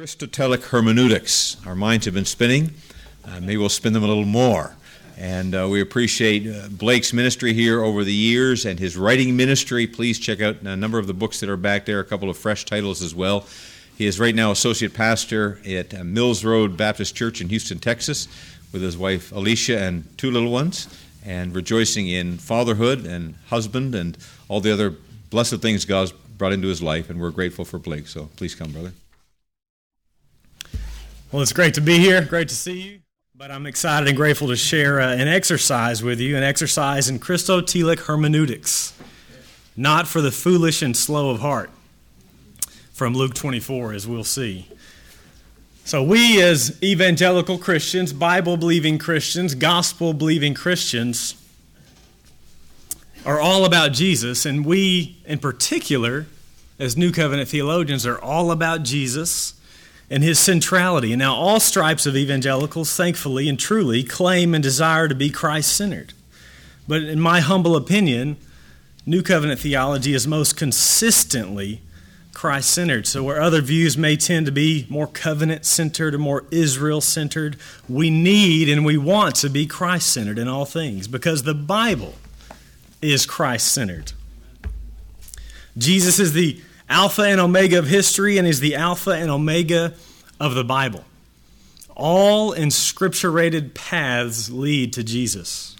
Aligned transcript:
Christotelic 0.00 0.62
hermeneutics. 0.62 1.58
Our 1.66 1.74
minds 1.74 2.06
have 2.06 2.14
been 2.14 2.24
spinning. 2.24 2.70
Uh, 3.22 3.38
maybe 3.38 3.58
we'll 3.58 3.68
spin 3.68 3.92
them 3.92 4.02
a 4.02 4.06
little 4.06 4.24
more. 4.24 4.74
And 5.18 5.54
uh, 5.54 5.68
we 5.70 5.82
appreciate 5.82 6.46
uh, 6.46 6.68
Blake's 6.70 7.12
ministry 7.12 7.52
here 7.52 7.82
over 7.84 8.02
the 8.02 8.14
years 8.14 8.64
and 8.64 8.78
his 8.78 8.96
writing 8.96 9.36
ministry. 9.36 9.86
Please 9.86 10.18
check 10.18 10.40
out 10.40 10.62
a 10.62 10.74
number 10.74 10.98
of 10.98 11.06
the 11.06 11.12
books 11.12 11.40
that 11.40 11.50
are 11.50 11.58
back 11.58 11.84
there, 11.84 12.00
a 12.00 12.04
couple 12.04 12.30
of 12.30 12.38
fresh 12.38 12.64
titles 12.64 13.02
as 13.02 13.14
well. 13.14 13.44
He 13.98 14.06
is 14.06 14.18
right 14.18 14.34
now 14.34 14.50
associate 14.52 14.94
pastor 14.94 15.60
at 15.66 15.92
uh, 15.92 16.02
Mills 16.02 16.46
Road 16.46 16.78
Baptist 16.78 17.14
Church 17.14 17.42
in 17.42 17.50
Houston, 17.50 17.78
Texas, 17.78 18.26
with 18.72 18.80
his 18.80 18.96
wife 18.96 19.32
Alicia 19.32 19.80
and 19.80 20.06
two 20.16 20.30
little 20.30 20.50
ones, 20.50 20.88
and 21.26 21.54
rejoicing 21.54 22.08
in 22.08 22.38
fatherhood 22.38 23.04
and 23.04 23.34
husband 23.48 23.94
and 23.94 24.16
all 24.48 24.62
the 24.62 24.72
other 24.72 24.94
blessed 25.28 25.60
things 25.60 25.84
God's 25.84 26.12
brought 26.12 26.54
into 26.54 26.68
his 26.68 26.82
life. 26.82 27.10
And 27.10 27.20
we're 27.20 27.28
grateful 27.28 27.66
for 27.66 27.78
Blake. 27.78 28.08
So 28.08 28.30
please 28.36 28.54
come, 28.54 28.72
brother. 28.72 28.92
Well, 31.32 31.42
it's 31.42 31.52
great 31.52 31.74
to 31.74 31.80
be 31.80 31.96
here. 31.96 32.24
Great 32.24 32.48
to 32.48 32.56
see 32.56 32.80
you. 32.80 33.00
But 33.36 33.52
I'm 33.52 33.64
excited 33.64 34.08
and 34.08 34.16
grateful 34.16 34.48
to 34.48 34.56
share 34.56 35.00
uh, 35.00 35.14
an 35.14 35.28
exercise 35.28 36.02
with 36.02 36.18
you, 36.18 36.36
an 36.36 36.42
exercise 36.42 37.08
in 37.08 37.20
Christotelic 37.20 38.00
hermeneutics, 38.00 38.98
not 39.76 40.08
for 40.08 40.20
the 40.20 40.32
foolish 40.32 40.82
and 40.82 40.96
slow 40.96 41.30
of 41.30 41.38
heart, 41.38 41.70
from 42.92 43.14
Luke 43.14 43.34
24, 43.34 43.92
as 43.92 44.08
we'll 44.08 44.24
see. 44.24 44.66
So, 45.84 46.02
we 46.02 46.42
as 46.42 46.76
evangelical 46.82 47.58
Christians, 47.58 48.12
Bible 48.12 48.56
believing 48.56 48.98
Christians, 48.98 49.54
gospel 49.54 50.12
believing 50.12 50.52
Christians, 50.52 51.36
are 53.24 53.38
all 53.40 53.64
about 53.64 53.92
Jesus, 53.92 54.44
and 54.44 54.66
we 54.66 55.22
in 55.26 55.38
particular, 55.38 56.26
as 56.80 56.96
New 56.96 57.12
Covenant 57.12 57.48
theologians, 57.48 58.04
are 58.04 58.20
all 58.20 58.50
about 58.50 58.82
Jesus 58.82 59.54
and 60.10 60.24
his 60.24 60.38
centrality. 60.38 61.12
And 61.12 61.20
now, 61.20 61.34
all 61.34 61.60
stripes 61.60 62.04
of 62.04 62.16
evangelicals, 62.16 62.94
thankfully 62.94 63.48
and 63.48 63.58
truly, 63.58 64.02
claim 64.02 64.54
and 64.54 64.62
desire 64.62 65.06
to 65.06 65.14
be 65.14 65.30
Christ 65.30 65.74
centered. 65.74 66.12
But 66.88 67.02
in 67.02 67.20
my 67.20 67.40
humble 67.40 67.76
opinion, 67.76 68.36
New 69.06 69.22
Covenant 69.22 69.60
theology 69.60 70.12
is 70.12 70.26
most 70.26 70.56
consistently 70.56 71.80
Christ 72.32 72.70
centered. 72.70 73.06
So, 73.06 73.22
where 73.22 73.40
other 73.40 73.60
views 73.60 73.96
may 73.96 74.16
tend 74.16 74.46
to 74.46 74.52
be 74.52 74.86
more 74.88 75.06
covenant 75.06 75.64
centered 75.64 76.14
or 76.14 76.18
more 76.18 76.44
Israel 76.50 77.00
centered, 77.00 77.56
we 77.88 78.10
need 78.10 78.68
and 78.68 78.84
we 78.84 78.96
want 78.96 79.36
to 79.36 79.48
be 79.48 79.66
Christ 79.66 80.12
centered 80.12 80.38
in 80.38 80.48
all 80.48 80.64
things 80.64 81.06
because 81.06 81.44
the 81.44 81.54
Bible 81.54 82.14
is 83.00 83.26
Christ 83.26 83.68
centered. 83.68 84.12
Jesus 85.78 86.18
is 86.18 86.32
the 86.32 86.60
Alpha 86.90 87.22
and 87.22 87.40
Omega 87.40 87.78
of 87.78 87.86
history 87.86 88.36
and 88.36 88.48
is 88.48 88.58
the 88.58 88.74
Alpha 88.74 89.12
and 89.12 89.30
Omega 89.30 89.94
of 90.40 90.54
the 90.56 90.64
Bible. 90.64 91.04
All 91.94 92.52
inscripturated 92.52 93.74
paths 93.74 94.50
lead 94.50 94.92
to 94.94 95.04
Jesus. 95.04 95.76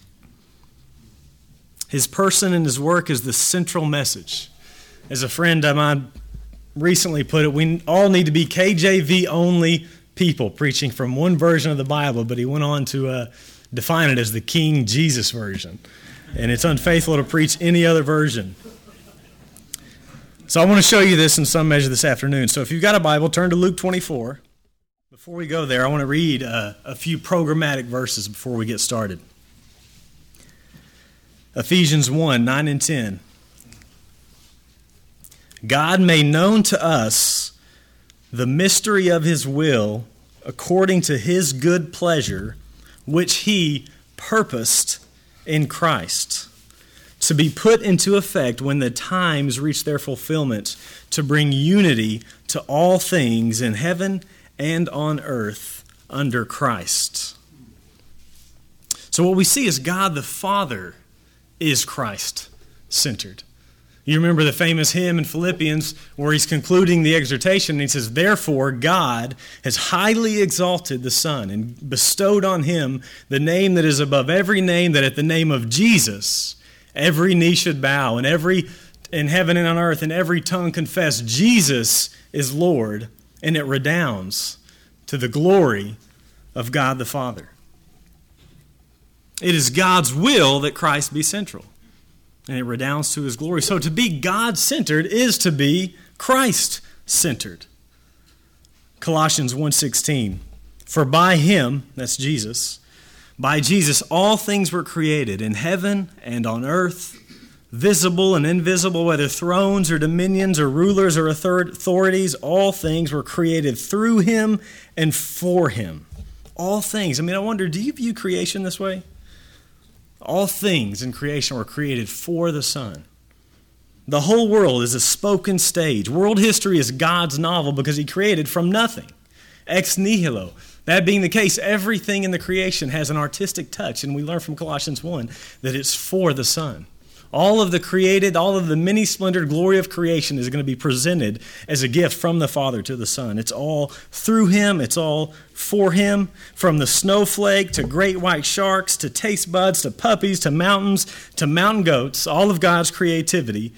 His 1.89 2.07
person 2.07 2.55
and 2.55 2.65
his 2.65 2.79
work 2.79 3.11
is 3.11 3.23
the 3.23 3.33
central 3.33 3.85
message. 3.85 4.51
As 5.11 5.25
a 5.25 5.29
friend 5.29 5.65
of 5.65 5.75
mine 5.75 6.13
recently 6.77 7.25
put 7.25 7.45
it, 7.45 7.53
we 7.53 7.83
all 7.89 8.09
need 8.09 8.27
to 8.27 8.33
be 8.33 8.47
KJV 8.47 9.27
only 9.27 9.89
people 10.15 10.51
preaching 10.51 10.93
from 10.93 11.17
one 11.17 11.37
version 11.37 11.73
of 11.73 11.79
the 11.79 11.85
Bible, 11.85 12.25
but 12.25 12.39
he 12.39 12.45
went 12.45 12.63
on 12.63 12.85
to 12.85 13.09
uh, 13.09 13.27
define 13.75 14.11
it 14.11 14.19
as 14.19 14.31
the 14.31 14.41
King 14.41 14.87
Jesus 14.87 15.33
version. 15.33 15.81
And 16.37 16.53
it's 16.53 16.65
unfaithful 16.65 17.17
to 17.17 17.25
preach 17.25 17.61
any 17.61 17.85
other 17.85 18.05
version. 18.05 18.55
So 20.51 20.61
I 20.61 20.65
want 20.65 20.79
to 20.79 20.83
show 20.83 20.99
you 20.99 21.15
this 21.15 21.39
in 21.39 21.45
some 21.45 21.69
measure 21.69 21.89
this 21.89 22.05
afternoon. 22.05 22.49
So 22.49 22.61
if 22.61 22.73
you've 22.73 22.83
got 22.83 22.97
a 22.97 23.01
Bible, 23.01 23.31
turn 23.31 23.51
to 23.51 23.57
Luke 23.57 23.77
24. 23.77 24.41
Before 25.13 25.37
we 25.37 25.47
go 25.47 25.65
there, 25.65 25.85
I 25.85 25.87
want 25.87 26.01
to 26.01 26.07
read 26.07 26.43
uh, 26.43 26.73
a 26.85 26.97
few 26.97 27.19
programmatic 27.19 27.85
verses 27.85 28.27
before 28.27 28.57
we 28.57 28.67
get 28.67 28.81
started. 28.81 29.21
Ephesians 31.55 32.11
1 32.11 32.45
9 32.45 32.67
and 32.67 32.83
10. 32.83 33.21
God 35.69 36.01
made 36.01 36.27
known 36.27 36.65
to 36.65 36.85
us 36.85 37.53
the 38.33 38.45
mystery 38.45 39.07
of 39.07 39.23
his 39.23 39.47
will 39.47 40.05
according 40.45 41.03
to 41.03 41.17
his 41.17 41.53
good 41.53 41.93
pleasure, 41.93 42.57
which 43.07 43.37
he 43.43 43.87
purposed 44.17 44.99
in 45.47 45.69
Christ 45.69 46.50
to 47.21 47.35
be 47.35 47.51
put 47.51 47.83
into 47.83 48.17
effect 48.17 48.61
when 48.61 48.79
the 48.79 48.91
times 48.91 49.61
reach 49.61 49.85
their 49.85 49.99
fulfillment, 49.99 50.77
to 51.11 51.23
bring 51.23 51.53
unity 51.53 52.23
to 52.49 52.61
all 52.63 52.99
things 52.99 53.61
in 53.61 53.75
heaven 53.75 54.23
and 54.59 54.89
on 54.89 55.21
earth 55.21 55.85
under 56.09 56.45
Christ. 56.45 57.37
So, 59.11 59.27
what 59.27 59.37
we 59.37 59.45
see 59.45 59.67
is 59.67 59.79
God 59.79 60.15
the 60.15 60.23
Father 60.23 60.95
is 61.59 61.85
Christ 61.85 62.49
centered. 62.89 63.43
You 64.05 64.17
remember 64.17 64.43
the 64.43 64.53
famous 64.53 64.93
hymn 64.93 65.19
in 65.19 65.25
Philippians 65.25 65.95
where 66.17 66.33
he's 66.33 66.47
concluding 66.47 67.03
the 67.03 67.15
exhortation 67.15 67.77
and 67.77 67.83
he 67.83 67.87
says, 67.87 68.15
Therefore, 68.15 68.73
God 68.73 69.37
has 69.63 69.77
highly 69.77 70.41
exalted 70.41 71.03
the 71.03 71.11
Son 71.11 71.51
and 71.51 71.89
bestowed 71.89 72.45
on 72.45 72.63
him 72.63 73.03
the 73.29 73.39
name 73.39 73.75
that 73.75 73.85
is 73.85 74.01
above 74.01 74.31
every 74.31 74.61
name, 74.61 74.93
that 74.93 75.05
at 75.05 75.17
the 75.17 75.23
name 75.23 75.51
of 75.51 75.69
Jesus, 75.69 76.57
Every 76.95 77.35
knee 77.35 77.55
should 77.55 77.81
bow, 77.81 78.17
and 78.17 78.27
every 78.27 78.69
in 79.13 79.29
heaven 79.29 79.57
and 79.57 79.67
on 79.67 79.79
earth, 79.79 80.03
and 80.03 80.13
every 80.13 80.41
tongue 80.41 80.73
confess 80.73 81.21
Jesus 81.21 82.11
is 82.33 82.55
Lord, 82.55 83.09
and 83.43 83.57
it 83.57 83.65
redounds 83.65 84.59
to 85.07 85.19
the 85.19 85.29
glory 85.29 85.97
of 86.55 86.73
God 86.73 86.99
the 86.99 87.05
Father. 87.05 87.51
It 89.43 89.55
is 89.55 89.71
God's 89.71 90.15
will 90.15 90.61
that 90.61 90.75
Christ 90.75 91.13
be 91.15 91.23
central, 91.23 91.65
and 92.47 92.59
it 92.59 92.65
redounds 92.65 93.15
to 93.15 93.23
his 93.23 93.37
glory. 93.37 93.63
So 93.63 93.79
to 93.79 93.91
be 93.91 94.21
God 94.21 94.59
centered 94.59 95.07
is 95.07 95.39
to 95.39 95.51
be 95.51 95.97
Christ 96.19 96.81
centered. 97.07 97.67
Colossians 99.01 99.55
1:16 99.55 100.41
For 100.85 101.05
by 101.05 101.37
him 101.37 101.85
that's 101.97 102.17
Jesus 102.17 102.80
by 103.41 103.61
Jesus, 103.61 104.03
all 104.03 104.37
things 104.37 104.71
were 104.71 104.83
created 104.83 105.41
in 105.41 105.55
heaven 105.55 106.11
and 106.23 106.47
on 106.47 106.63
earth, 106.63 107.19
visible 107.73 108.35
and 108.35 108.45
invisible, 108.45 109.07
whether 109.07 109.29
thrones 109.29 109.91
or 109.91 109.99
dominions 109.99 110.61
or 110.61 110.69
rulers 110.69 111.17
or 111.17 111.27
authorities, 111.27 112.35
all 112.35 112.71
things 112.71 113.13
were 113.13 113.23
created 113.23 113.79
through 113.79 114.19
him 114.19 114.61
and 114.95 115.15
for 115.15 115.71
him. 115.71 116.05
All 116.55 116.83
things. 116.83 117.19
I 117.19 117.23
mean, 117.23 117.35
I 117.35 117.39
wonder, 117.39 117.67
do 117.67 117.83
you 117.83 117.95
view 117.95 118.13
creation 118.13 118.63
this 118.63 118.79
way? 118.79 119.05
All 120.21 120.47
things 120.47 121.03
in 121.03 121.11
creation 121.11 121.57
were 121.57 121.65
created 121.65 122.11
for 122.11 122.53
the 122.53 122.63
Son. 122.63 123.07
The 124.07 124.23
whole 124.23 124.51
world 124.51 124.83
is 124.83 124.95
a 124.95 125.01
spoken 125.01 125.59
stage. 125.59 126.11
World 126.11 126.39
history 126.39 126.79
is 126.79 126.91
God's 126.91 127.39
novel 127.39 127.73
because 127.73 127.97
He 127.97 128.05
created 128.05 128.51
from 128.51 128.71
nothing. 128.71 129.11
Ex 129.67 129.97
nihilo. 129.97 130.53
That 130.85 131.05
being 131.05 131.21
the 131.21 131.29
case, 131.29 131.59
everything 131.59 132.25
in 132.25 132.31
the 132.31 132.39
creation 132.39 132.89
has 132.89 133.11
an 133.11 133.17
artistic 133.17 133.71
touch, 133.71 134.03
and 134.03 134.15
we 134.15 134.23
learn 134.23 134.41
from 134.41 134.57
Colossians 134.57 135.05
1 135.05 135.31
that 135.63 135.75
it's 135.75 135.95
for 135.95 136.33
the 136.33 136.45
Son. 136.45 136.87
All 137.33 137.61
of 137.61 137.71
the 137.71 137.79
created, 137.79 138.35
all 138.35 138.57
of 138.57 138.67
the 138.67 138.75
many 138.75 139.05
splendored 139.05 139.51
glory 139.51 139.79
of 139.79 139.89
creation 139.89 140.37
is 140.37 140.49
going 140.49 140.59
to 140.59 140.65
be 140.65 140.75
presented 140.75 141.41
as 141.69 141.81
a 141.83 141.89
gift 141.89 142.17
from 142.17 142.41
the 142.41 142.49
Father 142.49 142.83
to 142.83 142.97
the 142.97 143.07
Son. 143.07 143.39
It's 143.39 143.53
all 143.53 143.89
through 144.11 144.49
Him, 144.49 144.81
it's 144.81 144.97
all 144.97 145.33
for 145.53 145.93
Him. 145.93 146.29
From 146.57 146.79
the 146.79 146.89
snowflake 146.89 147.71
to 147.73 147.85
great 147.85 148.17
white 148.17 148.45
sharks 148.45 148.97
to 148.97 149.09
taste 149.09 149.53
buds 149.53 149.83
to 149.83 149.93
puppies 149.93 150.41
to 150.41 150.51
mountains 150.51 151.07
to 151.37 151.47
mountain 151.47 151.85
goats, 151.85 152.27
all 152.27 152.51
of 152.51 152.59
God's 152.59 152.91
creativity 152.91 153.73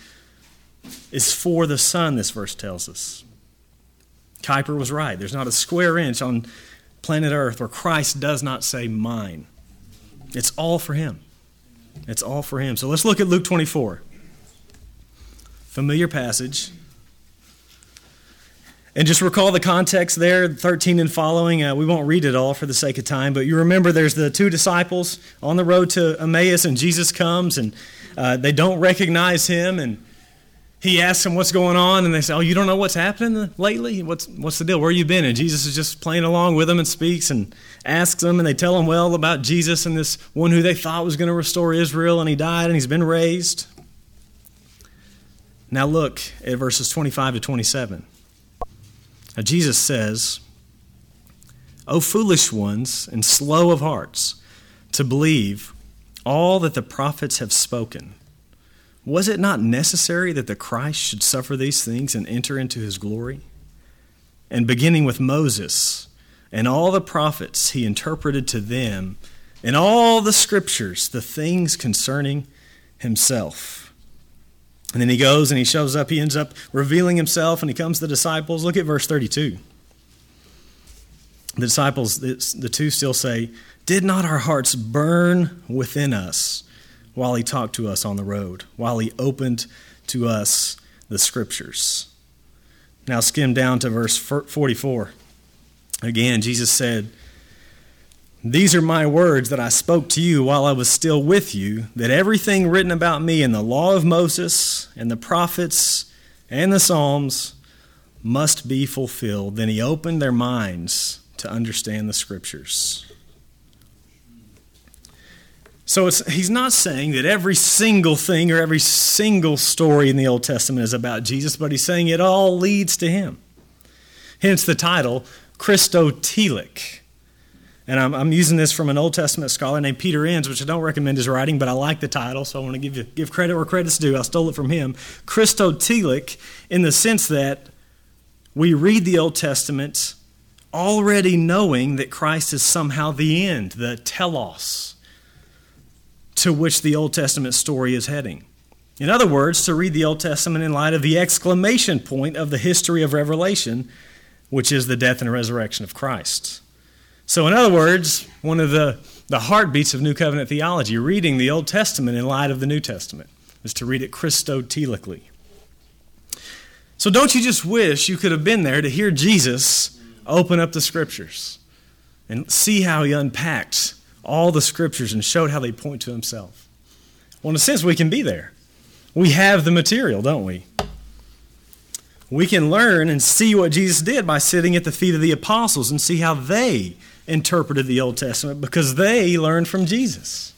is 1.10 1.34
for 1.34 1.66
the 1.66 1.78
Son, 1.78 2.16
this 2.16 2.30
verse 2.30 2.54
tells 2.54 2.88
us. 2.88 3.22
Kuyper 4.42 4.76
was 4.76 4.90
right. 4.90 5.18
There's 5.18 5.34
not 5.34 5.46
a 5.46 5.52
square 5.52 5.98
inch 5.98 6.22
on 6.22 6.46
planet 7.02 7.32
Earth 7.32 7.60
where 7.60 7.68
Christ 7.68 8.20
does 8.20 8.42
not 8.42 8.64
say 8.64 8.88
mine. 8.88 9.46
It's 10.34 10.52
all 10.56 10.78
for 10.78 10.94
Him. 10.94 11.20
It's 12.08 12.22
all 12.22 12.42
for 12.42 12.60
Him. 12.60 12.76
So 12.76 12.88
let's 12.88 13.04
look 13.04 13.20
at 13.20 13.26
Luke 13.26 13.44
24. 13.44 14.02
Familiar 15.66 16.08
passage. 16.08 16.70
And 18.94 19.06
just 19.06 19.22
recall 19.22 19.52
the 19.52 19.60
context 19.60 20.16
there, 20.16 20.48
13 20.48 21.00
and 21.00 21.10
following. 21.10 21.62
Uh, 21.62 21.74
we 21.74 21.86
won't 21.86 22.06
read 22.06 22.26
it 22.26 22.34
all 22.34 22.52
for 22.52 22.66
the 22.66 22.74
sake 22.74 22.98
of 22.98 23.04
time, 23.04 23.32
but 23.32 23.46
you 23.46 23.56
remember 23.56 23.90
there's 23.90 24.14
the 24.14 24.28
two 24.28 24.50
disciples 24.50 25.18
on 25.42 25.56
the 25.56 25.64
road 25.64 25.88
to 25.90 26.14
Emmaus, 26.20 26.66
and 26.66 26.76
Jesus 26.76 27.10
comes, 27.10 27.56
and 27.56 27.74
uh, 28.18 28.36
they 28.36 28.52
don't 28.52 28.80
recognize 28.80 29.46
him, 29.46 29.78
and 29.78 30.04
he 30.82 31.00
asks 31.00 31.22
them 31.22 31.36
what's 31.36 31.52
going 31.52 31.76
on, 31.76 32.04
and 32.04 32.12
they 32.12 32.20
say, 32.20 32.34
"Oh, 32.34 32.40
you 32.40 32.54
don't 32.54 32.66
know 32.66 32.74
what's 32.74 32.94
happening 32.94 33.54
lately? 33.56 34.02
What's 34.02 34.26
what's 34.26 34.58
the 34.58 34.64
deal? 34.64 34.80
Where 34.80 34.90
you 34.90 35.04
been?" 35.04 35.24
And 35.24 35.36
Jesus 35.36 35.64
is 35.64 35.76
just 35.76 36.00
playing 36.00 36.24
along 36.24 36.56
with 36.56 36.66
them 36.66 36.80
and 36.80 36.88
speaks 36.88 37.30
and 37.30 37.54
asks 37.84 38.20
them, 38.20 38.40
and 38.40 38.46
they 38.46 38.52
tell 38.52 38.76
him 38.76 38.86
well 38.86 39.14
about 39.14 39.42
Jesus 39.42 39.86
and 39.86 39.96
this 39.96 40.16
one 40.32 40.50
who 40.50 40.60
they 40.60 40.74
thought 40.74 41.04
was 41.04 41.16
going 41.16 41.28
to 41.28 41.34
restore 41.34 41.72
Israel, 41.72 42.20
and 42.20 42.28
he 42.28 42.34
died 42.34 42.64
and 42.64 42.74
he's 42.74 42.88
been 42.88 43.04
raised. 43.04 43.66
Now 45.70 45.86
look 45.86 46.20
at 46.44 46.58
verses 46.58 46.88
25 46.88 47.34
to 47.34 47.40
27. 47.40 48.04
Now, 49.36 49.42
Jesus 49.42 49.78
says, 49.78 50.40
O 51.86 52.00
foolish 52.00 52.52
ones 52.52 53.08
and 53.10 53.24
slow 53.24 53.70
of 53.70 53.80
hearts, 53.80 54.34
to 54.92 55.04
believe 55.04 55.72
all 56.26 56.58
that 56.60 56.74
the 56.74 56.82
prophets 56.82 57.38
have 57.38 57.52
spoken. 57.52 58.14
Was 59.04 59.28
it 59.28 59.40
not 59.40 59.60
necessary 59.60 60.32
that 60.32 60.46
the 60.46 60.54
Christ 60.54 61.00
should 61.00 61.22
suffer 61.22 61.56
these 61.56 61.84
things 61.84 62.14
and 62.14 62.26
enter 62.28 62.58
into 62.58 62.78
his 62.78 62.98
glory? 62.98 63.40
And 64.50 64.66
beginning 64.66 65.04
with 65.04 65.18
Moses 65.18 66.08
and 66.52 66.68
all 66.68 66.92
the 66.92 67.00
prophets, 67.00 67.70
he 67.70 67.84
interpreted 67.84 68.46
to 68.48 68.60
them 68.60 69.16
in 69.62 69.74
all 69.74 70.20
the 70.20 70.32
scriptures 70.32 71.08
the 71.08 71.22
things 71.22 71.76
concerning 71.76 72.46
himself. 72.98 73.92
And 74.92 75.00
then 75.00 75.08
he 75.08 75.16
goes 75.16 75.50
and 75.50 75.58
he 75.58 75.64
shows 75.64 75.96
up, 75.96 76.10
he 76.10 76.20
ends 76.20 76.36
up 76.36 76.52
revealing 76.72 77.16
himself, 77.16 77.62
and 77.62 77.70
he 77.70 77.74
comes 77.74 77.98
to 77.98 78.06
the 78.06 78.08
disciples. 78.08 78.62
Look 78.62 78.76
at 78.76 78.84
verse 78.84 79.06
32. 79.06 79.56
The 81.54 81.60
disciples, 81.60 82.20
the 82.20 82.68
two 82.70 82.90
still 82.90 83.14
say, 83.14 83.50
Did 83.86 84.04
not 84.04 84.24
our 84.24 84.38
hearts 84.38 84.74
burn 84.74 85.62
within 85.68 86.12
us 86.12 86.64
while 87.14 87.34
he 87.34 87.42
talked 87.42 87.74
to 87.76 87.88
us 87.88 88.04
on 88.04 88.16
the 88.16 88.24
road, 88.24 88.64
while 88.76 88.98
he 88.98 89.12
opened 89.18 89.66
to 90.08 90.26
us 90.26 90.76
the 91.08 91.18
scriptures? 91.18 92.08
Now 93.08 93.20
skim 93.20 93.52
down 93.52 93.78
to 93.80 93.90
verse 93.90 94.16
44. 94.16 95.10
Again, 96.02 96.40
Jesus 96.40 96.70
said, 96.70 97.10
These 98.44 98.74
are 98.74 98.82
my 98.82 99.06
words 99.06 99.50
that 99.50 99.60
I 99.60 99.68
spoke 99.68 100.08
to 100.10 100.20
you 100.20 100.44
while 100.44 100.64
I 100.64 100.72
was 100.72 100.90
still 100.90 101.22
with 101.22 101.54
you, 101.54 101.86
that 101.96 102.10
everything 102.10 102.68
written 102.68 102.92
about 102.92 103.22
me 103.22 103.42
in 103.42 103.52
the 103.52 103.62
law 103.62 103.94
of 103.94 104.04
Moses 104.04 104.88
and 104.96 105.10
the 105.10 105.16
prophets 105.16 106.12
and 106.50 106.72
the 106.72 106.80
Psalms 106.80 107.54
must 108.22 108.68
be 108.68 108.86
fulfilled. 108.86 109.56
Then 109.56 109.68
he 109.68 109.80
opened 109.80 110.22
their 110.22 110.32
minds 110.32 111.20
to 111.38 111.50
understand 111.50 112.08
the 112.08 112.12
scriptures. 112.12 113.11
So 115.92 116.06
he's 116.06 116.48
not 116.48 116.72
saying 116.72 117.10
that 117.12 117.26
every 117.26 117.54
single 117.54 118.16
thing 118.16 118.50
or 118.50 118.56
every 118.56 118.78
single 118.78 119.58
story 119.58 120.08
in 120.08 120.16
the 120.16 120.26
Old 120.26 120.42
Testament 120.42 120.84
is 120.84 120.94
about 120.94 121.22
Jesus, 121.22 121.54
but 121.54 121.70
he's 121.70 121.84
saying 121.84 122.08
it 122.08 122.18
all 122.18 122.56
leads 122.56 122.96
to 122.96 123.10
him. 123.10 123.36
Hence 124.40 124.64
the 124.64 124.74
title, 124.74 125.26
Christotelic. 125.58 127.00
And 127.86 128.00
I'm, 128.00 128.14
I'm, 128.14 128.32
using 128.32 128.56
this 128.56 128.72
from 128.72 128.88
an 128.88 128.96
Old 128.96 129.12
Testament 129.12 129.50
scholar 129.50 129.82
named 129.82 129.98
Peter 129.98 130.24
Enns, 130.24 130.48
which 130.48 130.62
I 130.62 130.64
don't 130.64 130.80
recommend 130.80 131.18
his 131.18 131.28
writing, 131.28 131.58
but 131.58 131.68
I 131.68 131.72
like 131.72 132.00
the 132.00 132.08
title, 132.08 132.46
so 132.46 132.58
I 132.58 132.62
want 132.62 132.72
to 132.72 132.78
give, 132.78 132.96
you, 132.96 133.02
give 133.02 133.30
credit 133.30 133.54
where 133.54 133.66
credit's 133.66 133.98
due. 133.98 134.16
I 134.16 134.22
stole 134.22 134.48
it 134.48 134.54
from 134.54 134.70
him. 134.70 134.94
Christotelic, 135.26 136.38
in 136.70 136.80
the 136.80 136.92
sense 136.92 137.28
that 137.28 137.66
we 138.54 138.72
read 138.72 139.04
the 139.04 139.18
Old 139.18 139.34
Testament 139.34 140.14
already 140.72 141.36
knowing 141.36 141.96
that 141.96 142.10
Christ 142.10 142.54
is 142.54 142.62
somehow 142.62 143.10
the 143.10 143.46
end, 143.46 143.72
the 143.72 143.98
telos, 143.98 144.94
to 146.36 146.52
which 146.52 146.82
the 146.82 146.96
Old 146.96 147.12
Testament 147.12 147.54
story 147.54 147.94
is 147.94 148.06
heading. 148.06 148.44
In 148.98 149.10
other 149.10 149.26
words, 149.26 149.64
to 149.64 149.74
read 149.74 149.94
the 149.94 150.04
Old 150.04 150.20
Testament 150.20 150.64
in 150.64 150.72
light 150.72 150.94
of 150.94 151.02
the 151.02 151.18
exclamation 151.18 151.98
point 151.98 152.36
of 152.36 152.50
the 152.50 152.58
history 152.58 153.02
of 153.02 153.12
Revelation, 153.12 153.88
which 154.50 154.70
is 154.70 154.86
the 154.86 154.96
death 154.96 155.20
and 155.20 155.32
resurrection 155.32 155.84
of 155.84 155.94
Christ. 155.94 156.60
So, 157.26 157.46
in 157.46 157.54
other 157.54 157.72
words, 157.72 158.28
one 158.42 158.60
of 158.60 158.70
the, 158.70 158.98
the 159.28 159.40
heartbeats 159.40 159.94
of 159.94 160.02
New 160.02 160.14
Covenant 160.14 160.48
theology, 160.48 160.98
reading 160.98 161.38
the 161.38 161.50
Old 161.50 161.66
Testament 161.66 162.18
in 162.18 162.26
light 162.26 162.50
of 162.50 162.60
the 162.60 162.66
New 162.66 162.80
Testament, 162.80 163.30
is 163.64 163.72
to 163.74 163.86
read 163.86 164.02
it 164.02 164.10
Christotelically. 164.10 165.22
So, 166.98 167.10
don't 167.10 167.34
you 167.34 167.40
just 167.40 167.64
wish 167.64 168.08
you 168.08 168.16
could 168.16 168.32
have 168.32 168.44
been 168.44 168.62
there 168.62 168.82
to 168.82 168.90
hear 168.90 169.10
Jesus 169.10 169.98
open 170.26 170.60
up 170.60 170.72
the 170.72 170.80
scriptures 170.80 171.58
and 172.28 172.50
see 172.50 172.82
how 172.82 173.02
he 173.02 173.12
unpacked 173.12 173.94
all 174.24 174.52
the 174.52 174.60
scriptures 174.60 175.12
and 175.12 175.24
showed 175.24 175.50
how 175.50 175.58
they 175.58 175.72
point 175.72 176.02
to 176.02 176.12
himself. 176.12 176.68
Well, 177.42 177.50
in 177.50 177.56
a 177.56 177.60
sense, 177.60 177.82
we 177.82 177.96
can 177.96 178.08
be 178.08 178.22
there. 178.22 178.52
We 179.14 179.30
have 179.30 179.64
the 179.64 179.70
material, 179.70 180.22
don't 180.22 180.44
we? 180.44 180.64
We 182.30 182.46
can 182.46 182.70
learn 182.70 183.08
and 183.10 183.22
see 183.22 183.54
what 183.54 183.72
Jesus 183.72 184.00
did 184.00 184.26
by 184.26 184.38
sitting 184.38 184.74
at 184.74 184.84
the 184.84 184.92
feet 184.92 185.14
of 185.14 185.20
the 185.20 185.32
apostles 185.32 185.90
and 185.90 186.00
see 186.00 186.18
how 186.18 186.32
they 186.32 186.96
interpreted 187.26 187.86
the 187.86 188.00
Old 188.00 188.16
Testament 188.16 188.60
because 188.60 188.94
they 188.94 189.36
learned 189.36 189.68
from 189.68 189.84
Jesus. 189.84 190.52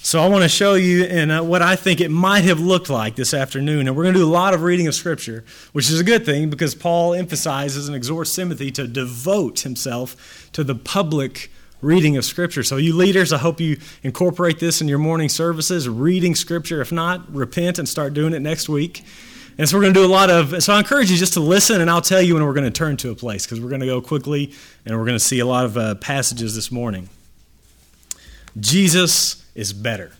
So 0.00 0.22
I 0.22 0.28
want 0.28 0.42
to 0.42 0.48
show 0.48 0.74
you 0.74 1.04
in 1.04 1.30
uh, 1.30 1.42
what 1.42 1.60
I 1.60 1.76
think 1.76 2.00
it 2.00 2.10
might 2.10 2.44
have 2.44 2.60
looked 2.60 2.88
like 2.88 3.16
this 3.16 3.34
afternoon. 3.34 3.88
And 3.88 3.96
we're 3.96 4.04
going 4.04 4.14
to 4.14 4.20
do 4.20 4.26
a 4.26 4.30
lot 4.30 4.54
of 4.54 4.62
reading 4.62 4.86
of 4.86 4.94
Scripture, 4.94 5.44
which 5.72 5.90
is 5.90 6.00
a 6.00 6.04
good 6.04 6.24
thing 6.24 6.48
because 6.48 6.74
Paul 6.74 7.14
emphasizes 7.14 7.88
and 7.88 7.96
exhorts 7.96 8.34
Timothy 8.34 8.70
to 8.70 8.86
devote 8.86 9.60
himself 9.60 10.48
to 10.52 10.64
the 10.64 10.74
public 10.74 11.50
reading 11.80 12.16
of 12.16 12.24
Scripture. 12.24 12.62
So, 12.62 12.76
you 12.76 12.94
leaders, 12.94 13.32
I 13.32 13.38
hope 13.38 13.60
you 13.60 13.78
incorporate 14.02 14.58
this 14.58 14.80
in 14.80 14.88
your 14.88 14.98
morning 14.98 15.28
services, 15.28 15.88
reading 15.88 16.34
Scripture. 16.34 16.80
If 16.80 16.90
not, 16.90 17.32
repent 17.32 17.78
and 17.78 17.88
start 17.88 18.14
doing 18.14 18.34
it 18.34 18.40
next 18.40 18.68
week. 18.68 19.04
And 19.56 19.68
so, 19.68 19.76
we're 19.76 19.82
going 19.82 19.94
to 19.94 20.00
do 20.00 20.06
a 20.06 20.10
lot 20.10 20.30
of, 20.30 20.62
so 20.62 20.72
I 20.72 20.78
encourage 20.78 21.10
you 21.10 21.16
just 21.16 21.34
to 21.34 21.40
listen, 21.40 21.80
and 21.80 21.90
I'll 21.90 22.02
tell 22.02 22.22
you 22.22 22.34
when 22.34 22.44
we're 22.44 22.54
going 22.54 22.64
to 22.64 22.70
turn 22.70 22.96
to 22.98 23.10
a 23.10 23.14
place 23.14 23.46
because 23.46 23.60
we're 23.60 23.68
going 23.68 23.80
to 23.80 23.86
go 23.86 24.00
quickly 24.00 24.52
and 24.84 24.96
we're 24.96 25.04
going 25.04 25.18
to 25.18 25.24
see 25.24 25.38
a 25.38 25.46
lot 25.46 25.64
of 25.64 25.76
uh, 25.76 25.94
passages 25.96 26.54
this 26.54 26.72
morning. 26.72 27.08
Jesus 28.58 29.44
is 29.54 29.72
better. 29.72 30.12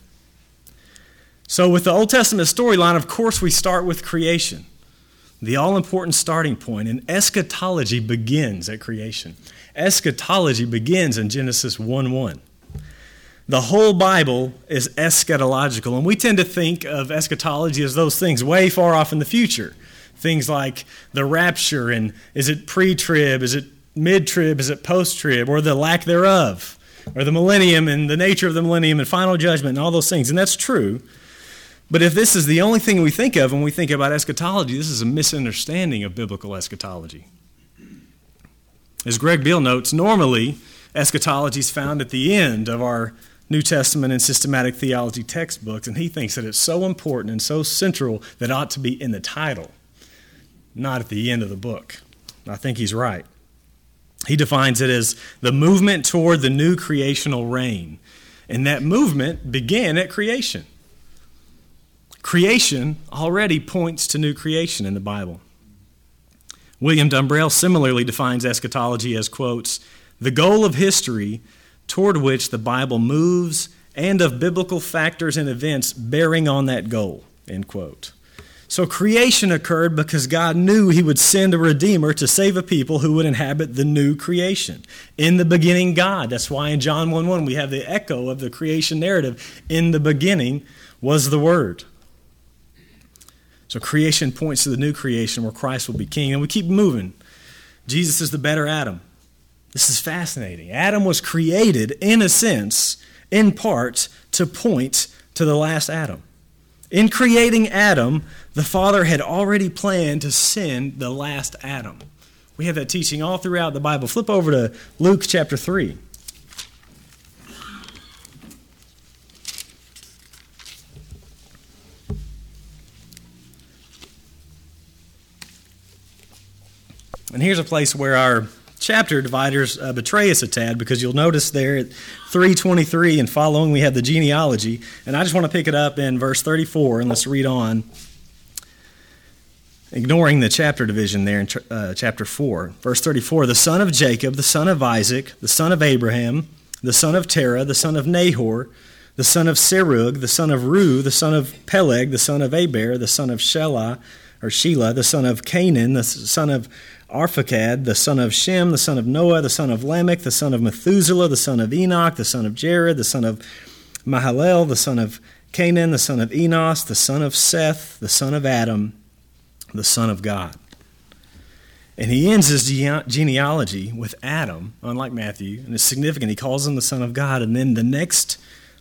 So, 1.47 1.67
with 1.67 1.83
the 1.85 1.91
Old 1.91 2.09
Testament 2.09 2.47
storyline, 2.47 2.95
of 2.95 3.07
course, 3.07 3.41
we 3.41 3.49
start 3.49 3.83
with 3.83 4.05
creation, 4.05 4.65
the 5.41 5.55
all 5.55 5.75
important 5.75 6.15
starting 6.15 6.55
point, 6.55 6.87
and 6.87 7.09
eschatology 7.09 7.99
begins 7.99 8.69
at 8.69 8.79
creation. 8.79 9.35
Eschatology 9.79 10.65
begins 10.65 11.17
in 11.17 11.29
Genesis 11.29 11.79
1 11.79 12.11
1. 12.11 12.41
The 13.47 13.61
whole 13.61 13.93
Bible 13.93 14.53
is 14.67 14.89
eschatological, 14.89 15.95
and 15.95 16.05
we 16.05 16.15
tend 16.15 16.37
to 16.37 16.43
think 16.43 16.83
of 16.83 17.09
eschatology 17.09 17.81
as 17.81 17.95
those 17.95 18.19
things 18.19 18.43
way 18.43 18.69
far 18.69 18.93
off 18.93 19.11
in 19.11 19.19
the 19.19 19.25
future. 19.25 19.73
Things 20.15 20.49
like 20.49 20.85
the 21.13 21.25
rapture, 21.25 21.89
and 21.89 22.13
is 22.35 22.49
it 22.49 22.67
pre 22.67 22.93
trib, 22.93 23.41
is 23.41 23.55
it 23.55 23.65
mid 23.95 24.27
trib, 24.27 24.59
is 24.59 24.69
it 24.69 24.83
post 24.83 25.17
trib, 25.17 25.47
or 25.49 25.61
the 25.61 25.73
lack 25.73 26.03
thereof 26.03 26.77
or 27.15 27.23
the 27.23 27.31
millennium 27.31 27.87
and 27.87 28.09
the 28.09 28.17
nature 28.17 28.47
of 28.47 28.53
the 28.53 28.61
millennium 28.61 28.99
and 28.99 29.07
final 29.07 29.37
judgment 29.37 29.77
and 29.77 29.83
all 29.83 29.91
those 29.91 30.09
things. 30.09 30.29
And 30.29 30.37
that's 30.37 30.55
true. 30.55 31.01
But 31.89 32.01
if 32.01 32.13
this 32.13 32.35
is 32.35 32.45
the 32.45 32.61
only 32.61 32.79
thing 32.79 33.01
we 33.01 33.11
think 33.11 33.35
of 33.35 33.51
when 33.51 33.63
we 33.63 33.71
think 33.71 33.89
about 33.89 34.11
eschatology, 34.11 34.77
this 34.77 34.89
is 34.89 35.01
a 35.01 35.05
misunderstanding 35.05 36.03
of 36.03 36.13
biblical 36.13 36.55
eschatology. 36.55 37.25
As 39.05 39.17
Greg 39.17 39.43
Beale 39.43 39.61
notes, 39.61 39.93
normally 39.93 40.57
eschatology 40.93 41.61
is 41.61 41.69
found 41.69 42.01
at 42.01 42.09
the 42.09 42.33
end 42.33 42.67
of 42.67 42.81
our 42.81 43.13
New 43.49 43.61
Testament 43.61 44.13
and 44.13 44.21
systematic 44.21 44.75
theology 44.75 45.23
textbooks, 45.23 45.87
and 45.87 45.97
he 45.97 46.07
thinks 46.07 46.35
that 46.35 46.45
it's 46.45 46.57
so 46.57 46.85
important 46.85 47.31
and 47.31 47.41
so 47.41 47.63
central 47.63 48.21
that 48.37 48.49
it 48.49 48.51
ought 48.51 48.69
to 48.71 48.79
be 48.79 49.01
in 49.01 49.11
the 49.11 49.19
title, 49.19 49.71
not 50.75 51.01
at 51.01 51.09
the 51.09 51.31
end 51.31 51.41
of 51.41 51.49
the 51.49 51.55
book. 51.55 52.01
I 52.47 52.57
think 52.57 52.77
he's 52.77 52.93
right. 52.93 53.25
He 54.27 54.35
defines 54.35 54.81
it 54.81 54.89
as 54.89 55.15
the 55.41 55.51
movement 55.51 56.05
toward 56.05 56.41
the 56.41 56.49
new 56.49 56.75
creational 56.75 57.45
reign. 57.45 57.99
And 58.49 58.65
that 58.67 58.83
movement 58.83 59.51
began 59.51 59.97
at 59.97 60.09
creation. 60.09 60.65
Creation 62.21 62.97
already 63.11 63.59
points 63.59 64.07
to 64.07 64.17
new 64.17 64.33
creation 64.33 64.85
in 64.85 64.93
the 64.93 64.99
Bible. 64.99 65.41
William 66.79 67.09
Dumbrell 67.09 67.51
similarly 67.51 68.03
defines 68.03 68.45
eschatology 68.45 69.15
as, 69.15 69.27
quotes, 69.27 69.79
the 70.19 70.31
goal 70.31 70.63
of 70.63 70.75
history 70.75 71.41
toward 71.87 72.17
which 72.17 72.49
the 72.49 72.57
Bible 72.57 72.99
moves 72.99 73.69
and 73.95 74.21
of 74.21 74.39
biblical 74.39 74.79
factors 74.79 75.35
and 75.35 75.49
events 75.49 75.91
bearing 75.91 76.47
on 76.47 76.67
that 76.67 76.89
goal, 76.89 77.23
end 77.47 77.67
quote. 77.67 78.13
So 78.69 78.85
creation 78.85 79.51
occurred 79.51 79.95
because 79.95 80.27
God 80.27 80.55
knew 80.55 80.89
He 80.89 81.01
would 81.01 81.17
send 81.17 81.55
a 81.55 81.57
Redeemer 81.57 82.13
to 82.13 82.27
save 82.27 82.55
a 82.55 82.61
people 82.61 82.99
who 82.99 83.13
would 83.13 83.25
inhabit 83.25 83.75
the 83.75 83.83
new 83.83 84.15
creation. 84.15 84.85
In 85.17 85.37
the 85.37 85.45
beginning, 85.45 85.95
God. 85.95 86.29
That's 86.29 86.51
why 86.51 86.69
in 86.69 86.79
John 86.79 87.09
1 87.09 87.27
1 87.27 87.45
we 87.45 87.55
have 87.55 87.71
the 87.71 87.89
echo 87.89 88.29
of 88.29 88.39
the 88.39 88.51
creation 88.51 88.99
narrative. 88.99 89.63
In 89.69 89.89
the 89.89 89.99
beginning 89.99 90.63
was 91.01 91.31
the 91.31 91.39
Word. 91.39 91.83
So 93.69 93.79
creation 93.79 94.31
points 94.31 94.63
to 94.63 94.69
the 94.69 94.77
new 94.77 94.91
creation 94.91 95.43
where 95.43 95.51
Christ 95.51 95.87
will 95.87 95.97
be 95.97 96.05
king. 96.05 96.33
And 96.33 96.41
we 96.41 96.47
keep 96.47 96.65
moving. 96.65 97.13
Jesus 97.87 98.19
is 98.19 98.31
the 98.31 98.37
better 98.37 98.67
Adam. 98.67 98.99
This 99.71 99.89
is 99.89 99.99
fascinating. 99.99 100.71
Adam 100.71 101.05
was 101.05 101.21
created, 101.21 101.91
in 102.01 102.21
a 102.21 102.29
sense, 102.29 102.97
in 103.29 103.51
part, 103.51 104.09
to 104.31 104.47
point 104.47 105.07
to 105.35 105.45
the 105.45 105.55
last 105.55 105.89
Adam. 105.89 106.23
In 106.89 107.09
creating 107.09 107.67
Adam, 107.67 108.23
the 108.55 108.63
Father 108.63 109.03
had 109.03 109.21
already 109.21 109.69
planned 109.69 110.23
to 110.23 110.31
send 110.31 110.99
the 110.99 111.11
last 111.11 111.55
Adam. 111.61 111.99
We 112.57 112.65
have 112.65 112.75
that 112.75 112.89
teaching 112.89 113.21
all 113.21 113.37
throughout 113.37 113.73
the 113.73 113.79
Bible. 113.79 114.07
Flip 114.07 114.29
over 114.29 114.51
to 114.51 114.73
Luke 114.97 115.21
chapter 115.27 115.55
3. 115.55 115.95
And 127.31 127.43
here's 127.43 127.59
a 127.59 127.63
place 127.63 127.93
where 127.93 128.15
our 128.15 128.47
chapter 128.79 129.21
dividers 129.21 129.77
uh, 129.77 129.93
betray 129.93 130.31
us 130.31 130.41
a 130.41 130.47
tad 130.47 130.79
because 130.79 131.01
you'll 131.01 131.13
notice 131.13 131.51
there 131.51 131.77
at 131.77 131.93
323 132.29 133.19
and 133.19 133.29
following 133.29 133.71
we 133.71 133.81
have 133.81 133.93
the 133.93 134.01
genealogy. 134.01 134.81
And 135.05 135.15
I 135.15 135.21
just 135.21 135.35
want 135.35 135.45
to 135.45 135.51
pick 135.51 135.67
it 135.67 135.75
up 135.75 135.99
in 135.99 136.17
verse 136.17 136.41
34 136.41 137.01
and 137.01 137.09
let's 137.09 137.27
read 137.27 137.45
on. 137.45 137.83
Ignoring 139.91 140.39
the 140.39 140.49
chapter 140.49 140.85
division 140.85 141.25
there 141.25 141.39
in 141.41 141.47
uh, 141.69 141.93
chapter 141.93 142.25
4. 142.25 142.69
Verse 142.81 143.01
34 143.01 143.45
The 143.45 143.55
son 143.55 143.81
of 143.81 143.91
Jacob, 143.91 144.35
the 144.35 144.43
son 144.43 144.67
of 144.67 144.81
Isaac, 144.81 145.33
the 145.39 145.47
son 145.47 145.71
of 145.71 145.83
Abraham, 145.83 146.47
the 146.81 146.93
son 146.93 147.15
of 147.15 147.27
Terah, 147.27 147.65
the 147.65 147.75
son 147.75 147.95
of 147.95 148.07
Nahor, 148.07 148.69
the 149.15 149.23
son 149.23 149.47
of 149.47 149.57
Serug, 149.57 150.21
the 150.21 150.27
son 150.27 150.49
of 150.49 150.65
Ru, 150.65 151.01
the 151.01 151.11
son 151.11 151.33
of 151.33 151.55
Peleg, 151.65 152.11
the 152.11 152.17
son 152.17 152.41
of 152.41 152.53
Aber, 152.53 152.97
the 152.97 153.07
son 153.07 153.29
of 153.29 153.39
Shelah, 153.39 153.99
or 154.41 154.49
Shelah, 154.49 154.95
the 154.95 155.03
son 155.03 155.25
of 155.25 155.41
Cainan, 155.41 155.93
the 155.93 156.03
son 156.03 156.49
of 156.49 156.69
Arphaxad, 157.11 157.85
the 157.85 157.95
son 157.95 158.19
of 158.19 158.33
Shem, 158.33 158.71
the 158.71 158.77
son 158.77 158.97
of 158.97 159.07
Noah, 159.07 159.41
the 159.41 159.49
son 159.49 159.71
of 159.71 159.83
Lamech, 159.83 160.19
the 160.19 160.31
son 160.31 160.53
of 160.53 160.61
Methuselah, 160.61 161.27
the 161.27 161.37
son 161.37 161.59
of 161.59 161.73
Enoch, 161.73 162.15
the 162.15 162.25
son 162.25 162.45
of 162.45 162.53
Jared, 162.53 162.97
the 162.97 163.03
son 163.03 163.23
of 163.23 163.41
Mahalalel, 164.05 164.67
the 164.67 164.75
son 164.75 164.99
of 164.99 165.19
Cainan, 165.51 165.91
the 165.91 165.97
son 165.97 166.19
of 166.19 166.33
Enos, 166.33 166.83
the 166.83 166.95
son 166.95 167.21
of 167.21 167.35
Seth, 167.35 167.99
the 167.99 168.09
son 168.09 168.33
of 168.33 168.45
Adam, 168.45 168.93
the 169.73 169.83
son 169.83 170.09
of 170.09 170.21
God. 170.21 170.55
And 171.97 172.11
he 172.11 172.31
ends 172.31 172.47
his 172.47 172.65
genealogy 172.65 173.91
with 173.91 174.15
Adam, 174.23 174.73
unlike 174.81 175.11
Matthew, 175.11 175.59
and 175.65 175.73
it's 175.73 175.83
significant. 175.83 176.29
He 176.29 176.35
calls 176.35 176.65
him 176.65 176.75
the 176.75 176.81
Son 176.81 177.01
of 177.01 177.11
God, 177.11 177.41
and 177.41 177.53
then 177.53 177.73
the 177.73 177.83
next 177.83 178.37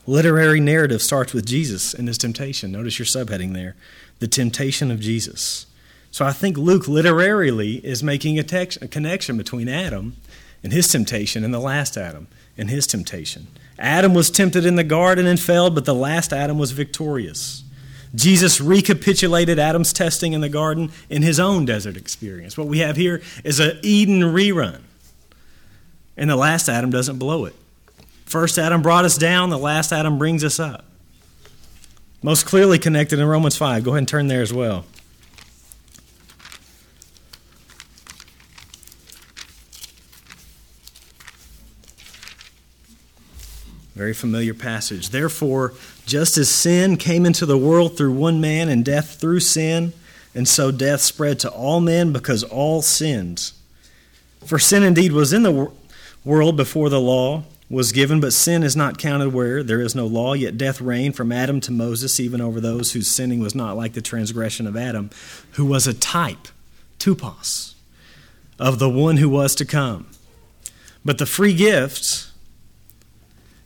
literary 0.07 0.61
narrative 0.61 1.03
starts 1.03 1.35
with 1.35 1.45
Jesus 1.45 1.95
and 1.95 2.07
his 2.07 2.17
temptation. 2.17 2.71
Notice 2.71 2.99
your 2.99 3.07
subheading 3.07 3.55
there 3.55 3.75
the 4.21 4.29
temptation 4.29 4.93
of 4.93 5.01
Jesus. 5.01 5.67
So 6.11 6.25
I 6.25 6.33
think 6.33 6.57
Luke 6.57 6.89
literarily 6.89 7.77
is 7.85 8.03
making 8.03 8.39
a, 8.39 8.43
text, 8.43 8.81
a 8.83 8.89
connection 8.89 9.37
between 9.37 9.69
Adam 9.69 10.17
and 10.63 10.73
his 10.73 10.89
temptation 10.89 11.45
and 11.45 11.53
the 11.53 11.61
last 11.61 11.97
Adam 11.97 12.29
and 12.57 12.71
his 12.71 12.87
temptation. 12.87 13.47
Adam 13.79 14.15
was 14.15 14.31
tempted 14.31 14.67
in 14.67 14.77
the 14.77 14.85
garden 14.85 15.27
and 15.27 15.39
failed, 15.39 15.75
but 15.75 15.85
the 15.85 15.95
last 15.95 16.33
Adam 16.33 16.59
was 16.59 16.73
victorious. 16.73 17.63
Jesus 18.15 18.61
recapitulated 18.61 19.59
Adam's 19.59 19.93
testing 19.93 20.33
in 20.33 20.41
the 20.41 20.49
garden 20.49 20.91
in 21.11 21.23
his 21.23 21.39
own 21.39 21.65
desert 21.65 21.97
experience. 21.97 22.57
What 22.57 22.67
we 22.67 22.79
have 22.79 22.97
here 22.97 23.23
is 23.45 23.61
an 23.61 23.79
Eden 23.83 24.21
rerun. 24.21 24.81
And 26.17 26.29
the 26.29 26.37
last 26.37 26.69
Adam 26.69 26.91
doesn't 26.91 27.19
blow 27.19 27.45
it. 27.45 27.55
First 28.25 28.59
Adam 28.59 28.83
brought 28.83 29.05
us 29.05 29.17
down, 29.17 29.51
the 29.51 29.59
last 29.59 29.93
Adam 29.93 30.19
brings 30.19 30.43
us 30.43 30.59
up. 30.59 30.85
Most 32.23 32.47
clearly 32.47 32.79
connected 32.79 33.19
in 33.19 33.27
Romans 33.27 33.57
5. 33.57 33.85
Go 33.85 33.93
ahead 33.93 33.99
and 33.99 34.09
turn 34.09 34.27
there 34.27 34.43
as 34.43 34.53
well. 34.53 34.85
Very 43.99 44.15
familiar 44.15 44.55
passage. 44.55 45.11
Therefore, 45.11 45.75
just 46.07 46.39
as 46.39 46.49
sin 46.49 46.99
came 46.99 47.27
into 47.27 47.45
the 47.45 47.59
world 47.59 47.97
through 47.97 48.13
one 48.13 48.41
man 48.41 48.69
and 48.69 48.85
death 48.85 49.21
through 49.21 49.41
sin, 49.41 49.93
and 50.37 50.47
so 50.47 50.71
death 50.71 51.01
spread 51.01 51.41
to 51.41 51.51
all 51.51 51.81
men 51.81 52.13
because 52.13 52.45
all 52.45 52.81
sinned. 52.81 53.51
For 54.47 54.57
sin 54.57 54.85
indeed 54.85 55.11
was 55.11 55.33
in 55.33 55.43
the 55.43 55.73
world 56.25 56.57
before 56.57 56.89
the 56.89 57.01
law 57.01 57.43
was 57.69 57.91
given, 57.91 58.21
but 58.21 58.33
sin 58.33 58.63
is 58.63 58.77
not 58.77 58.99
counted 58.99 59.33
where 59.33 59.65
there 59.65 59.81
is 59.81 59.97
no 59.97 60.07
law, 60.07 60.35
yet 60.35 60.57
death 60.57 60.81
reigned 60.81 61.17
from 61.17 61.33
Adam 61.33 61.61
to 61.63 61.73
Moses, 61.73 62.21
even 62.21 62.41
over 62.41 62.61
those 62.61 62.93
whose 62.93 63.09
sinning 63.09 63.41
was 63.41 63.57
not 63.57 63.77
like 63.77 63.95
the 63.95 64.01
transgression 64.01 64.69
of 64.69 64.77
Adam, 64.77 65.11
who 65.55 65.67
was 65.67 65.89
a 65.89 65.93
type, 65.93 66.47
tupos, 67.01 67.75
of 68.61 68.79
the 68.79 68.89
one 68.89 69.17
who 69.17 69.29
was 69.29 69.57
to 69.57 69.65
come. 69.65 70.07
But 71.05 71.19
the 71.19 71.27
free 71.27 71.53
gift 71.53 72.28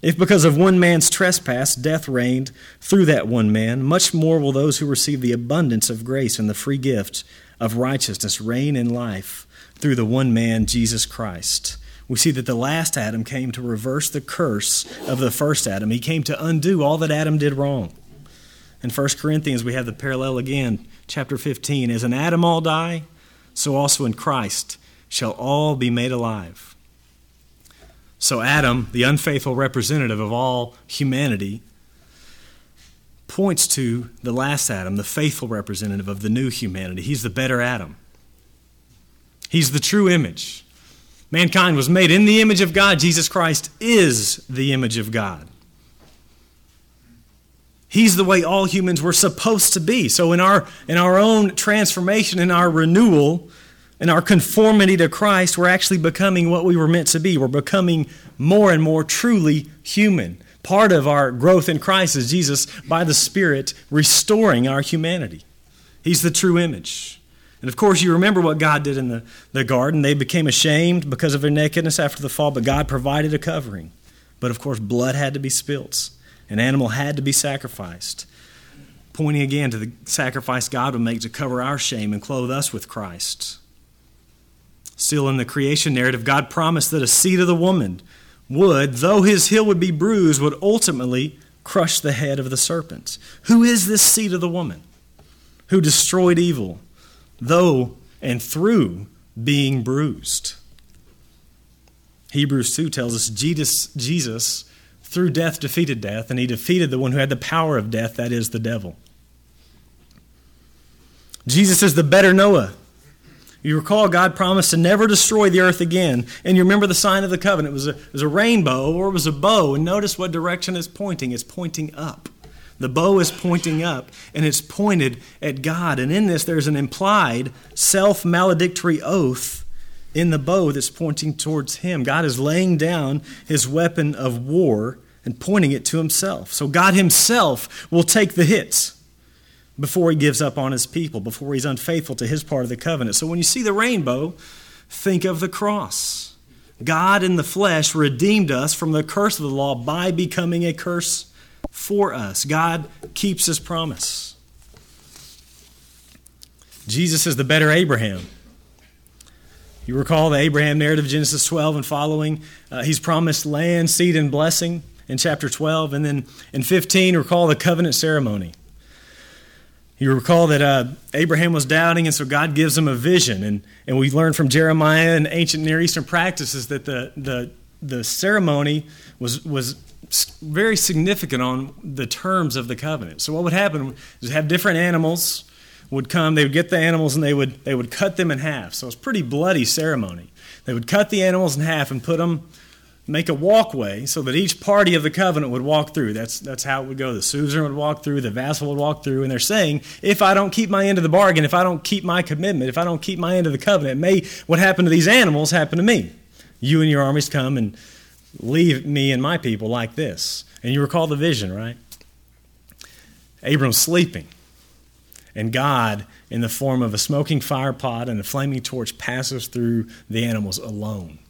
if 0.00 0.16
because 0.16 0.44
of 0.44 0.56
one 0.56 0.78
man's 0.78 1.10
trespass 1.10 1.74
death 1.74 2.08
reigned 2.08 2.52
through 2.80 3.04
that 3.06 3.26
one 3.26 3.50
man, 3.50 3.82
much 3.82 4.14
more 4.14 4.38
will 4.38 4.52
those 4.52 4.78
who 4.78 4.86
receive 4.86 5.20
the 5.20 5.32
abundance 5.32 5.90
of 5.90 6.04
grace 6.04 6.38
and 6.38 6.48
the 6.48 6.54
free 6.54 6.78
gift 6.78 7.24
of 7.58 7.76
righteousness 7.76 8.40
reign 8.40 8.76
in 8.76 8.88
life 8.88 9.46
through 9.74 9.96
the 9.96 10.04
one 10.04 10.32
man, 10.32 10.66
Jesus 10.66 11.04
Christ. 11.04 11.76
We 12.06 12.16
see 12.16 12.30
that 12.30 12.46
the 12.46 12.54
last 12.54 12.96
Adam 12.96 13.24
came 13.24 13.52
to 13.52 13.62
reverse 13.62 14.08
the 14.08 14.20
curse 14.20 14.86
of 15.06 15.18
the 15.18 15.30
first 15.30 15.66
Adam. 15.66 15.90
He 15.90 15.98
came 15.98 16.22
to 16.24 16.44
undo 16.44 16.82
all 16.82 16.96
that 16.98 17.10
Adam 17.10 17.36
did 17.36 17.54
wrong. 17.54 17.92
In 18.82 18.90
1 18.90 19.08
Corinthians, 19.18 19.64
we 19.64 19.74
have 19.74 19.86
the 19.86 19.92
parallel 19.92 20.38
again, 20.38 20.86
chapter 21.06 21.36
15. 21.36 21.90
As 21.90 22.04
in 22.04 22.14
Adam 22.14 22.44
all 22.44 22.60
die, 22.60 23.02
so 23.52 23.74
also 23.74 24.04
in 24.04 24.14
Christ 24.14 24.78
shall 25.08 25.32
all 25.32 25.74
be 25.74 25.90
made 25.90 26.12
alive. 26.12 26.67
So, 28.18 28.40
Adam, 28.40 28.88
the 28.92 29.04
unfaithful 29.04 29.54
representative 29.54 30.18
of 30.18 30.32
all 30.32 30.74
humanity, 30.86 31.62
points 33.28 33.68
to 33.68 34.10
the 34.22 34.32
last 34.32 34.70
Adam, 34.70 34.96
the 34.96 35.04
faithful 35.04 35.46
representative 35.46 36.08
of 36.08 36.22
the 36.22 36.28
new 36.28 36.50
humanity. 36.50 37.02
He's 37.02 37.22
the 37.22 37.30
better 37.30 37.60
Adam. 37.60 37.96
He's 39.48 39.70
the 39.70 39.78
true 39.78 40.08
image. 40.08 40.64
Mankind 41.30 41.76
was 41.76 41.88
made 41.88 42.10
in 42.10 42.24
the 42.24 42.40
image 42.40 42.60
of 42.60 42.72
God. 42.72 42.98
Jesus 42.98 43.28
Christ 43.28 43.70
is 43.80 44.44
the 44.48 44.72
image 44.72 44.96
of 44.96 45.12
God. 45.12 45.46
He's 47.86 48.16
the 48.16 48.24
way 48.24 48.42
all 48.42 48.64
humans 48.64 49.00
were 49.00 49.12
supposed 49.12 49.72
to 49.74 49.80
be. 49.80 50.08
So, 50.08 50.32
in 50.32 50.40
our, 50.40 50.66
in 50.88 50.96
our 50.96 51.18
own 51.18 51.54
transformation, 51.54 52.38
in 52.38 52.50
our 52.50 52.68
renewal, 52.68 53.48
in 54.00 54.08
our 54.08 54.22
conformity 54.22 54.96
to 54.96 55.08
Christ, 55.08 55.58
we're 55.58 55.68
actually 55.68 55.98
becoming 55.98 56.50
what 56.50 56.64
we 56.64 56.76
were 56.76 56.88
meant 56.88 57.08
to 57.08 57.20
be. 57.20 57.36
We're 57.36 57.48
becoming 57.48 58.06
more 58.36 58.72
and 58.72 58.82
more 58.82 59.02
truly 59.02 59.66
human. 59.82 60.40
Part 60.62 60.92
of 60.92 61.08
our 61.08 61.32
growth 61.32 61.68
in 61.68 61.78
Christ 61.78 62.14
is 62.14 62.30
Jesus, 62.30 62.66
by 62.82 63.04
the 63.04 63.14
Spirit, 63.14 63.74
restoring 63.90 64.68
our 64.68 64.82
humanity. 64.82 65.44
He's 66.02 66.22
the 66.22 66.30
true 66.30 66.58
image. 66.58 67.20
And 67.60 67.68
of 67.68 67.76
course, 67.76 68.02
you 68.02 68.12
remember 68.12 68.40
what 68.40 68.58
God 68.58 68.84
did 68.84 68.96
in 68.96 69.08
the, 69.08 69.24
the 69.52 69.64
garden. 69.64 70.02
They 70.02 70.14
became 70.14 70.46
ashamed 70.46 71.10
because 71.10 71.34
of 71.34 71.40
their 71.40 71.50
nakedness 71.50 71.98
after 71.98 72.22
the 72.22 72.28
fall, 72.28 72.52
but 72.52 72.64
God 72.64 72.86
provided 72.86 73.34
a 73.34 73.38
covering. 73.38 73.90
But 74.38 74.52
of 74.52 74.60
course, 74.60 74.78
blood 74.78 75.16
had 75.16 75.34
to 75.34 75.40
be 75.40 75.50
spilt, 75.50 76.10
an 76.48 76.60
animal 76.60 76.88
had 76.88 77.16
to 77.16 77.22
be 77.22 77.32
sacrificed, 77.32 78.26
pointing 79.12 79.42
again 79.42 79.72
to 79.72 79.78
the 79.78 79.90
sacrifice 80.04 80.68
God 80.68 80.92
would 80.92 81.02
make 81.02 81.20
to 81.22 81.28
cover 81.28 81.60
our 81.60 81.78
shame 81.78 82.12
and 82.12 82.22
clothe 82.22 82.50
us 82.50 82.72
with 82.72 82.88
Christ. 82.88 83.58
Still 84.98 85.28
in 85.28 85.36
the 85.36 85.44
creation 85.44 85.94
narrative, 85.94 86.24
God 86.24 86.50
promised 86.50 86.90
that 86.90 87.02
a 87.02 87.06
seed 87.06 87.38
of 87.38 87.46
the 87.46 87.54
woman 87.54 88.02
would, 88.50 88.94
though 88.94 89.22
his 89.22 89.46
heel 89.46 89.64
would 89.64 89.78
be 89.78 89.92
bruised, 89.92 90.42
would 90.42 90.58
ultimately 90.60 91.38
crush 91.62 92.00
the 92.00 92.10
head 92.10 92.40
of 92.40 92.50
the 92.50 92.56
serpent. 92.56 93.16
Who 93.42 93.62
is 93.62 93.86
this 93.86 94.02
seed 94.02 94.32
of 94.32 94.40
the 94.40 94.48
woman 94.48 94.82
who 95.68 95.80
destroyed 95.80 96.36
evil, 96.36 96.80
though 97.40 97.96
and 98.20 98.42
through 98.42 99.06
being 99.40 99.84
bruised? 99.84 100.54
Hebrews 102.32 102.74
2 102.74 102.90
tells 102.90 103.14
us 103.14 103.28
Jesus, 103.28 103.86
Jesus 103.94 104.64
through 105.04 105.30
death 105.30 105.60
defeated 105.60 106.00
death, 106.00 106.28
and 106.28 106.40
he 106.40 106.46
defeated 106.46 106.90
the 106.90 106.98
one 106.98 107.12
who 107.12 107.18
had 107.18 107.30
the 107.30 107.36
power 107.36 107.78
of 107.78 107.90
death, 107.90 108.16
that 108.16 108.32
is, 108.32 108.50
the 108.50 108.58
devil. 108.58 108.96
Jesus 111.46 111.84
is 111.84 111.94
the 111.94 112.02
better 112.02 112.32
Noah 112.32 112.74
you 113.62 113.76
recall 113.76 114.08
God 114.08 114.36
promised 114.36 114.70
to 114.70 114.76
never 114.76 115.06
destroy 115.06 115.50
the 115.50 115.60
earth 115.60 115.80
again. 115.80 116.26
And 116.44 116.56
you 116.56 116.62
remember 116.62 116.86
the 116.86 116.94
sign 116.94 117.24
of 117.24 117.30
the 117.30 117.38
covenant. 117.38 117.72
It 117.72 117.74
was 117.74 117.86
a, 117.88 117.90
it 117.90 118.12
was 118.12 118.22
a 118.22 118.28
rainbow 118.28 118.92
or 118.92 119.08
it 119.08 119.12
was 119.12 119.26
a 119.26 119.32
bow. 119.32 119.74
And 119.74 119.84
notice 119.84 120.18
what 120.18 120.30
direction 120.30 120.76
it's 120.76 120.86
pointing. 120.86 121.32
It's 121.32 121.42
pointing 121.42 121.94
up. 121.94 122.28
The 122.78 122.88
bow 122.88 123.18
is 123.18 123.32
pointing 123.32 123.82
up 123.82 124.10
and 124.32 124.44
it's 124.44 124.60
pointed 124.60 125.20
at 125.42 125.62
God. 125.62 125.98
And 125.98 126.12
in 126.12 126.26
this, 126.26 126.44
there's 126.44 126.68
an 126.68 126.76
implied 126.76 127.52
self 127.74 128.24
maledictory 128.24 129.02
oath 129.02 129.64
in 130.14 130.30
the 130.30 130.38
bow 130.38 130.70
that's 130.70 130.90
pointing 130.90 131.34
towards 131.34 131.76
Him. 131.76 132.04
God 132.04 132.24
is 132.24 132.38
laying 132.38 132.76
down 132.76 133.22
His 133.46 133.66
weapon 133.66 134.14
of 134.14 134.46
war 134.46 134.98
and 135.24 135.40
pointing 135.40 135.72
it 135.72 135.84
to 135.86 135.98
Himself. 135.98 136.52
So 136.52 136.68
God 136.68 136.94
Himself 136.94 137.90
will 137.90 138.04
take 138.04 138.34
the 138.34 138.44
hits 138.44 138.97
before 139.78 140.10
he 140.10 140.16
gives 140.16 140.42
up 140.42 140.58
on 140.58 140.72
his 140.72 140.86
people, 140.86 141.20
before 141.20 141.54
he's 141.54 141.64
unfaithful 141.64 142.16
to 142.16 142.26
his 142.26 142.42
part 142.42 142.64
of 142.64 142.68
the 142.68 142.76
covenant. 142.76 143.16
So 143.16 143.26
when 143.26 143.38
you 143.38 143.44
see 143.44 143.62
the 143.62 143.72
rainbow, 143.72 144.34
think 144.88 145.24
of 145.24 145.40
the 145.40 145.48
cross. 145.48 146.36
God 146.82 147.22
in 147.22 147.36
the 147.36 147.44
flesh 147.44 147.94
redeemed 147.94 148.50
us 148.50 148.74
from 148.74 148.92
the 148.92 149.02
curse 149.02 149.38
of 149.38 149.44
the 149.44 149.54
law 149.54 149.74
by 149.74 150.10
becoming 150.10 150.64
a 150.64 150.72
curse 150.72 151.32
for 151.70 152.14
us. 152.14 152.44
God 152.44 152.88
keeps 153.14 153.46
his 153.46 153.58
promise. 153.58 154.36
Jesus 156.86 157.26
is 157.26 157.36
the 157.36 157.44
better 157.44 157.70
Abraham. 157.70 158.22
You 159.86 159.96
recall 159.96 160.30
the 160.30 160.38
Abraham 160.38 160.78
narrative, 160.78 161.06
Genesis 161.06 161.44
12 161.46 161.76
and 161.76 161.86
following. 161.86 162.42
Uh, 162.70 162.82
he's 162.82 163.00
promised 163.00 163.46
land, 163.46 163.90
seed, 163.90 164.16
and 164.16 164.30
blessing 164.30 164.82
in 165.08 165.18
chapter 165.18 165.48
12. 165.48 165.94
And 165.94 166.04
then 166.04 166.26
in 166.52 166.62
15, 166.62 167.16
recall 167.16 167.46
the 167.46 167.56
covenant 167.56 167.94
ceremony. 167.94 168.52
You 169.98 170.14
recall 170.14 170.46
that 170.48 170.62
uh, 170.62 170.84
Abraham 171.12 171.52
was 171.52 171.64
doubting, 171.64 172.06
and 172.06 172.14
so 172.14 172.24
God 172.24 172.54
gives 172.54 172.78
him 172.78 172.86
a 172.86 172.94
vision. 172.94 173.42
And, 173.42 173.62
and 173.86 173.98
we 173.98 174.10
learn 174.10 174.32
from 174.32 174.48
Jeremiah 174.48 175.16
and 175.16 175.26
ancient 175.30 175.64
Near 175.64 175.80
Eastern 175.80 176.04
practices 176.04 176.68
that 176.68 176.84
the, 176.84 177.12
the, 177.16 177.50
the 177.82 178.04
ceremony 178.04 178.86
was, 179.18 179.44
was 179.44 179.74
very 180.40 180.76
significant 180.76 181.42
on 181.42 181.74
the 181.82 182.06
terms 182.06 182.54
of 182.54 182.68
the 182.68 182.76
covenant. 182.76 183.20
So, 183.20 183.32
what 183.32 183.42
would 183.42 183.52
happen 183.52 183.96
is 184.20 184.30
have 184.30 184.46
different 184.46 184.78
animals 184.78 185.44
would 185.90 186.08
come, 186.08 186.34
they 186.34 186.44
would 186.44 186.52
get 186.52 186.68
the 186.68 186.78
animals 186.78 187.14
and 187.14 187.24
they 187.24 187.34
would, 187.34 187.64
they 187.64 187.74
would 187.74 187.90
cut 187.90 188.16
them 188.16 188.30
in 188.30 188.38
half. 188.38 188.74
So, 188.74 188.86
it's 188.86 188.96
pretty 188.96 189.22
bloody 189.22 189.64
ceremony. 189.64 190.30
They 190.64 190.74
would 190.74 190.86
cut 190.86 191.10
the 191.10 191.24
animals 191.24 191.56
in 191.56 191.62
half 191.64 191.90
and 191.90 192.02
put 192.02 192.18
them 192.18 192.48
make 193.08 193.30
a 193.30 193.34
walkway 193.34 194.04
so 194.04 194.20
that 194.20 194.36
each 194.36 194.60
party 194.60 194.94
of 194.94 195.02
the 195.02 195.10
covenant 195.10 195.50
would 195.50 195.62
walk 195.62 195.94
through. 195.94 196.12
That's, 196.12 196.38
that's 196.38 196.62
how 196.62 196.82
it 196.82 196.88
would 196.88 196.98
go. 196.98 197.14
The 197.14 197.22
suzerain 197.22 197.64
would 197.64 197.76
walk 197.76 198.04
through, 198.04 198.20
the 198.20 198.30
vassal 198.30 198.68
would 198.68 198.78
walk 198.78 199.02
through, 199.02 199.22
and 199.22 199.32
they're 199.32 199.38
saying, 199.38 199.80
if 200.02 200.20
I 200.20 200.34
don't 200.34 200.50
keep 200.50 200.68
my 200.68 200.86
end 200.86 200.98
of 200.98 201.02
the 201.02 201.08
bargain, 201.08 201.44
if 201.44 201.54
I 201.54 201.64
don't 201.64 201.82
keep 201.82 202.04
my 202.04 202.20
commitment, 202.20 202.68
if 202.68 202.76
I 202.76 202.84
don't 202.84 203.00
keep 203.00 203.18
my 203.18 203.36
end 203.36 203.46
of 203.46 203.52
the 203.52 203.58
covenant, 203.58 203.98
may 203.98 204.24
what 204.46 204.58
happened 204.58 204.86
to 204.86 204.90
these 204.90 205.08
animals 205.08 205.50
happen 205.50 205.78
to 205.78 205.82
me. 205.82 206.12
You 206.60 206.82
and 206.82 206.90
your 206.90 207.02
armies 207.02 207.30
come 207.30 207.56
and 207.56 207.76
leave 208.38 208.84
me 208.84 209.10
and 209.10 209.22
my 209.22 209.38
people 209.38 209.68
like 209.68 209.94
this. 209.94 210.44
And 210.62 210.74
you 210.74 210.82
recall 210.82 211.06
the 211.06 211.16
vision, 211.16 211.54
right? 211.54 211.76
Abram's 213.42 213.78
sleeping, 213.78 214.28
and 215.34 215.52
God, 215.52 216.04
in 216.28 216.40
the 216.42 216.48
form 216.48 216.82
of 216.82 216.92
a 216.92 216.98
smoking 216.98 217.40
fire 217.40 217.72
pot 217.72 218.08
and 218.08 218.20
a 218.20 218.24
flaming 218.24 218.60
torch, 218.60 218.98
passes 218.98 219.46
through 219.46 219.86
the 220.10 220.24
animals 220.24 220.58
alone. 220.58 221.20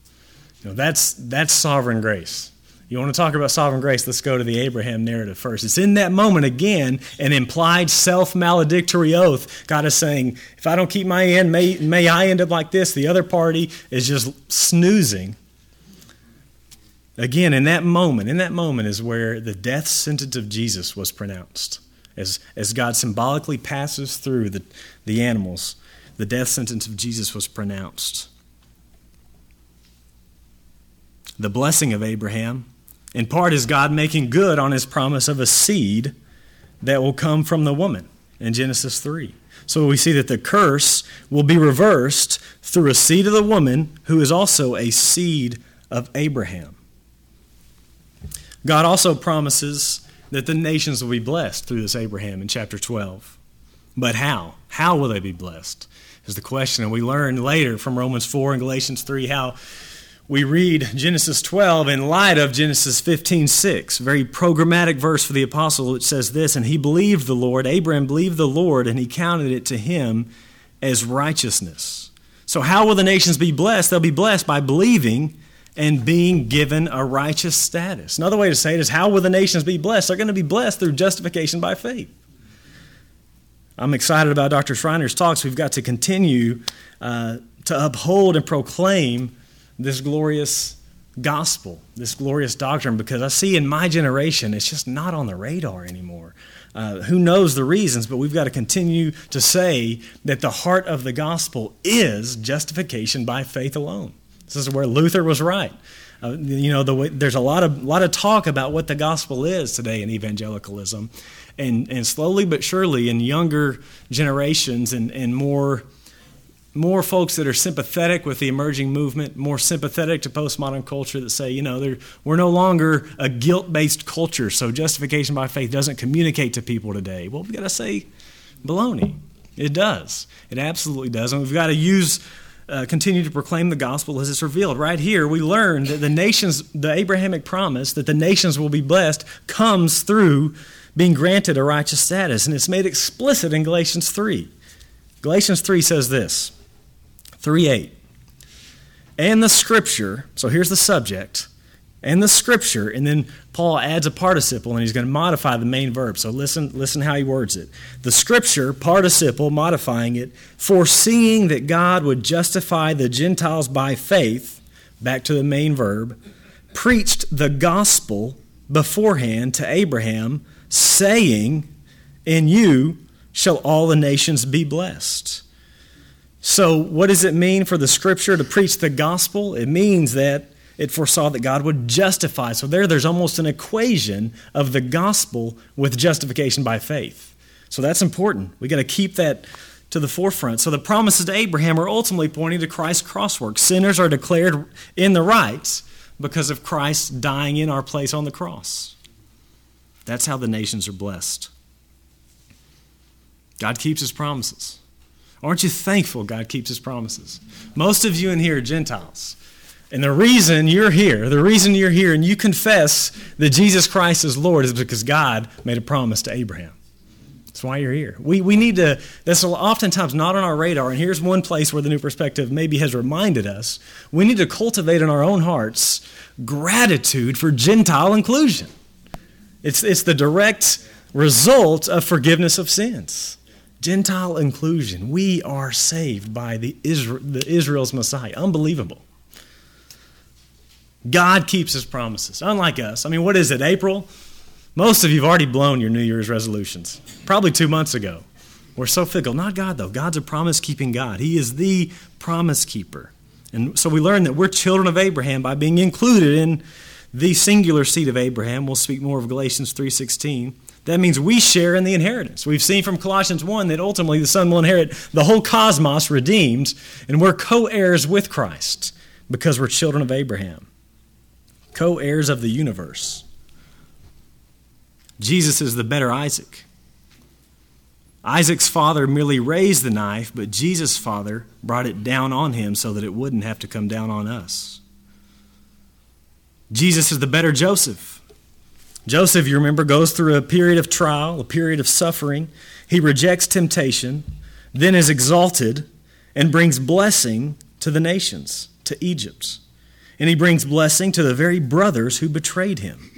You 0.62 0.70
know, 0.70 0.74
that's, 0.74 1.14
that's 1.14 1.52
sovereign 1.52 2.00
grace. 2.00 2.52
You 2.88 2.98
want 2.98 3.14
to 3.14 3.16
talk 3.16 3.34
about 3.34 3.50
sovereign 3.50 3.82
grace? 3.82 4.06
Let's 4.06 4.22
go 4.22 4.38
to 4.38 4.44
the 4.44 4.60
Abraham 4.60 5.04
narrative 5.04 5.36
first. 5.36 5.62
It's 5.62 5.76
in 5.76 5.94
that 5.94 6.10
moment, 6.10 6.46
again, 6.46 7.00
an 7.18 7.32
implied 7.32 7.90
self 7.90 8.34
maledictory 8.34 9.14
oath. 9.14 9.66
God 9.66 9.84
is 9.84 9.94
saying, 9.94 10.38
if 10.56 10.66
I 10.66 10.74
don't 10.74 10.88
keep 10.88 11.06
my 11.06 11.26
end, 11.26 11.52
may, 11.52 11.76
may 11.76 12.08
I 12.08 12.28
end 12.28 12.40
up 12.40 12.48
like 12.48 12.70
this. 12.70 12.94
The 12.94 13.06
other 13.06 13.22
party 13.22 13.70
is 13.90 14.08
just 14.08 14.50
snoozing. 14.50 15.36
Again, 17.18 17.52
in 17.52 17.64
that 17.64 17.84
moment, 17.84 18.30
in 18.30 18.38
that 18.38 18.52
moment 18.52 18.88
is 18.88 19.02
where 19.02 19.38
the 19.38 19.54
death 19.54 19.86
sentence 19.86 20.34
of 20.36 20.48
Jesus 20.48 20.96
was 20.96 21.12
pronounced. 21.12 21.80
As, 22.16 22.40
as 22.56 22.72
God 22.72 22.96
symbolically 22.96 23.58
passes 23.58 24.16
through 24.16 24.50
the, 24.50 24.62
the 25.04 25.22
animals, 25.22 25.76
the 26.16 26.26
death 26.26 26.48
sentence 26.48 26.86
of 26.86 26.96
Jesus 26.96 27.34
was 27.34 27.46
pronounced. 27.46 28.28
The 31.38 31.50
blessing 31.50 31.92
of 31.92 32.02
Abraham. 32.02 32.64
In 33.14 33.26
part, 33.26 33.52
is 33.52 33.66
God 33.66 33.92
making 33.92 34.30
good 34.30 34.58
on 34.58 34.72
his 34.72 34.84
promise 34.84 35.28
of 35.28 35.40
a 35.40 35.46
seed 35.46 36.14
that 36.82 37.02
will 37.02 37.12
come 37.12 37.44
from 37.44 37.64
the 37.64 37.74
woman 37.74 38.08
in 38.38 38.52
Genesis 38.52 39.00
3. 39.00 39.34
So 39.66 39.86
we 39.86 39.96
see 39.96 40.12
that 40.12 40.28
the 40.28 40.38
curse 40.38 41.02
will 41.30 41.42
be 41.42 41.58
reversed 41.58 42.40
through 42.62 42.90
a 42.90 42.94
seed 42.94 43.26
of 43.26 43.32
the 43.32 43.42
woman 43.42 43.98
who 44.04 44.20
is 44.20 44.32
also 44.32 44.76
a 44.76 44.90
seed 44.90 45.58
of 45.90 46.10
Abraham. 46.14 46.76
God 48.64 48.84
also 48.84 49.14
promises 49.14 50.06
that 50.30 50.46
the 50.46 50.54
nations 50.54 51.02
will 51.02 51.10
be 51.10 51.18
blessed 51.18 51.66
through 51.66 51.82
this 51.82 51.96
Abraham 51.96 52.42
in 52.42 52.48
chapter 52.48 52.78
12. 52.78 53.38
But 53.96 54.14
how? 54.14 54.54
How 54.68 54.96
will 54.96 55.08
they 55.08 55.20
be 55.20 55.32
blessed? 55.32 55.88
Is 56.26 56.34
the 56.34 56.42
question. 56.42 56.84
And 56.84 56.92
we 56.92 57.00
learn 57.00 57.42
later 57.42 57.78
from 57.78 57.98
Romans 57.98 58.26
4 58.26 58.52
and 58.52 58.60
Galatians 58.60 59.02
3 59.02 59.28
how 59.28 59.54
we 60.28 60.44
read 60.44 60.90
Genesis 60.94 61.40
12 61.40 61.88
in 61.88 62.06
light 62.06 62.36
of 62.36 62.52
Genesis 62.52 63.00
15 63.00 63.48
6. 63.48 63.98
Very 63.98 64.26
programmatic 64.26 64.96
verse 64.96 65.24
for 65.24 65.32
the 65.32 65.42
apostle. 65.42 65.94
It 65.94 66.02
says 66.02 66.32
this 66.32 66.54
And 66.54 66.66
he 66.66 66.76
believed 66.76 67.26
the 67.26 67.34
Lord, 67.34 67.66
Abraham 67.66 68.06
believed 68.06 68.36
the 68.36 68.46
Lord, 68.46 68.86
and 68.86 68.98
he 68.98 69.06
counted 69.06 69.50
it 69.50 69.64
to 69.66 69.78
him 69.78 70.30
as 70.82 71.04
righteousness. 71.04 72.10
So, 72.44 72.60
how 72.60 72.86
will 72.86 72.94
the 72.94 73.02
nations 73.02 73.38
be 73.38 73.52
blessed? 73.52 73.90
They'll 73.90 74.00
be 74.00 74.10
blessed 74.10 74.46
by 74.46 74.60
believing 74.60 75.38
and 75.76 76.04
being 76.04 76.48
given 76.48 76.88
a 76.88 77.04
righteous 77.04 77.56
status. 77.56 78.18
Another 78.18 78.36
way 78.36 78.50
to 78.50 78.54
say 78.54 78.74
it 78.74 78.80
is 78.80 78.90
how 78.90 79.08
will 79.08 79.22
the 79.22 79.30
nations 79.30 79.64
be 79.64 79.78
blessed? 79.78 80.08
They're 80.08 80.16
going 80.16 80.26
to 80.26 80.34
be 80.34 80.42
blessed 80.42 80.78
through 80.78 80.92
justification 80.92 81.60
by 81.60 81.74
faith. 81.74 82.12
I'm 83.78 83.94
excited 83.94 84.30
about 84.30 84.50
Dr. 84.50 84.74
Schreiner's 84.74 85.14
talks. 85.14 85.44
We've 85.44 85.54
got 85.54 85.72
to 85.72 85.82
continue 85.82 86.62
uh, 87.00 87.38
to 87.66 87.84
uphold 87.84 88.34
and 88.34 88.44
proclaim 88.44 89.36
this 89.78 90.00
glorious 90.00 90.76
gospel, 91.20 91.80
this 91.96 92.14
glorious 92.14 92.54
doctrine, 92.54 92.96
because 92.96 93.22
I 93.22 93.28
see 93.28 93.56
in 93.56 93.66
my 93.66 93.88
generation 93.88 94.54
it's 94.54 94.68
just 94.68 94.86
not 94.86 95.14
on 95.14 95.26
the 95.26 95.36
radar 95.36 95.84
anymore. 95.84 96.34
Uh, 96.74 97.00
who 97.02 97.18
knows 97.18 97.54
the 97.54 97.64
reasons, 97.64 98.06
but 98.06 98.18
we've 98.18 98.34
got 98.34 98.44
to 98.44 98.50
continue 98.50 99.10
to 99.30 99.40
say 99.40 100.00
that 100.24 100.40
the 100.40 100.50
heart 100.50 100.86
of 100.86 101.02
the 101.02 101.12
gospel 101.12 101.74
is 101.82 102.36
justification 102.36 103.24
by 103.24 103.42
faith 103.42 103.74
alone. 103.74 104.12
This 104.44 104.56
is 104.56 104.70
where 104.70 104.86
Luther 104.86 105.24
was 105.24 105.42
right. 105.42 105.72
Uh, 106.22 106.36
you 106.38 106.72
know, 106.72 106.82
the 106.82 106.94
way, 106.94 107.08
there's 107.08 107.34
a 107.34 107.40
lot 107.40 107.62
of 107.62 107.84
lot 107.84 108.02
of 108.02 108.10
talk 108.10 108.46
about 108.46 108.72
what 108.72 108.86
the 108.88 108.94
gospel 108.94 109.44
is 109.44 109.72
today 109.72 110.02
in 110.02 110.10
evangelicalism, 110.10 111.10
and 111.58 111.90
and 111.90 112.06
slowly 112.06 112.44
but 112.44 112.64
surely 112.64 113.08
in 113.08 113.20
younger 113.20 113.80
generations 114.10 114.92
and 114.92 115.12
and 115.12 115.36
more 115.36 115.84
more 116.74 117.02
folks 117.02 117.36
that 117.36 117.46
are 117.46 117.54
sympathetic 117.54 118.26
with 118.26 118.38
the 118.38 118.48
emerging 118.48 118.92
movement, 118.92 119.36
more 119.36 119.58
sympathetic 119.58 120.22
to 120.22 120.30
postmodern 120.30 120.84
culture 120.84 121.18
that 121.20 121.30
say, 121.30 121.50
you 121.50 121.62
know, 121.62 121.96
we're 122.24 122.36
no 122.36 122.50
longer 122.50 123.08
a 123.18 123.28
guilt 123.28 123.72
based 123.72 124.06
culture, 124.06 124.50
so 124.50 124.70
justification 124.70 125.34
by 125.34 125.48
faith 125.48 125.70
doesn't 125.70 125.96
communicate 125.96 126.52
to 126.54 126.62
people 126.62 126.92
today. 126.92 127.28
Well, 127.28 127.42
we've 127.42 127.52
got 127.52 127.62
to 127.62 127.70
say 127.70 128.06
baloney. 128.64 129.16
It 129.56 129.72
does. 129.72 130.26
It 130.50 130.58
absolutely 130.58 131.08
does. 131.08 131.32
And 131.32 131.42
we've 131.42 131.52
got 131.52 131.66
to 131.66 131.74
use, 131.74 132.20
uh, 132.68 132.86
continue 132.88 133.24
to 133.24 133.30
proclaim 133.30 133.70
the 133.70 133.76
gospel 133.76 134.20
as 134.20 134.30
it's 134.30 134.42
revealed. 134.42 134.78
Right 134.78 135.00
here, 135.00 135.26
we 135.26 135.40
learn 135.40 135.84
that 135.84 135.96
the 135.96 136.08
nations, 136.08 136.70
the 136.72 136.92
Abrahamic 136.92 137.44
promise 137.44 137.92
that 137.94 138.06
the 138.06 138.14
nations 138.14 138.58
will 138.58 138.68
be 138.68 138.82
blessed 138.82 139.24
comes 139.48 140.02
through 140.02 140.54
being 140.96 141.14
granted 141.14 141.56
a 141.56 141.62
righteous 141.64 142.00
status. 142.00 142.46
And 142.46 142.54
it's 142.54 142.68
made 142.68 142.86
explicit 142.86 143.52
in 143.52 143.64
Galatians 143.64 144.10
3. 144.10 144.48
Galatians 145.22 145.60
3 145.60 145.82
says 145.82 146.08
this 146.08 146.52
3 147.38 147.68
8. 147.68 147.94
And 149.18 149.42
the 149.42 149.48
scripture, 149.48 150.26
so 150.36 150.48
here's 150.48 150.68
the 150.68 150.76
subject, 150.76 151.48
and 152.02 152.22
the 152.22 152.28
scripture, 152.28 152.88
and 152.88 153.04
then 153.04 153.26
Paul 153.52 153.80
adds 153.80 154.06
a 154.06 154.12
participle 154.12 154.72
and 154.72 154.82
he's 154.82 154.92
going 154.92 155.06
to 155.06 155.10
modify 155.10 155.56
the 155.56 155.66
main 155.66 155.92
verb. 155.92 156.16
So 156.16 156.30
listen, 156.30 156.70
listen 156.72 157.02
how 157.02 157.16
he 157.16 157.24
words 157.24 157.56
it. 157.56 157.70
The 158.02 158.12
scripture, 158.12 158.72
participle, 158.72 159.50
modifying 159.50 160.14
it, 160.14 160.34
foreseeing 160.56 161.48
that 161.48 161.66
God 161.66 162.04
would 162.04 162.22
justify 162.22 162.94
the 162.94 163.08
Gentiles 163.08 163.66
by 163.66 163.96
faith, 163.96 164.60
back 165.00 165.24
to 165.24 165.34
the 165.34 165.42
main 165.42 165.74
verb, 165.74 166.20
preached 166.72 167.36
the 167.36 167.48
gospel 167.48 168.38
beforehand 168.70 169.54
to 169.54 169.68
Abraham, 169.68 170.44
saying, 170.68 171.66
In 172.24 172.46
you 172.46 172.98
shall 173.32 173.56
all 173.58 173.88
the 173.88 173.96
nations 173.96 174.44
be 174.44 174.62
blessed. 174.62 175.42
So, 176.50 176.78
what 176.78 177.08
does 177.08 177.24
it 177.24 177.34
mean 177.34 177.66
for 177.66 177.76
the 177.76 177.86
scripture 177.86 178.34
to 178.34 178.42
preach 178.42 178.78
the 178.78 178.88
gospel? 178.88 179.54
It 179.54 179.66
means 179.66 180.14
that 180.14 180.46
it 180.78 180.90
foresaw 180.90 181.28
that 181.28 181.42
God 181.42 181.60
would 181.60 181.86
justify. 181.86 182.52
So, 182.52 182.66
there, 182.66 182.86
there's 182.86 183.04
almost 183.04 183.38
an 183.38 183.44
equation 183.44 184.32
of 184.54 184.72
the 184.72 184.80
gospel 184.80 185.58
with 185.76 185.98
justification 185.98 186.64
by 186.64 186.78
faith. 186.78 187.36
So, 187.68 187.82
that's 187.82 188.00
important. 188.00 188.54
we 188.60 188.68
got 188.68 188.76
to 188.76 188.84
keep 188.84 189.16
that 189.16 189.44
to 189.90 190.00
the 190.00 190.08
forefront. 190.08 190.60
So, 190.60 190.70
the 190.70 190.78
promises 190.78 191.26
to 191.26 191.34
Abraham 191.34 191.78
are 191.78 191.86
ultimately 191.86 192.30
pointing 192.30 192.60
to 192.60 192.66
Christ's 192.66 193.06
crosswork. 193.06 193.58
Sinners 193.58 194.00
are 194.00 194.08
declared 194.08 194.64
in 194.96 195.12
the 195.12 195.22
rights 195.22 195.82
because 196.18 196.48
of 196.48 196.64
Christ 196.64 197.20
dying 197.20 197.58
in 197.58 197.68
our 197.68 197.82
place 197.82 198.14
on 198.14 198.24
the 198.24 198.30
cross. 198.30 198.96
That's 200.06 200.24
how 200.24 200.38
the 200.38 200.48
nations 200.48 200.88
are 200.88 200.92
blessed. 200.92 201.50
God 203.58 203.78
keeps 203.78 204.00
his 204.00 204.12
promises. 204.12 204.78
Aren't 205.42 205.62
you 205.62 205.68
thankful 205.68 206.24
God 206.24 206.48
keeps 206.48 206.68
his 206.68 206.80
promises? 206.80 207.40
Most 207.74 208.04
of 208.04 208.16
you 208.16 208.30
in 208.30 208.40
here 208.40 208.58
are 208.58 208.60
Gentiles. 208.60 209.36
And 209.90 210.04
the 210.04 210.12
reason 210.12 210.68
you're 210.68 210.90
here, 210.90 211.28
the 211.30 211.42
reason 211.42 211.74
you're 211.74 211.90
here 211.90 212.12
and 212.12 212.24
you 212.24 212.36
confess 212.36 213.10
that 213.38 213.50
Jesus 213.50 213.86
Christ 213.86 214.24
is 214.24 214.36
Lord 214.36 214.64
is 214.64 214.74
because 214.74 215.02
God 215.02 215.48
made 215.64 215.78
a 215.78 215.80
promise 215.80 216.20
to 216.22 216.32
Abraham. 216.32 216.72
That's 217.46 217.64
why 217.64 217.78
you're 217.78 217.92
here. 217.92 218.16
We, 218.20 218.40
we 218.40 218.56
need 218.56 218.76
to, 218.76 219.00
that's 219.24 219.42
oftentimes 219.42 220.14
not 220.14 220.36
on 220.36 220.44
our 220.44 220.54
radar. 220.56 220.90
And 220.90 220.98
here's 220.98 221.22
one 221.22 221.40
place 221.40 221.72
where 221.72 221.82
the 221.82 221.88
new 221.88 221.98
perspective 221.98 222.52
maybe 222.52 222.78
has 222.78 222.94
reminded 222.94 223.46
us 223.46 223.78
we 224.12 224.26
need 224.26 224.36
to 224.36 224.46
cultivate 224.46 225.00
in 225.00 225.08
our 225.08 225.24
own 225.24 225.40
hearts 225.40 226.06
gratitude 226.44 227.38
for 227.38 227.50
Gentile 227.50 228.12
inclusion. 228.12 228.68
It's, 229.62 229.82
it's 229.82 230.02
the 230.02 230.14
direct 230.14 230.86
result 231.14 231.88
of 231.88 232.04
forgiveness 232.04 232.58
of 232.58 232.68
sins. 232.68 233.37
Gentile 233.80 234.36
inclusion. 234.36 235.10
We 235.10 235.42
are 235.42 235.72
saved 235.72 236.34
by 236.34 236.56
the, 236.56 236.76
the 236.82 237.44
Israel's 237.46 237.92
Messiah. 237.92 238.34
Unbelievable. 238.36 239.02
God 241.08 241.46
keeps 241.46 241.72
his 241.72 241.84
promises, 241.84 242.42
unlike 242.42 242.78
us. 242.78 243.06
I 243.06 243.08
mean, 243.08 243.22
what 243.22 243.36
is 243.36 243.50
it, 243.50 243.62
April? 243.62 244.08
Most 244.74 245.04
of 245.04 245.10
you 245.10 245.22
have 245.22 245.28
already 245.28 245.46
blown 245.46 245.80
your 245.80 245.90
New 245.90 246.00
Year's 246.00 246.28
resolutions, 246.28 247.00
probably 247.24 247.50
two 247.50 247.68
months 247.68 247.94
ago. 247.94 248.24
We're 248.76 248.86
so 248.86 249.04
fickle. 249.04 249.34
Not 249.34 249.54
God, 249.54 249.76
though. 249.76 249.88
God's 249.88 250.16
a 250.16 250.22
promise 250.22 250.60
keeping 250.60 250.92
God, 250.92 251.20
He 251.20 251.36
is 251.36 251.56
the 251.56 251.90
promise 252.18 252.64
keeper. 252.64 253.12
And 253.52 253.78
so 253.78 253.88
we 253.88 254.00
learn 254.00 254.24
that 254.24 254.34
we're 254.34 254.48
children 254.48 254.86
of 254.86 254.98
Abraham 254.98 255.40
by 255.40 255.54
being 255.54 255.78
included 255.78 256.34
in 256.34 256.62
the 257.12 257.32
singular 257.32 257.84
seed 257.84 258.08
of 258.08 258.16
Abraham. 258.16 258.66
We'll 258.66 258.76
speak 258.76 259.00
more 259.00 259.18
of 259.18 259.28
Galatians 259.28 259.72
3:16. 259.72 260.52
That 260.88 261.00
means 261.00 261.20
we 261.20 261.38
share 261.38 261.74
in 261.74 261.84
the 261.84 261.92
inheritance. 261.92 262.46
We've 262.46 262.62
seen 262.62 262.82
from 262.82 262.96
Colossians 262.96 263.44
1 263.44 263.68
that 263.68 263.78
ultimately 263.78 264.20
the 264.20 264.26
Son 264.26 264.48
will 264.48 264.58
inherit 264.58 264.92
the 265.12 265.24
whole 265.24 265.42
cosmos 265.42 266.10
redeemed, 266.10 266.72
and 267.06 267.20
we're 267.20 267.34
co-heirs 267.34 268.06
with 268.06 268.30
Christ 268.30 268.94
because 269.30 269.60
we're 269.60 269.66
children 269.66 270.00
of 270.00 270.10
Abraham. 270.10 270.68
Co-heirs 271.74 272.30
of 272.30 272.40
the 272.40 272.48
universe. 272.48 273.24
Jesus 275.20 275.60
is 275.60 275.74
the 275.74 275.84
better 275.84 276.10
Isaac. 276.10 276.64
Isaac's 278.24 278.68
father 278.68 279.06
merely 279.06 279.38
raised 279.38 279.82
the 279.82 279.90
knife, 279.90 280.32
but 280.34 280.50
Jesus' 280.50 280.96
father 280.96 281.44
brought 281.62 281.84
it 281.84 282.02
down 282.02 282.32
on 282.32 282.54
him 282.54 282.74
so 282.74 282.94
that 282.94 283.04
it 283.04 283.12
wouldn't 283.12 283.44
have 283.44 283.58
to 283.58 283.68
come 283.68 283.88
down 283.88 284.08
on 284.08 284.26
us. 284.26 284.80
Jesus 286.72 287.12
is 287.12 287.18
the 287.18 287.26
better 287.26 287.52
Joseph. 287.52 288.17
Joseph, 289.08 289.46
you 289.48 289.56
remember, 289.56 289.84
goes 289.84 290.12
through 290.12 290.36
a 290.36 290.42
period 290.42 290.78
of 290.78 290.90
trial, 290.90 291.40
a 291.40 291.44
period 291.44 291.80
of 291.80 291.88
suffering. 291.88 292.48
He 292.86 293.00
rejects 293.00 293.46
temptation, 293.46 294.24
then 294.72 294.94
is 294.94 295.08
exalted, 295.08 295.88
and 296.34 296.52
brings 296.52 296.78
blessing 296.78 297.56
to 297.80 297.90
the 297.90 298.00
nations, 298.00 298.68
to 298.84 299.02
Egypt. 299.04 299.58
And 300.18 300.28
he 300.28 300.34
brings 300.34 300.64
blessing 300.64 301.12
to 301.12 301.22
the 301.22 301.34
very 301.34 301.58
brothers 301.58 302.18
who 302.18 302.28
betrayed 302.28 302.80
him. 302.80 303.10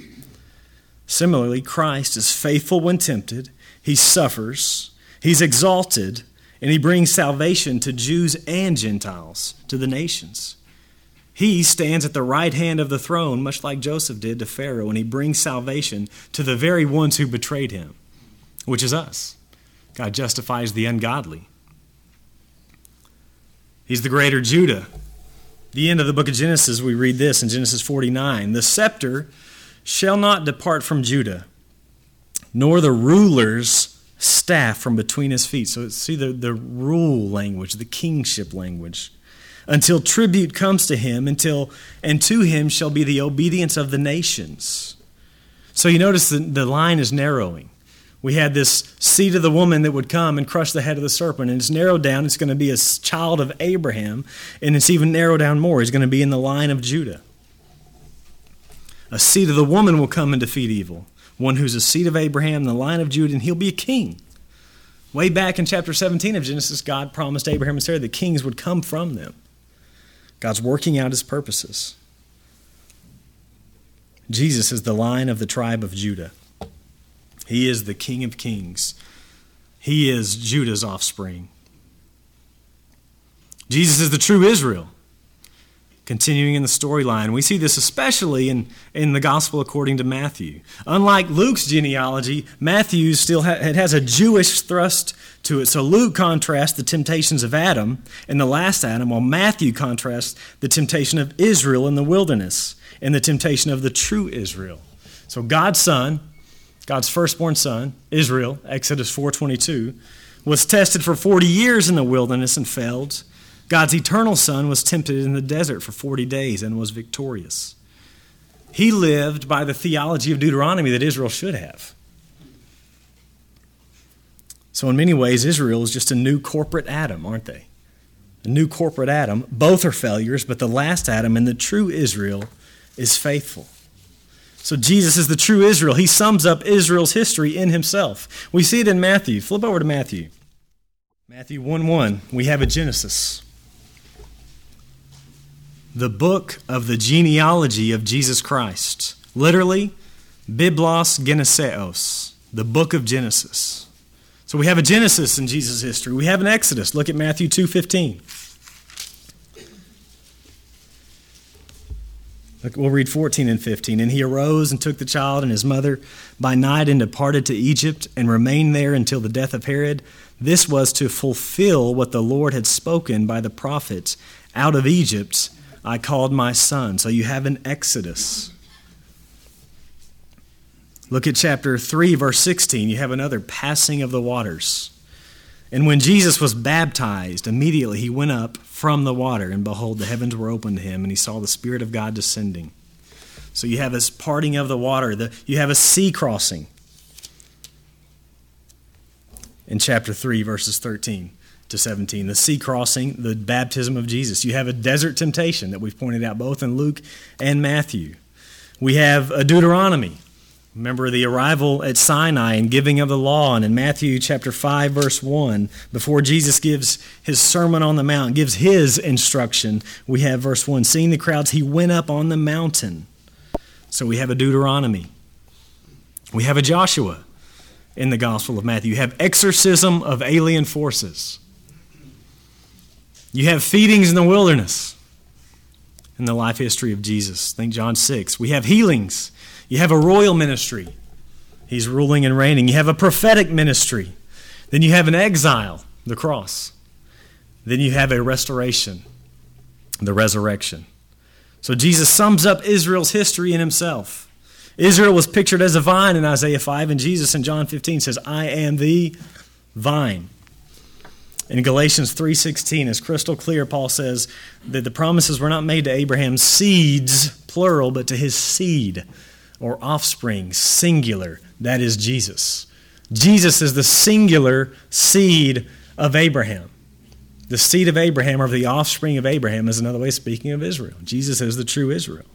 Similarly, 1.07 1.61
Christ 1.61 2.15
is 2.15 2.31
faithful 2.31 2.79
when 2.79 2.97
tempted, 2.97 3.49
he 3.81 3.95
suffers, 3.95 4.91
he's 5.21 5.41
exalted, 5.41 6.23
and 6.61 6.71
he 6.71 6.77
brings 6.77 7.11
salvation 7.11 7.79
to 7.81 7.91
Jews 7.91 8.35
and 8.47 8.77
Gentiles, 8.77 9.55
to 9.67 9.77
the 9.77 9.87
nations. 9.87 10.55
He 11.33 11.63
stands 11.63 12.05
at 12.05 12.13
the 12.13 12.23
right 12.23 12.53
hand 12.53 12.79
of 12.79 12.89
the 12.89 12.99
throne, 12.99 13.41
much 13.41 13.63
like 13.63 13.79
Joseph 13.79 14.19
did 14.19 14.39
to 14.39 14.45
Pharaoh, 14.45 14.89
and 14.89 14.97
he 14.97 15.03
brings 15.03 15.39
salvation 15.39 16.07
to 16.33 16.43
the 16.43 16.55
very 16.55 16.85
ones 16.85 17.17
who 17.17 17.25
betrayed 17.25 17.71
him, 17.71 17.95
which 18.65 18.83
is 18.83 18.93
us. 18.93 19.37
God 19.95 20.13
justifies 20.13 20.73
the 20.73 20.85
ungodly. 20.85 21.47
He's 23.85 24.01
the 24.01 24.09
greater 24.09 24.41
Judah. 24.41 24.87
The 25.71 25.89
end 25.89 26.01
of 26.01 26.07
the 26.07 26.13
book 26.13 26.27
of 26.27 26.33
Genesis, 26.33 26.81
we 26.81 26.93
read 26.93 27.17
this 27.17 27.41
in 27.41 27.49
Genesis 27.49 27.81
49 27.81 28.51
The 28.51 28.61
scepter 28.61 29.29
shall 29.83 30.17
not 30.17 30.45
depart 30.45 30.83
from 30.83 31.03
Judah, 31.03 31.45
nor 32.53 32.81
the 32.81 32.91
ruler's 32.91 34.01
staff 34.17 34.77
from 34.77 34.95
between 34.95 35.31
his 35.31 35.45
feet. 35.45 35.67
So 35.67 35.89
see 35.89 36.15
the, 36.15 36.31
the 36.31 36.53
rule 36.53 37.27
language, 37.29 37.73
the 37.73 37.85
kingship 37.85 38.53
language. 38.53 39.11
Until 39.71 40.01
tribute 40.01 40.53
comes 40.53 40.85
to 40.87 40.97
him, 40.97 41.29
until 41.29 41.71
and 42.03 42.21
to 42.23 42.41
him 42.41 42.67
shall 42.67 42.89
be 42.89 43.05
the 43.05 43.21
obedience 43.21 43.77
of 43.77 43.89
the 43.89 43.97
nations. 43.97 44.97
So 45.71 45.87
you 45.87 45.97
notice 45.97 46.27
the, 46.27 46.39
the 46.39 46.65
line 46.65 46.99
is 46.99 47.13
narrowing. 47.13 47.69
We 48.21 48.33
had 48.33 48.53
this 48.53 48.93
seed 48.99 49.33
of 49.33 49.43
the 49.43 49.49
woman 49.49 49.83
that 49.83 49.93
would 49.93 50.09
come 50.09 50.37
and 50.37 50.45
crush 50.45 50.73
the 50.73 50.81
head 50.81 50.97
of 50.97 51.03
the 51.03 51.09
serpent, 51.09 51.49
and 51.49 51.61
it's 51.61 51.69
narrowed 51.69 52.03
down. 52.03 52.25
It's 52.25 52.35
going 52.35 52.49
to 52.49 52.55
be 52.55 52.69
a 52.69 52.75
child 52.75 53.39
of 53.39 53.53
Abraham, 53.61 54.25
and 54.61 54.75
it's 54.75 54.89
even 54.89 55.13
narrowed 55.13 55.39
down 55.39 55.61
more. 55.61 55.79
He's 55.79 55.89
going 55.89 56.01
to 56.01 56.07
be 56.07 56.21
in 56.21 56.31
the 56.31 56.37
line 56.37 56.69
of 56.69 56.81
Judah. 56.81 57.21
A 59.09 59.19
seed 59.19 59.49
of 59.49 59.55
the 59.55 59.63
woman 59.63 59.99
will 59.99 60.07
come 60.07 60.33
and 60.33 60.41
defeat 60.41 60.69
evil. 60.69 61.05
One 61.37 61.55
who's 61.55 61.75
a 61.75 61.81
seed 61.81 62.07
of 62.07 62.17
Abraham, 62.17 62.65
the 62.65 62.73
line 62.73 62.99
of 62.99 63.07
Judah, 63.07 63.35
and 63.35 63.41
he'll 63.41 63.55
be 63.55 63.69
a 63.69 63.71
king. 63.71 64.19
Way 65.13 65.29
back 65.29 65.59
in 65.59 65.65
chapter 65.65 65.93
17 65.93 66.35
of 66.35 66.43
Genesis, 66.43 66.81
God 66.81 67.13
promised 67.13 67.47
Abraham 67.47 67.75
and 67.75 67.83
Sarah 67.83 67.99
that 67.99 68.11
kings 68.11 68.43
would 68.43 68.57
come 68.57 68.81
from 68.81 69.13
them. 69.13 69.33
God's 70.41 70.61
working 70.61 70.97
out 70.97 71.11
his 71.11 71.23
purposes. 71.23 71.95
Jesus 74.29 74.71
is 74.71 74.83
the 74.83 74.93
line 74.93 75.29
of 75.29 75.39
the 75.39 75.45
tribe 75.45 75.83
of 75.83 75.93
Judah. 75.93 76.31
He 77.47 77.69
is 77.69 77.85
the 77.85 77.93
King 77.93 78.23
of 78.23 78.37
kings. 78.37 78.95
He 79.79 80.09
is 80.09 80.35
Judah's 80.35 80.83
offspring. 80.83 81.49
Jesus 83.69 83.99
is 84.01 84.09
the 84.09 84.17
true 84.17 84.43
Israel. 84.43 84.89
Continuing 86.11 86.55
in 86.55 86.61
the 86.61 86.67
storyline, 86.67 87.31
we 87.31 87.41
see 87.41 87.57
this 87.57 87.77
especially 87.77 88.49
in, 88.49 88.67
in 88.93 89.13
the 89.13 89.21
gospel 89.21 89.61
according 89.61 89.95
to 89.95 90.03
Matthew. 90.03 90.59
Unlike 90.85 91.29
Luke's 91.29 91.65
genealogy, 91.65 92.45
Matthew 92.59 93.13
still 93.13 93.43
ha- 93.43 93.53
it 93.53 93.77
has 93.77 93.93
a 93.93 94.01
Jewish 94.01 94.59
thrust 94.59 95.15
to 95.43 95.61
it. 95.61 95.67
So 95.67 95.81
Luke 95.81 96.13
contrasts 96.13 96.75
the 96.75 96.83
temptations 96.83 97.43
of 97.43 97.53
Adam 97.53 98.03
and 98.27 98.41
the 98.41 98.45
last 98.45 98.83
Adam, 98.83 99.09
while 99.09 99.21
Matthew 99.21 99.71
contrasts 99.71 100.35
the 100.59 100.67
temptation 100.67 101.17
of 101.17 101.33
Israel 101.39 101.87
in 101.87 101.95
the 101.95 102.03
wilderness 102.03 102.75
and 103.01 103.15
the 103.15 103.21
temptation 103.21 103.71
of 103.71 103.81
the 103.81 103.89
true 103.89 104.27
Israel. 104.27 104.81
So 105.29 105.41
God's 105.41 105.79
son, 105.79 106.19
God's 106.87 107.07
firstborn 107.07 107.55
son, 107.55 107.93
Israel, 108.11 108.59
Exodus 108.65 109.09
4:22, 109.09 109.93
was 110.43 110.65
tested 110.65 111.05
for 111.05 111.15
40 111.15 111.47
years 111.47 111.87
in 111.87 111.95
the 111.95 112.03
wilderness 112.03 112.57
and 112.57 112.67
failed. 112.67 113.23
God's 113.71 113.95
eternal 113.95 114.35
Son 114.35 114.67
was 114.67 114.83
tempted 114.83 115.15
in 115.15 115.31
the 115.31 115.41
desert 115.41 115.79
for 115.79 115.93
40 115.93 116.25
days 116.25 116.61
and 116.61 116.77
was 116.77 116.89
victorious. 116.89 117.75
He 118.73 118.91
lived 118.91 119.47
by 119.47 119.63
the 119.63 119.73
theology 119.73 120.33
of 120.33 120.39
Deuteronomy 120.39 120.91
that 120.91 121.01
Israel 121.01 121.29
should 121.29 121.55
have. 121.55 121.95
So, 124.73 124.89
in 124.89 124.97
many 124.97 125.13
ways, 125.13 125.45
Israel 125.45 125.83
is 125.83 125.93
just 125.93 126.11
a 126.11 126.15
new 126.15 126.41
corporate 126.41 126.87
Adam, 126.87 127.25
aren't 127.25 127.45
they? 127.45 127.67
A 128.43 128.49
new 128.49 128.67
corporate 128.67 129.07
Adam. 129.07 129.45
Both 129.49 129.85
are 129.85 129.93
failures, 129.93 130.43
but 130.43 130.59
the 130.59 130.67
last 130.67 131.07
Adam 131.07 131.37
and 131.37 131.47
the 131.47 131.53
true 131.53 131.89
Israel 131.89 132.43
is 132.97 133.15
faithful. 133.15 133.69
So, 134.57 134.75
Jesus 134.75 135.15
is 135.15 135.29
the 135.29 135.37
true 135.37 135.61
Israel. 135.61 135.95
He 135.95 136.07
sums 136.07 136.45
up 136.45 136.65
Israel's 136.65 137.13
history 137.13 137.55
in 137.55 137.69
himself. 137.69 138.49
We 138.51 138.63
see 138.63 138.81
it 138.81 138.89
in 138.89 138.99
Matthew. 138.99 139.39
Flip 139.39 139.63
over 139.63 139.79
to 139.79 139.85
Matthew. 139.85 140.27
Matthew 141.29 141.61
1 141.61 141.87
1. 141.87 142.21
We 142.33 142.45
have 142.45 142.61
a 142.61 142.65
Genesis 142.65 143.43
the 145.93 146.09
book 146.09 146.59
of 146.69 146.87
the 146.87 146.97
genealogy 146.97 147.91
of 147.91 148.03
Jesus 148.03 148.41
Christ. 148.41 149.15
Literally, 149.35 149.93
Biblos 150.49 151.19
Geneseos, 151.23 152.33
the 152.53 152.63
book 152.63 152.93
of 152.93 153.05
Genesis. 153.05 153.87
So 154.45 154.57
we 154.57 154.65
have 154.67 154.77
a 154.77 154.81
Genesis 154.81 155.37
in 155.37 155.47
Jesus' 155.47 155.81
history. 155.81 156.13
We 156.13 156.25
have 156.25 156.41
an 156.41 156.47
Exodus. 156.47 156.93
Look 156.95 157.09
at 157.09 157.15
Matthew 157.15 157.47
2:15. 157.47 158.21
Look, 162.63 162.77
we'll 162.77 162.89
read 162.91 163.09
14 163.09 163.49
and 163.49 163.61
15. 163.61 163.99
And 163.99 164.11
he 164.11 164.21
arose 164.21 164.71
and 164.71 164.79
took 164.79 164.97
the 164.97 165.05
child 165.05 165.41
and 165.41 165.51
his 165.51 165.65
mother 165.65 165.99
by 166.39 166.53
night 166.53 166.89
and 166.89 166.99
departed 166.99 167.45
to 167.47 167.55
Egypt 167.55 168.07
and 168.15 168.29
remained 168.29 168.75
there 168.75 168.93
until 168.93 169.19
the 169.19 169.29
death 169.29 169.53
of 169.53 169.65
Herod. 169.65 170.03
This 170.39 170.69
was 170.69 170.93
to 170.93 171.09
fulfill 171.09 171.95
what 171.95 172.11
the 172.11 172.21
Lord 172.21 172.53
had 172.53 172.67
spoken 172.67 173.25
by 173.25 173.41
the 173.41 173.49
prophets 173.49 174.15
out 174.53 174.75
of 174.75 174.85
Egypt 174.85 175.49
I 175.83 175.97
called 175.97 176.31
my 176.31 176.51
son. 176.51 176.97
So 176.97 177.09
you 177.09 177.23
have 177.23 177.45
an 177.45 177.59
exodus. 177.65 178.51
Look 181.09 181.27
at 181.27 181.35
chapter 181.35 181.77
3, 181.77 182.15
verse 182.15 182.39
16. 182.39 182.87
You 182.87 182.97
have 182.97 183.11
another 183.11 183.39
passing 183.39 184.01
of 184.01 184.11
the 184.11 184.21
waters. 184.21 184.91
And 185.71 185.85
when 185.85 185.99
Jesus 185.99 186.39
was 186.39 186.53
baptized, 186.53 187.47
immediately 187.47 187.99
he 187.99 188.09
went 188.09 188.31
up 188.31 188.57
from 188.57 189.03
the 189.03 189.13
water, 189.13 189.49
and 189.49 189.63
behold, 189.63 189.99
the 189.99 190.05
heavens 190.05 190.35
were 190.35 190.49
opened 190.49 190.77
to 190.77 190.83
him, 190.83 191.03
and 191.03 191.11
he 191.11 191.15
saw 191.15 191.39
the 191.39 191.47
Spirit 191.47 191.81
of 191.81 191.91
God 191.91 192.13
descending. 192.13 192.71
So 193.53 193.67
you 193.67 193.77
have 193.77 193.91
this 193.91 194.09
parting 194.09 194.55
of 194.55 194.67
the 194.67 194.77
water, 194.77 195.15
the, 195.15 195.33
you 195.45 195.57
have 195.57 195.69
a 195.69 195.75
sea 195.75 196.11
crossing. 196.11 196.67
In 199.67 199.79
chapter 199.79 200.13
3, 200.13 200.43
verses 200.43 200.77
13 200.79 201.31
to 201.71 201.77
17, 201.77 202.27
the 202.27 202.35
sea 202.35 202.57
crossing, 202.57 203.13
the 203.13 203.35
baptism 203.35 203.97
of 203.97 204.07
Jesus. 204.07 204.45
You 204.45 204.53
have 204.53 204.67
a 204.67 204.73
desert 204.73 205.17
temptation 205.17 205.71
that 205.71 205.79
we've 205.79 205.97
pointed 205.97 206.23
out 206.23 206.37
both 206.37 206.63
in 206.63 206.77
Luke 206.77 207.01
and 207.39 207.61
Matthew. 207.61 208.15
We 208.79 208.95
have 208.95 209.31
a 209.31 209.43
Deuteronomy, 209.43 210.17
Remember 210.75 211.09
the 211.09 211.25
arrival 211.25 211.83
at 211.83 211.97
Sinai 211.97 212.53
and 212.53 212.71
giving 212.71 213.01
of 213.01 213.09
the 213.09 213.17
law, 213.17 213.57
and 213.57 213.65
in 213.65 213.75
Matthew 213.75 214.19
chapter 214.19 214.53
5, 214.53 214.93
verse 214.93 215.21
1, 215.21 215.69
before 215.91 216.21
Jesus 216.21 216.61
gives 216.61 216.97
his 217.21 217.41
Sermon 217.41 217.83
on 217.83 217.97
the 217.97 218.03
Mount, 218.03 218.35
gives 218.35 218.55
his 218.55 218.97
instruction, 218.97 219.81
we 220.07 220.21
have 220.21 220.39
verse 220.39 220.65
1 220.65 220.85
Seeing 220.85 221.09
the 221.09 221.17
crowds, 221.17 221.51
he 221.51 221.61
went 221.61 221.91
up 221.91 222.09
on 222.09 222.29
the 222.29 222.37
mountain. 222.37 223.07
So 223.89 224.05
we 224.05 224.17
have 224.17 224.29
a 224.29 224.35
Deuteronomy. 224.35 225.07
We 226.33 226.43
have 226.43 226.55
a 226.55 226.61
Joshua 226.61 227.25
in 227.97 228.09
the 228.09 228.17
Gospel 228.17 228.57
of 228.57 228.63
Matthew. 228.63 228.91
You 228.91 228.97
have 228.97 229.13
exorcism 229.19 230.01
of 230.01 230.21
alien 230.21 230.63
forces. 230.63 231.39
You 233.31 233.45
have 233.45 233.63
feedings 233.63 234.09
in 234.09 234.15
the 234.15 234.23
wilderness 234.23 234.95
in 236.19 236.25
the 236.25 236.33
life 236.33 236.57
history 236.57 236.91
of 236.91 237.01
Jesus. 237.01 237.53
Think 237.53 237.73
John 237.73 237.95
6. 237.95 238.39
We 238.39 238.49
have 238.49 238.65
healings 238.65 239.31
you 239.71 239.77
have 239.77 239.91
a 239.91 239.97
royal 239.97 240.33
ministry. 240.33 240.89
He's 241.65 241.87
ruling 241.87 242.25
and 242.25 242.37
reigning. 242.37 242.67
You 242.67 242.73
have 242.73 242.89
a 242.89 242.93
prophetic 242.93 243.49
ministry. 243.49 244.11
Then 244.69 244.81
you 244.81 244.91
have 244.91 245.07
an 245.07 245.15
exile, 245.15 245.85
the 246.05 246.17
cross. 246.17 246.73
Then 247.65 247.79
you 247.79 247.91
have 247.91 248.11
a 248.11 248.21
restoration, 248.21 249.03
the 250.01 250.11
resurrection. 250.11 250.87
So 251.61 251.73
Jesus 251.73 252.09
sums 252.09 252.45
up 252.45 252.65
Israel's 252.65 253.11
history 253.11 253.53
in 253.53 253.61
himself. 253.61 254.29
Israel 254.75 255.13
was 255.13 255.25
pictured 255.25 255.61
as 255.61 255.73
a 255.73 255.79
vine 255.79 256.17
in 256.17 256.25
Isaiah 256.25 256.59
5, 256.59 256.89
and 256.89 256.99
Jesus 256.99 257.33
in 257.33 257.43
John 257.43 257.65
15 257.65 258.01
says, 258.01 258.19
I 258.25 258.47
am 258.47 258.75
the 258.75 259.15
vine. 259.73 260.27
In 261.51 261.63
Galatians 261.63 262.13
3:16 262.13 262.87
is 262.87 263.01
crystal 263.01 263.35
clear 263.35 263.65
Paul 263.65 263.89
says 263.89 264.29
that 264.65 264.85
the 264.85 264.89
promises 264.89 265.37
were 265.37 265.49
not 265.49 265.65
made 265.65 265.83
to 265.83 265.91
Abraham's 265.91 266.41
seeds 266.41 267.29
plural 267.47 267.91
but 267.91 268.07
to 268.07 268.15
his 268.15 268.33
seed 268.33 269.03
or 269.59 269.77
offspring, 269.83 270.53
singular. 270.53 271.41
That 271.59 271.81
is 271.81 271.97
Jesus. 271.97 272.67
Jesus 273.11 273.61
is 273.61 273.73
the 273.73 273.83
singular 273.83 274.71
seed 274.89 275.67
of 275.97 276.15
Abraham. 276.15 276.69
The 277.49 277.57
seed 277.57 277.89
of 277.89 277.97
Abraham, 277.97 278.41
or 278.41 278.47
the 278.47 278.65
offspring 278.65 279.17
of 279.17 279.25
Abraham, 279.25 279.67
is 279.67 279.77
another 279.77 279.99
way 279.99 280.07
of 280.07 280.13
speaking 280.13 280.51
of 280.51 280.63
Israel. 280.63 280.95
Jesus 281.03 281.41
is 281.41 281.57
the 281.57 281.65
true 281.65 281.91
Israel. 281.91 282.25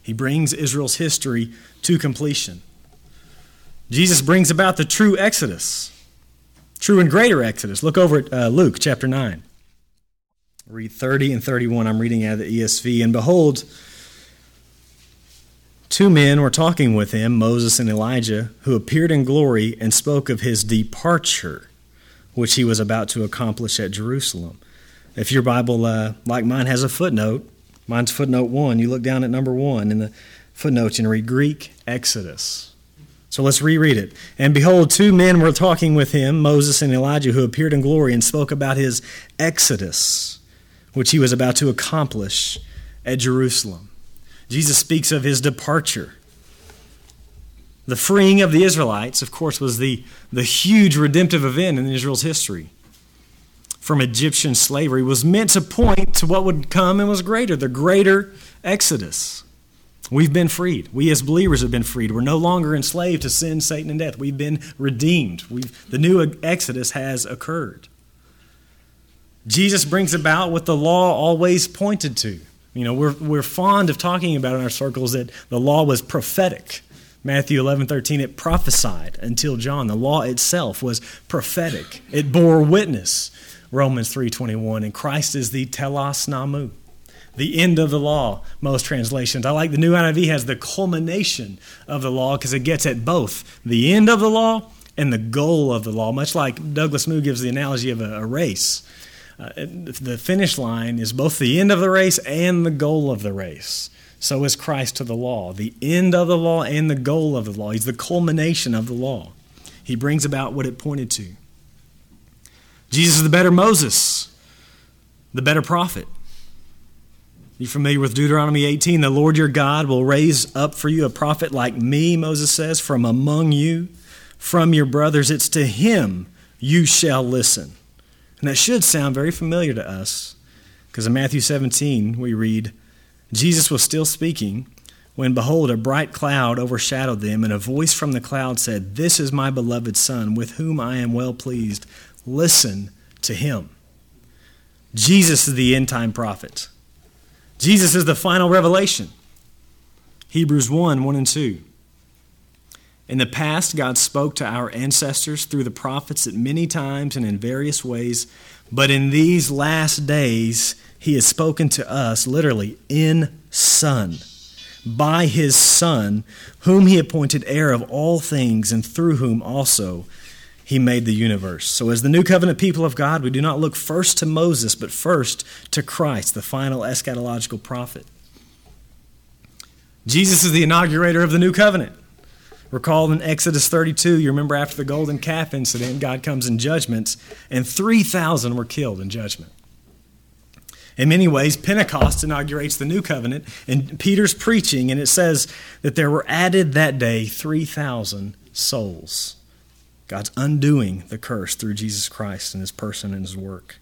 He 0.00 0.12
brings 0.12 0.52
Israel's 0.52 0.96
history 0.96 1.50
to 1.82 1.98
completion. 1.98 2.62
Jesus 3.90 4.22
brings 4.22 4.48
about 4.48 4.76
the 4.76 4.84
true 4.84 5.18
Exodus, 5.18 5.90
true 6.80 6.98
and 6.98 7.10
greater 7.10 7.42
Exodus. 7.42 7.82
Look 7.82 7.96
over 7.96 8.18
at 8.18 8.32
uh, 8.32 8.48
Luke 8.48 8.78
chapter 8.80 9.06
9. 9.06 9.42
Read 10.66 10.92
30 10.92 11.34
and 11.34 11.44
31. 11.44 11.86
I'm 11.86 11.98
reading 11.98 12.24
out 12.24 12.34
of 12.34 12.38
the 12.40 12.60
ESV. 12.60 13.04
And 13.04 13.12
behold, 13.12 13.64
Two 15.90 16.08
men 16.08 16.40
were 16.40 16.50
talking 16.50 16.94
with 16.94 17.10
him, 17.10 17.36
Moses 17.36 17.80
and 17.80 17.90
Elijah, 17.90 18.50
who 18.60 18.76
appeared 18.76 19.10
in 19.10 19.24
glory 19.24 19.76
and 19.80 19.92
spoke 19.92 20.30
of 20.30 20.40
his 20.40 20.62
departure, 20.62 21.68
which 22.32 22.54
he 22.54 22.62
was 22.62 22.78
about 22.78 23.08
to 23.08 23.24
accomplish 23.24 23.80
at 23.80 23.90
Jerusalem. 23.90 24.60
If 25.16 25.32
your 25.32 25.42
Bible, 25.42 25.84
uh, 25.84 26.12
like 26.24 26.44
mine, 26.44 26.66
has 26.66 26.84
a 26.84 26.88
footnote, 26.88 27.50
mine's 27.88 28.12
footnote 28.12 28.50
one, 28.50 28.78
you 28.78 28.88
look 28.88 29.02
down 29.02 29.24
at 29.24 29.30
number 29.30 29.52
one 29.52 29.90
in 29.90 29.98
the 29.98 30.12
footnotes 30.54 31.00
and 31.00 31.10
read 31.10 31.26
Greek 31.26 31.72
Exodus. 31.88 32.69
So 33.30 33.42
let's 33.42 33.62
reread 33.62 33.96
it. 33.96 34.12
And 34.38 34.52
behold, 34.52 34.90
two 34.90 35.12
men 35.12 35.40
were 35.40 35.52
talking 35.52 35.94
with 35.94 36.12
him, 36.12 36.40
Moses 36.40 36.82
and 36.82 36.92
Elijah, 36.92 37.32
who 37.32 37.44
appeared 37.44 37.72
in 37.72 37.80
glory 37.80 38.12
and 38.12 38.22
spoke 38.22 38.50
about 38.50 38.76
his 38.76 39.00
exodus, 39.38 40.40
which 40.94 41.12
he 41.12 41.18
was 41.18 41.32
about 41.32 41.56
to 41.56 41.68
accomplish 41.68 42.58
at 43.06 43.20
Jerusalem. 43.20 43.88
Jesus 44.48 44.76
speaks 44.76 45.12
of 45.12 45.22
his 45.22 45.40
departure. 45.40 46.14
The 47.86 47.96
freeing 47.96 48.42
of 48.42 48.52
the 48.52 48.64
Israelites, 48.64 49.22
of 49.22 49.30
course, 49.30 49.60
was 49.60 49.78
the, 49.78 50.04
the 50.32 50.42
huge 50.42 50.96
redemptive 50.96 51.44
event 51.44 51.78
in 51.78 51.86
Israel's 51.86 52.22
history 52.22 52.70
from 53.80 54.00
Egyptian 54.00 54.54
slavery, 54.54 55.02
was 55.02 55.24
meant 55.24 55.50
to 55.50 55.60
point 55.60 56.14
to 56.14 56.26
what 56.26 56.44
would 56.44 56.70
come 56.70 57.00
and 57.00 57.08
was 57.08 57.22
greater, 57.22 57.56
the 57.56 57.68
greater 57.68 58.32
Exodus. 58.62 59.42
We've 60.10 60.32
been 60.32 60.48
freed. 60.48 60.88
We 60.92 61.10
as 61.10 61.22
believers 61.22 61.62
have 61.62 61.70
been 61.70 61.82
freed. 61.84 62.10
We're 62.10 62.20
no 62.20 62.36
longer 62.36 62.74
enslaved 62.74 63.22
to 63.22 63.30
sin, 63.30 63.60
Satan, 63.60 63.90
and 63.90 63.98
death. 63.98 64.18
We've 64.18 64.36
been 64.36 64.60
redeemed. 64.76 65.44
We've, 65.44 65.90
the 65.90 65.98
new 65.98 66.34
Exodus 66.42 66.92
has 66.92 67.24
occurred. 67.24 67.88
Jesus 69.46 69.84
brings 69.84 70.12
about 70.12 70.50
what 70.50 70.66
the 70.66 70.76
law 70.76 71.14
always 71.14 71.68
pointed 71.68 72.16
to 72.18 72.40
you 72.74 72.84
know, 72.84 72.94
we're, 72.94 73.14
we're 73.14 73.42
fond 73.42 73.90
of 73.90 73.98
talking 73.98 74.36
about 74.36 74.54
in 74.54 74.62
our 74.62 74.70
circles 74.70 75.12
that 75.12 75.30
the 75.48 75.58
law 75.58 75.82
was 75.82 76.02
prophetic. 76.02 76.82
Matthew 77.24 77.60
11, 77.60 77.86
13, 77.86 78.20
it 78.20 78.36
prophesied 78.36 79.18
until 79.20 79.56
John. 79.56 79.88
The 79.88 79.96
law 79.96 80.22
itself 80.22 80.82
was 80.82 81.00
prophetic. 81.28 82.00
It 82.12 82.32
bore 82.32 82.62
witness. 82.62 83.30
Romans 83.72 84.12
3.21, 84.12 84.84
and 84.84 84.94
Christ 84.94 85.34
is 85.36 85.50
the 85.52 85.66
telos 85.66 86.26
nomou, 86.26 86.70
the 87.40 87.58
end 87.58 87.78
of 87.78 87.88
the 87.88 87.98
law, 87.98 88.42
most 88.60 88.84
translations. 88.84 89.46
I 89.46 89.50
like 89.50 89.70
the 89.70 89.78
New 89.78 89.94
NIV 89.94 90.26
has 90.26 90.44
the 90.44 90.56
culmination 90.56 91.58
of 91.88 92.02
the 92.02 92.10
law 92.10 92.36
because 92.36 92.52
it 92.52 92.60
gets 92.60 92.84
at 92.84 93.02
both 93.02 93.60
the 93.64 93.94
end 93.94 94.10
of 94.10 94.20
the 94.20 94.28
law 94.28 94.70
and 94.94 95.10
the 95.10 95.16
goal 95.16 95.72
of 95.72 95.82
the 95.82 95.90
law, 95.90 96.12
much 96.12 96.34
like 96.34 96.74
Douglas 96.74 97.06
Moo 97.06 97.22
gives 97.22 97.40
the 97.40 97.48
analogy 97.48 97.88
of 97.88 98.02
a, 98.02 98.18
a 98.18 98.26
race. 98.26 98.86
Uh, 99.38 99.48
the 99.56 100.18
finish 100.18 100.58
line 100.58 100.98
is 100.98 101.14
both 101.14 101.38
the 101.38 101.58
end 101.58 101.72
of 101.72 101.80
the 101.80 101.88
race 101.88 102.18
and 102.18 102.66
the 102.66 102.70
goal 102.70 103.10
of 103.10 103.22
the 103.22 103.32
race. 103.32 103.88
So 104.18 104.44
is 104.44 104.54
Christ 104.54 104.96
to 104.96 105.04
the 105.04 105.16
law, 105.16 105.54
the 105.54 105.72
end 105.80 106.14
of 106.14 106.28
the 106.28 106.36
law 106.36 106.62
and 106.62 106.90
the 106.90 106.94
goal 106.94 107.38
of 107.38 107.46
the 107.46 107.58
law. 107.58 107.70
He's 107.70 107.86
the 107.86 107.94
culmination 107.94 108.74
of 108.74 108.86
the 108.86 108.92
law. 108.92 109.32
He 109.82 109.96
brings 109.96 110.26
about 110.26 110.52
what 110.52 110.66
it 110.66 110.78
pointed 110.78 111.10
to. 111.12 111.36
Jesus 112.90 113.16
is 113.16 113.22
the 113.22 113.30
better 113.30 113.50
Moses, 113.50 114.30
the 115.32 115.40
better 115.40 115.62
prophet. 115.62 116.06
You 117.60 117.66
familiar 117.66 118.00
with 118.00 118.14
Deuteronomy 118.14 118.64
18? 118.64 119.02
The 119.02 119.10
Lord 119.10 119.36
your 119.36 119.46
God 119.46 119.84
will 119.84 120.02
raise 120.02 120.56
up 120.56 120.74
for 120.74 120.88
you 120.88 121.04
a 121.04 121.10
prophet 121.10 121.52
like 121.52 121.76
me, 121.76 122.16
Moses 122.16 122.50
says, 122.50 122.80
from 122.80 123.04
among 123.04 123.52
you, 123.52 123.88
from 124.38 124.72
your 124.72 124.86
brothers. 124.86 125.30
It's 125.30 125.50
to 125.50 125.66
him 125.66 126.26
you 126.58 126.86
shall 126.86 127.22
listen. 127.22 127.72
And 128.38 128.48
that 128.48 128.54
should 128.54 128.82
sound 128.82 129.14
very 129.14 129.30
familiar 129.30 129.74
to 129.74 129.86
us 129.86 130.36
because 130.86 131.06
in 131.06 131.12
Matthew 131.12 131.42
17 131.42 132.18
we 132.18 132.32
read, 132.32 132.72
Jesus 133.30 133.70
was 133.70 133.82
still 133.82 134.06
speaking 134.06 134.66
when, 135.14 135.34
behold, 135.34 135.70
a 135.70 135.76
bright 135.76 136.14
cloud 136.14 136.58
overshadowed 136.58 137.20
them, 137.20 137.44
and 137.44 137.52
a 137.52 137.58
voice 137.58 137.92
from 137.92 138.12
the 138.12 138.22
cloud 138.22 138.58
said, 138.58 138.96
This 138.96 139.20
is 139.20 139.32
my 139.32 139.50
beloved 139.50 139.98
Son, 139.98 140.34
with 140.34 140.52
whom 140.52 140.80
I 140.80 140.96
am 140.96 141.12
well 141.12 141.34
pleased. 141.34 141.84
Listen 142.24 142.90
to 143.20 143.34
him. 143.34 143.68
Jesus 144.94 145.46
is 145.46 145.56
the 145.56 145.76
end 145.76 145.90
time 145.90 146.14
prophet. 146.14 146.68
Jesus 147.60 147.94
is 147.94 148.06
the 148.06 148.14
final 148.14 148.48
revelation. 148.48 149.10
Hebrews 150.30 150.70
1 150.70 151.04
1 151.04 151.16
and 151.16 151.26
2. 151.26 151.60
In 153.06 153.18
the 153.18 153.26
past, 153.26 153.76
God 153.76 153.98
spoke 153.98 154.34
to 154.36 154.46
our 154.46 154.70
ancestors 154.70 155.44
through 155.44 155.64
the 155.64 155.70
prophets 155.70 156.26
at 156.26 156.32
many 156.32 156.66
times 156.66 157.16
and 157.16 157.26
in 157.26 157.36
various 157.36 157.84
ways, 157.84 158.26
but 158.72 158.90
in 158.90 159.10
these 159.10 159.50
last 159.50 160.06
days, 160.06 160.74
He 160.98 161.14
has 161.16 161.26
spoken 161.26 161.68
to 161.70 161.90
us 161.90 162.26
literally 162.26 162.78
in 162.88 163.38
Son, 163.50 164.16
by 164.86 165.26
His 165.26 165.54
Son, 165.54 166.24
whom 166.60 166.86
He 166.86 166.98
appointed 166.98 167.44
heir 167.46 167.72
of 167.72 167.82
all 167.90 168.20
things, 168.20 168.72
and 168.72 168.86
through 168.86 169.16
whom 169.16 169.42
also 169.42 170.06
He 170.70 170.78
made 170.78 171.04
the 171.04 171.12
universe. 171.12 171.66
So, 171.66 171.90
as 171.90 172.02
the 172.02 172.08
new 172.08 172.22
covenant 172.22 172.56
people 172.56 172.84
of 172.84 172.94
God, 172.94 173.24
we 173.24 173.30
do 173.30 173.42
not 173.42 173.58
look 173.58 173.74
first 173.74 174.18
to 174.18 174.24
Moses, 174.24 174.76
but 174.76 174.92
first 174.92 175.44
to 175.72 175.82
Christ, 175.82 176.34
the 176.34 176.42
final 176.42 176.82
eschatological 176.82 177.60
prophet. 177.60 178.06
Jesus 180.06 180.44
is 180.44 180.52
the 180.52 180.62
inaugurator 180.62 181.24
of 181.24 181.32
the 181.32 181.40
new 181.40 181.50
covenant. 181.50 181.90
Recall 182.70 183.10
in 183.10 183.20
Exodus 183.20 183.66
32, 183.66 184.20
you 184.20 184.30
remember 184.30 184.54
after 184.54 184.76
the 184.76 184.84
golden 184.84 185.18
calf 185.18 185.52
incident, 185.52 185.98
God 185.98 186.22
comes 186.22 186.46
in 186.46 186.56
judgments, 186.56 187.16
and 187.50 187.66
3,000 187.66 188.54
were 188.54 188.64
killed 188.64 189.00
in 189.00 189.10
judgment. 189.10 189.50
In 190.96 191.08
many 191.08 191.26
ways, 191.26 191.56
Pentecost 191.56 192.22
inaugurates 192.22 192.76
the 192.76 192.84
new 192.84 193.02
covenant, 193.02 193.44
and 193.66 193.98
Peter's 193.98 194.34
preaching, 194.34 194.92
and 194.92 195.00
it 195.00 195.08
says 195.08 195.52
that 195.82 195.96
there 195.96 196.12
were 196.12 196.24
added 196.28 196.74
that 196.74 196.96
day 196.96 197.26
3,000 197.26 198.36
souls. 198.52 199.34
God's 200.10 200.32
undoing 200.36 201.04
the 201.06 201.18
curse 201.18 201.54
through 201.54 201.74
Jesus 201.74 202.08
Christ 202.08 202.52
and 202.52 202.60
his 202.60 202.72
person 202.72 203.14
and 203.14 203.24
his 203.24 203.36
work. 203.36 203.78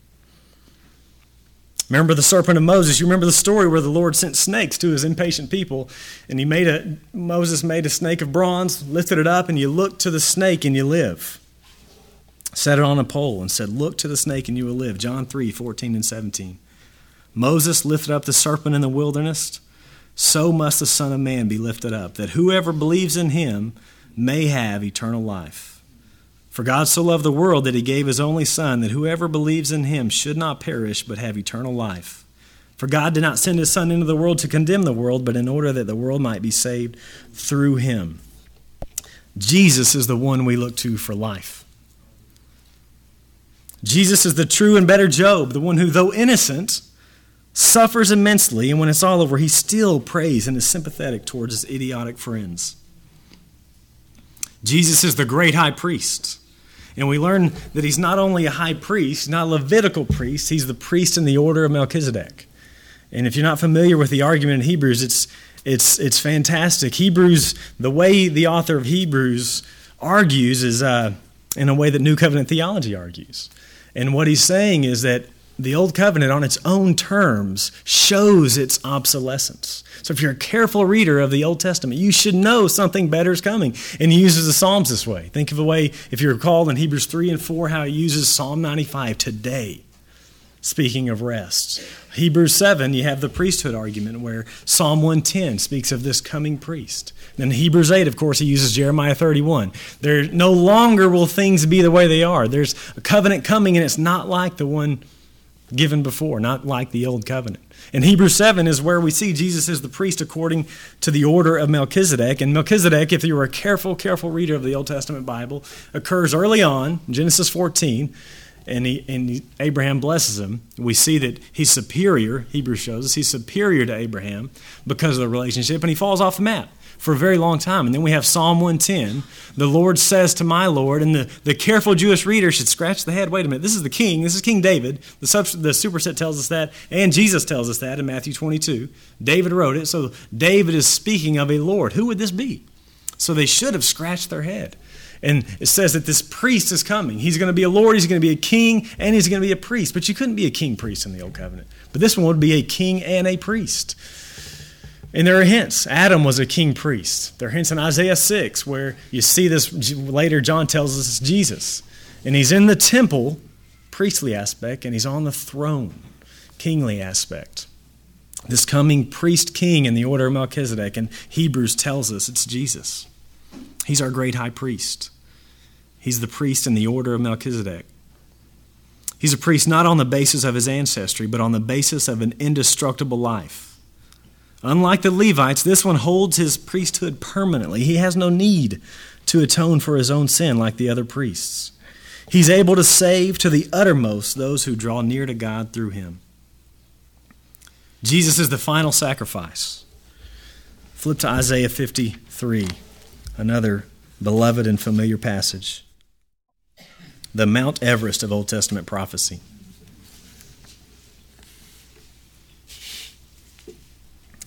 Remember 1.89 2.13
the 2.13 2.21
serpent 2.21 2.59
of 2.59 2.65
Moses. 2.65 3.01
You 3.01 3.07
remember 3.07 3.25
the 3.25 3.33
story 3.33 3.67
where 3.67 3.81
the 3.81 3.89
Lord 3.89 4.15
sent 4.15 4.37
snakes 4.37 4.77
to 4.77 4.91
his 4.91 5.05
impatient 5.05 5.49
people, 5.49 5.89
and 6.29 6.39
he 6.39 6.45
made 6.45 6.69
a 6.69 6.99
Moses 7.15 7.65
made 7.65 7.87
a 7.87 7.89
snake 7.89 8.21
of 8.21 8.31
bronze, 8.31 8.87
lifted 8.87 9.17
it 9.17 9.27
up, 9.27 9.49
and 9.49 9.59
you 9.59 9.71
look 9.71 9.99
to 10.01 10.11
the 10.11 10.21
snake 10.21 10.67
and 10.67 10.77
you 10.77 10.87
live. 10.87 11.41
Set 12.53 12.79
it 12.79 12.85
on 12.85 12.99
a 12.99 13.05
pole 13.05 13.41
and 13.41 13.51
said, 13.51 13.71
Look 13.71 13.97
to 13.97 14.07
the 14.07 14.17
snake 14.19 14.49
and 14.49 14.59
you 14.59 14.67
will 14.67 14.75
live. 14.75 14.99
John 14.99 15.25
3, 15.25 15.51
14 15.51 15.95
and 15.95 16.05
17. 16.05 16.59
Moses 17.33 17.87
lifted 17.87 18.13
up 18.13 18.27
the 18.27 18.35
serpent 18.35 18.75
in 18.75 18.83
the 18.83 18.89
wilderness, 18.91 19.63
so 20.15 20.53
must 20.53 20.79
the 20.79 20.85
Son 20.85 21.11
of 21.11 21.21
Man 21.21 21.49
be 21.49 21.57
lifted 21.57 21.95
up, 21.95 22.17
that 22.17 22.31
whoever 22.31 22.71
believes 22.75 23.17
in 23.17 23.31
him 23.31 23.73
may 24.15 24.49
have 24.49 24.85
eternal 24.85 25.23
life. 25.23 25.78
For 26.59 26.65
God 26.65 26.89
so 26.89 27.05
loved 27.05 27.25
the 27.25 27.31
world 27.31 27.63
that 27.67 27.77
he 27.77 27.83
gave 27.83 28.09
his 28.09 28.19
only 28.19 28.45
Son, 28.45 28.81
that 28.81 28.91
whoever 28.91 29.29
believes 29.29 29.71
in 29.71 29.85
him 29.85 30.09
should 30.09 30.37
not 30.37 30.59
perish, 30.59 31.05
but 31.05 31.17
have 31.17 31.39
eternal 31.39 31.73
life. 31.73 32.25
For 32.77 32.89
God 32.89 33.15
did 33.15 33.21
not 33.21 33.39
send 33.39 33.61
his 33.61 33.71
Son 33.71 33.93
into 33.93 34.07
the 34.07 34.17
world 34.17 34.41
to 34.41 34.49
condemn 34.49 34.83
the 34.83 34.93
world, 34.93 35.25
but 35.25 35.37
in 35.37 35.47
order 35.47 35.73
that 35.73 35.85
the 35.85 35.95
world 35.95 36.21
might 36.21 36.43
be 36.43 36.51
saved 36.51 36.97
through 37.33 37.77
him. 37.77 38.19
Jesus 39.37 39.95
is 39.95 40.09
the 40.09 40.17
one 40.17 40.45
we 40.45 40.57
look 40.57 40.77
to 40.79 40.97
for 40.97 41.15
life. 41.15 41.65
Jesus 43.85 44.27
is 44.27 44.35
the 44.35 44.45
true 44.45 44.77
and 44.77 44.85
better 44.85 45.07
Job, 45.07 45.53
the 45.53 45.61
one 45.61 45.77
who, 45.77 45.87
though 45.87 46.13
innocent, 46.13 46.81
suffers 47.53 48.11
immensely, 48.11 48.69
and 48.69 48.81
when 48.81 48.89
it's 48.89 49.05
all 49.05 49.23
over, 49.23 49.37
he 49.37 49.47
still 49.47 50.01
prays 50.01 50.49
and 50.49 50.57
is 50.57 50.67
sympathetic 50.67 51.25
towards 51.25 51.55
his 51.55 51.73
idiotic 51.73 52.19
friends. 52.19 52.75
Jesus 54.65 55.05
is 55.05 55.15
the 55.15 55.25
great 55.25 55.55
high 55.55 55.71
priest. 55.71 56.38
And 56.99 57.09
we 57.09 57.19
learn 57.19 57.53
that 57.75 57.85
he's 57.85 57.99
not 57.99 58.19
only 58.19 58.45
a 58.45 58.51
high 58.51 58.75
priest, 58.75 59.29
not 59.29 59.45
a 59.45 59.51
Levitical 59.51 60.05
priest, 60.05 60.51
he's 60.51 60.67
the 60.67 60.75
priest 60.75 61.17
in 61.17 61.25
the 61.25 61.39
order 61.39 61.65
of 61.65 61.71
Melchizedek. 61.71 62.49
And 63.13 63.27
if 63.27 63.37
you're 63.37 63.45
not 63.45 63.61
familiar 63.61 63.97
with 63.97 64.11
the 64.11 64.21
argument 64.21 64.63
in 64.63 64.69
Hebrews, 64.69 65.03
it's, 65.03 65.29
it's, 65.65 65.99
it's 66.01 66.19
fantastic. 66.19 66.97
Hebrews, 66.97 67.55
the 67.79 67.91
way 67.91 68.29
the 68.29 68.49
author 68.49 68.77
of 68.77 68.85
Hebrews 68.85 69.63
argues 70.01 70.65
is 70.65 70.83
uh, 70.83 71.15
in 71.57 71.69
a 71.69 71.75
way 71.75 71.89
that 71.89 72.03
New 72.03 72.17
Covenant 72.17 72.49
theology 72.49 72.97
argues. 72.97 73.49
And 73.95 74.13
what 74.13 74.27
he's 74.27 74.43
saying 74.43 74.83
is 74.83 75.03
that 75.03 75.27
the 75.59 75.75
Old 75.75 75.95
Covenant 75.95 76.31
on 76.31 76.45
its 76.45 76.57
own 76.65 76.95
terms 76.95 77.73
shows 77.83 78.57
its 78.57 78.79
obsolescence. 78.85 79.83
So 80.03 80.13
if 80.13 80.23
you're 80.23 80.33
a 80.33 80.37
careful 80.37 80.85
reader 80.85 81.19
of 81.19 81.31
the 81.31 81.43
Old 81.43 81.59
Testament, 81.59 82.01
you 82.01 82.13
should 82.13 82.35
know 82.35 82.69
something 82.69 83.09
better 83.09 83.33
is 83.33 83.41
coming. 83.41 83.75
And 83.99 84.13
he 84.13 84.21
uses 84.21 84.47
the 84.47 84.53
Psalms 84.53 84.91
this 84.91 85.07
way. 85.07 85.31
Think 85.33 85.51
of 85.51 85.59
a 85.59 85.65
way, 85.65 85.87
if 86.11 86.21
you 86.21 86.33
recall 86.33 86.71
in 86.71 86.77
Hebrews 86.77 87.07
3 87.07 87.31
and 87.31 87.43
4, 87.43 87.69
how 87.71 87.85
he 87.85 87.93
uses 87.93 88.29
Psalm 88.29 88.63
95 88.63 89.19
today, 89.19 89.83
speaking 90.61 91.09
of 91.09 91.23
rest. 91.23 91.83
Hebrews 92.15 92.55
7, 92.55 92.95
you 92.95 93.03
have 93.03 93.21
the 93.21 93.29
priesthood 93.29 93.75
argument 93.75 94.21
where 94.21 94.45
Psalm 94.65 95.03
110 95.03 95.59
speaks 95.59 95.91
of 95.91 96.05
this 96.05 96.21
coming 96.21 96.57
priest. 96.57 97.13
Then 97.37 97.51
Hebrews 97.51 97.91
8, 97.91 98.07
of 98.09 98.17
course, 98.17 98.39
he 98.39 98.47
uses 98.47 98.75
Jeremiah 98.75 99.15
31. 99.15 99.73
There 100.01 100.25
no 100.25 100.53
longer 100.53 101.09
will 101.09 101.27
things 101.27 101.67
be 101.67 101.83
the 101.83 101.91
way 101.91 102.07
they 102.07 102.23
are. 102.23 102.47
There's 102.47 102.75
a 102.97 103.01
covenant 103.01 103.45
coming, 103.45 103.77
and 103.77 103.85
it's 103.85 103.99
not 103.99 104.29
like 104.29 104.57
the 104.57 104.67
one 104.67 105.03
given 105.75 106.03
before, 106.03 106.41
not 106.41 106.67
like 106.67 106.91
the 106.91 107.07
old 107.07 107.27
covenant. 107.27 107.65
And 107.93 108.05
Hebrews 108.05 108.37
7 108.37 108.67
is 108.67 108.83
where 108.83 109.01
we 109.01 109.11
see 109.11 109.33
Jesus 109.33 109.69
is 109.69 109.83
the 109.83 109.89
priest 109.89 110.21
according 110.21 110.67
to 111.01 111.11
the 111.11 111.25
order 111.25 111.57
of 111.57 111.69
Melchizedek. 111.69 112.41
And 112.41 112.53
Melchizedek, 112.53 113.13
if 113.13 113.25
you 113.25 113.35
were 113.35 113.45
a 113.45 113.49
careful, 113.49 113.95
careful 113.95 114.31
reader 114.31 114.55
of 114.55 114.63
the 114.63 114.75
Old 114.75 114.87
Testament 114.87 115.27
Bible, 115.27 115.65
occurs 115.95 116.35
early 116.35 116.63
on, 116.63 117.01
Genesis 117.09 117.49
14, 117.49 118.15
and, 118.67 118.85
he, 118.85 119.05
and 119.09 119.43
Abraham 119.61 119.99
blesses 119.99 120.39
him. 120.39 120.63
We 120.77 120.93
see 120.93 121.19
that 121.19 121.41
he's 121.53 121.71
superior, 121.71 122.41
Hebrews 122.51 122.81
shows 122.81 123.07
us, 123.07 123.15
he's 123.15 123.29
superior 123.29 123.87
to 123.87 123.95
Abraham 123.95 124.51
because 124.87 125.17
of 125.17 125.23
the 125.23 125.29
relationship, 125.29 125.83
and 125.83 125.89
he 125.89 125.95
falls 125.95 126.21
off 126.21 126.37
the 126.37 126.43
map 126.43 126.69
for 126.99 127.15
a 127.15 127.17
very 127.17 127.39
long 127.39 127.59
time. 127.59 127.87
And 127.87 127.95
then 127.95 128.03
we 128.03 128.11
have 128.11 128.27
Psalm 128.27 128.61
110. 128.61 129.23
The 129.57 129.67
Lord 129.67 129.99
says 129.99 130.35
to 130.35 130.45
my 130.45 130.67
Lord, 130.67 131.01
and 131.01 131.15
the, 131.15 131.31
the 131.45 131.55
careful 131.55 131.95
Jewish 131.95 132.27
reader 132.27 132.53
should 132.53 132.69
scratch 132.69 133.05
the 133.05 133.13
head. 133.13 133.31
Wait 133.31 133.47
a 133.47 133.49
minute, 133.49 133.63
this 133.63 133.75
is 133.75 133.83
the 133.83 133.91
king. 133.91 134.23
This 134.23 134.35
is 134.35 134.43
King 134.43 134.61
David. 134.61 135.01
The, 135.21 135.27
sub, 135.27 135.47
the 135.47 135.73
superscript 135.73 136.19
tells 136.19 136.39
us 136.39 136.49
that, 136.49 136.73
and 136.91 137.13
Jesus 137.13 137.45
tells 137.45 137.71
us 137.71 137.79
that 137.79 137.99
in 137.99 138.07
Matthew 138.07 138.33
22. 138.33 138.89
David 139.23 139.53
wrote 139.53 139.77
it. 139.77 139.87
So 139.87 140.13
David 140.37 140.75
is 140.75 140.87
speaking 140.87 141.39
of 141.39 141.51
a 141.51 141.59
Lord. 141.59 141.95
Who 141.95 142.07
would 142.07 142.19
this 142.19 142.31
be? 142.31 142.65
So 143.17 143.35
they 143.35 143.47
should 143.47 143.75
have 143.75 143.85
scratched 143.85 144.31
their 144.31 144.43
head. 144.43 144.77
And 145.23 145.45
it 145.61 145.67
says 145.67 145.95
that 145.95 146.07
this 146.07 146.23
priest 146.23 146.71
is 146.71 146.83
coming. 146.83 147.19
He's 147.19 147.39
going 147.39 147.49
to 147.49 147.53
be 147.53 147.65
a 147.65 147.69
Lord, 147.69 147.97
he's 147.97 148.07
going 148.07 148.21
to 148.21 148.27
be 148.27 148.33
a 148.33 148.37
king, 148.37 148.87
and 148.99 149.15
he's 149.15 149.29
going 149.29 149.43
to 149.43 149.47
be 149.47 149.53
a 149.53 149.57
priest. 149.57 149.95
But 149.95 150.09
you 150.09 150.15
couldn't 150.15 150.37
be 150.37 150.47
a 150.47 150.51
king 150.51 150.77
priest 150.77 151.07
in 151.07 151.13
the 151.13 151.21
Old 151.21 151.35
Covenant. 151.35 151.67
But 151.93 152.01
this 152.01 152.17
one 152.17 152.27
would 152.27 152.41
be 152.41 152.53
a 152.53 152.63
king 152.63 153.03
and 153.03 153.27
a 153.27 153.37
priest. 153.37 153.97
And 155.13 155.27
there 155.27 155.41
are 155.41 155.45
hints. 155.45 155.87
Adam 155.87 156.23
was 156.23 156.39
a 156.39 156.47
king 156.47 156.75
priest. 156.75 157.39
There 157.39 157.49
are 157.49 157.53
hints 157.53 157.73
in 157.73 157.79
Isaiah 157.79 158.17
6 158.17 158.67
where 158.67 158.97
you 159.11 159.23
see 159.23 159.49
this 159.49 159.73
later, 159.95 160.41
John 160.41 160.67
tells 160.67 160.99
us 160.99 161.09
it's 161.09 161.21
Jesus. 161.21 161.83
And 162.25 162.35
he's 162.35 162.53
in 162.53 162.67
the 162.67 162.77
temple, 162.77 163.41
priestly 163.91 164.35
aspect, 164.35 164.85
and 164.85 164.93
he's 164.93 165.07
on 165.07 165.25
the 165.25 165.33
throne, 165.33 166.03
kingly 166.59 167.01
aspect. 167.01 167.67
This 168.47 168.65
coming 168.65 169.09
priest 169.09 169.55
king 169.55 169.85
in 169.85 169.95
the 169.95 170.05
order 170.05 170.27
of 170.27 170.33
Melchizedek, 170.33 170.97
and 170.97 171.09
Hebrews 171.29 171.75
tells 171.75 172.13
us 172.13 172.29
it's 172.29 172.45
Jesus. 172.45 173.07
He's 173.87 174.03
our 174.03 174.11
great 174.11 174.35
high 174.35 174.51
priest. 174.51 175.11
He's 175.99 176.21
the 176.21 176.29
priest 176.29 176.67
in 176.67 176.75
the 176.75 176.87
order 176.87 177.15
of 177.15 177.21
Melchizedek. 177.21 177.87
He's 179.19 179.33
a 179.33 179.39
priest 179.39 179.67
not 179.67 179.87
on 179.87 179.97
the 179.97 180.05
basis 180.05 180.45
of 180.45 180.55
his 180.55 180.69
ancestry, 180.69 181.27
but 181.27 181.41
on 181.41 181.53
the 181.53 181.61
basis 181.61 182.07
of 182.07 182.23
an 182.23 182.35
indestructible 182.39 183.19
life. 183.19 183.68
Unlike 184.63 185.03
the 185.03 185.11
Levites, 185.11 185.63
this 185.63 185.85
one 185.85 185.97
holds 185.97 186.37
his 186.37 186.57
priesthood 186.57 187.21
permanently. 187.21 187.85
He 187.85 187.97
has 187.97 188.17
no 188.17 188.29
need 188.29 188.81
to 189.27 189.41
atone 189.41 189.79
for 189.79 189.97
his 189.97 190.11
own 190.11 190.27
sin 190.27 190.59
like 190.59 190.77
the 190.77 190.89
other 190.89 191.05
priests. 191.05 191.73
He's 192.31 192.51
able 192.51 192.75
to 192.77 192.85
save 192.85 193.39
to 193.39 193.51
the 193.51 193.69
uttermost 193.73 194.37
those 194.37 194.65
who 194.65 194.77
draw 194.77 195.01
near 195.01 195.27
to 195.27 195.35
God 195.35 195.73
through 195.73 195.91
him. 195.91 196.21
Jesus 198.03 198.39
is 198.39 198.49
the 198.49 198.59
final 198.59 198.93
sacrifice. 198.93 199.85
Flip 200.95 201.19
to 201.21 201.29
Isaiah 201.29 201.69
53, 201.69 202.69
another 203.37 203.85
beloved 204.23 204.67
and 204.67 204.81
familiar 204.81 205.17
passage. 205.17 205.85
The 207.35 207.47
Mount 207.47 207.83
Everest 207.83 208.23
of 208.23 208.33
Old 208.33 208.49
Testament 208.49 208.87
prophecy. 208.87 209.41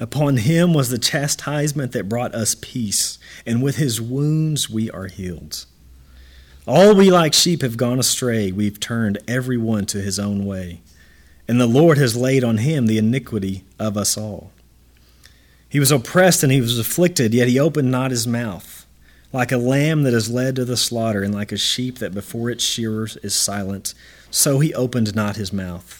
Upon 0.00 0.38
him 0.38 0.72
was 0.72 0.88
the 0.88 0.98
chastisement 0.98 1.92
that 1.92 2.08
brought 2.08 2.34
us 2.34 2.56
peace, 2.58 3.18
and 3.44 3.62
with 3.62 3.76
his 3.76 4.00
wounds 4.00 4.70
we 4.70 4.90
are 4.90 5.08
healed. 5.08 5.66
All 6.66 6.94
we 6.94 7.10
like 7.10 7.34
sheep 7.34 7.60
have 7.60 7.76
gone 7.76 7.98
astray, 7.98 8.50
we've 8.50 8.80
turned 8.80 9.18
every 9.28 9.58
one 9.58 9.84
to 9.86 10.00
his 10.00 10.18
own 10.18 10.46
way, 10.46 10.80
and 11.46 11.60
the 11.60 11.66
Lord 11.66 11.98
has 11.98 12.16
laid 12.16 12.42
on 12.42 12.58
him 12.58 12.86
the 12.86 12.96
iniquity 12.96 13.64
of 13.78 13.98
us 13.98 14.16
all. 14.16 14.52
He 15.68 15.78
was 15.78 15.92
oppressed 15.92 16.42
and 16.42 16.50
he 16.50 16.62
was 16.62 16.78
afflicted, 16.78 17.34
yet 17.34 17.48
he 17.48 17.60
opened 17.60 17.90
not 17.90 18.10
his 18.10 18.26
mouth. 18.26 18.86
Like 19.32 19.52
a 19.52 19.58
lamb 19.58 20.02
that 20.04 20.14
is 20.14 20.30
led 20.30 20.56
to 20.56 20.64
the 20.64 20.76
slaughter, 20.76 21.22
and 21.22 21.34
like 21.34 21.52
a 21.52 21.58
sheep 21.58 21.98
that 21.98 22.14
before 22.14 22.50
its 22.50 22.64
shearers 22.64 23.16
is 23.18 23.34
silent, 23.34 23.94
so 24.30 24.60
he 24.60 24.74
opened 24.74 25.14
not 25.14 25.36
his 25.36 25.52
mouth. 25.52 25.99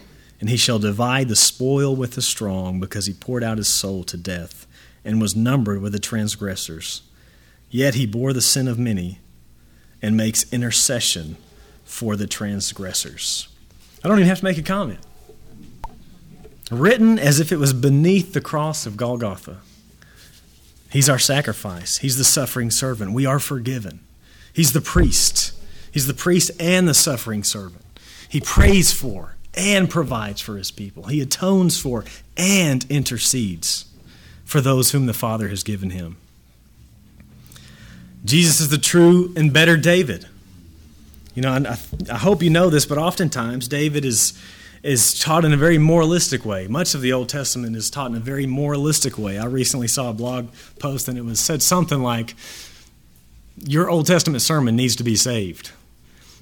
and 0.41 0.49
he 0.49 0.57
shall 0.57 0.79
divide 0.79 1.29
the 1.29 1.35
spoil 1.35 1.95
with 1.95 2.15
the 2.15 2.21
strong, 2.21 2.79
because 2.79 3.05
he 3.05 3.13
poured 3.13 3.43
out 3.43 3.59
his 3.59 3.67
soul 3.67 4.03
to 4.03 4.17
death, 4.17 4.65
and 5.05 5.21
was 5.21 5.35
numbered 5.35 5.81
with 5.81 5.93
the 5.93 5.99
transgressors. 5.99 7.03
Yet 7.69 7.93
he 7.93 8.07
bore 8.07 8.33
the 8.33 8.41
sin 8.41 8.67
of 8.67 8.79
many, 8.79 9.19
and 10.01 10.17
makes 10.17 10.51
intercession 10.51 11.37
for 11.85 12.15
the 12.15 12.25
transgressors. 12.25 13.47
I 14.03 14.07
don't 14.07 14.17
even 14.17 14.27
have 14.27 14.39
to 14.39 14.45
make 14.45 14.57
a 14.57 14.63
comment. 14.63 14.99
Written 16.71 17.19
as 17.19 17.39
if 17.39 17.51
it 17.51 17.57
was 17.57 17.71
beneath 17.71 18.33
the 18.33 18.41
cross 18.41 18.87
of 18.87 18.97
Golgotha. 18.97 19.57
He's 20.89 21.09
our 21.09 21.19
sacrifice. 21.19 21.97
He's 21.97 22.17
the 22.17 22.23
suffering 22.23 22.71
servant. 22.71 23.13
We 23.13 23.27
are 23.27 23.39
forgiven. 23.39 23.99
He's 24.53 24.73
the 24.73 24.81
priest. 24.81 25.53
He's 25.91 26.07
the 26.07 26.13
priest 26.15 26.49
and 26.59 26.87
the 26.87 26.93
suffering 26.95 27.43
servant. 27.43 27.85
He 28.27 28.41
prays 28.41 28.91
for 28.91 29.35
and 29.53 29.89
provides 29.89 30.41
for 30.41 30.57
his 30.57 30.71
people. 30.71 31.03
He 31.03 31.21
atones 31.21 31.79
for 31.79 32.05
and 32.37 32.85
intercedes 32.89 33.85
for 34.45 34.61
those 34.61 34.91
whom 34.91 35.05
the 35.05 35.13
Father 35.13 35.47
has 35.49 35.63
given 35.63 35.91
him. 35.91 36.17
Jesus 38.23 38.59
is 38.61 38.69
the 38.69 38.77
true 38.77 39.33
and 39.35 39.51
better 39.51 39.77
David. 39.77 40.27
You 41.33 41.41
know, 41.41 41.51
I, 41.51 41.77
I 42.11 42.17
hope 42.17 42.43
you 42.43 42.49
know 42.49 42.69
this, 42.69 42.85
but 42.85 42.97
oftentimes 42.97 43.67
David 43.67 44.05
is, 44.05 44.37
is 44.83 45.17
taught 45.19 45.45
in 45.45 45.53
a 45.53 45.57
very 45.57 45.77
moralistic 45.77 46.45
way. 46.45 46.67
Much 46.67 46.93
of 46.93 47.01
the 47.01 47.13
Old 47.13 47.29
Testament 47.29 47.75
is 47.75 47.89
taught 47.89 48.11
in 48.11 48.17
a 48.17 48.21
very 48.21 48.45
moralistic 48.45 49.17
way. 49.17 49.37
I 49.37 49.45
recently 49.45 49.87
saw 49.87 50.09
a 50.09 50.13
blog 50.13 50.49
post 50.79 51.07
and 51.07 51.17
it 51.17 51.23
was 51.23 51.39
said 51.39 51.61
something 51.61 52.01
like, 52.01 52.35
Your 53.65 53.89
Old 53.89 54.05
Testament 54.05 54.41
sermon 54.41 54.75
needs 54.75 54.95
to 54.97 55.03
be 55.03 55.15
saved. 55.15 55.71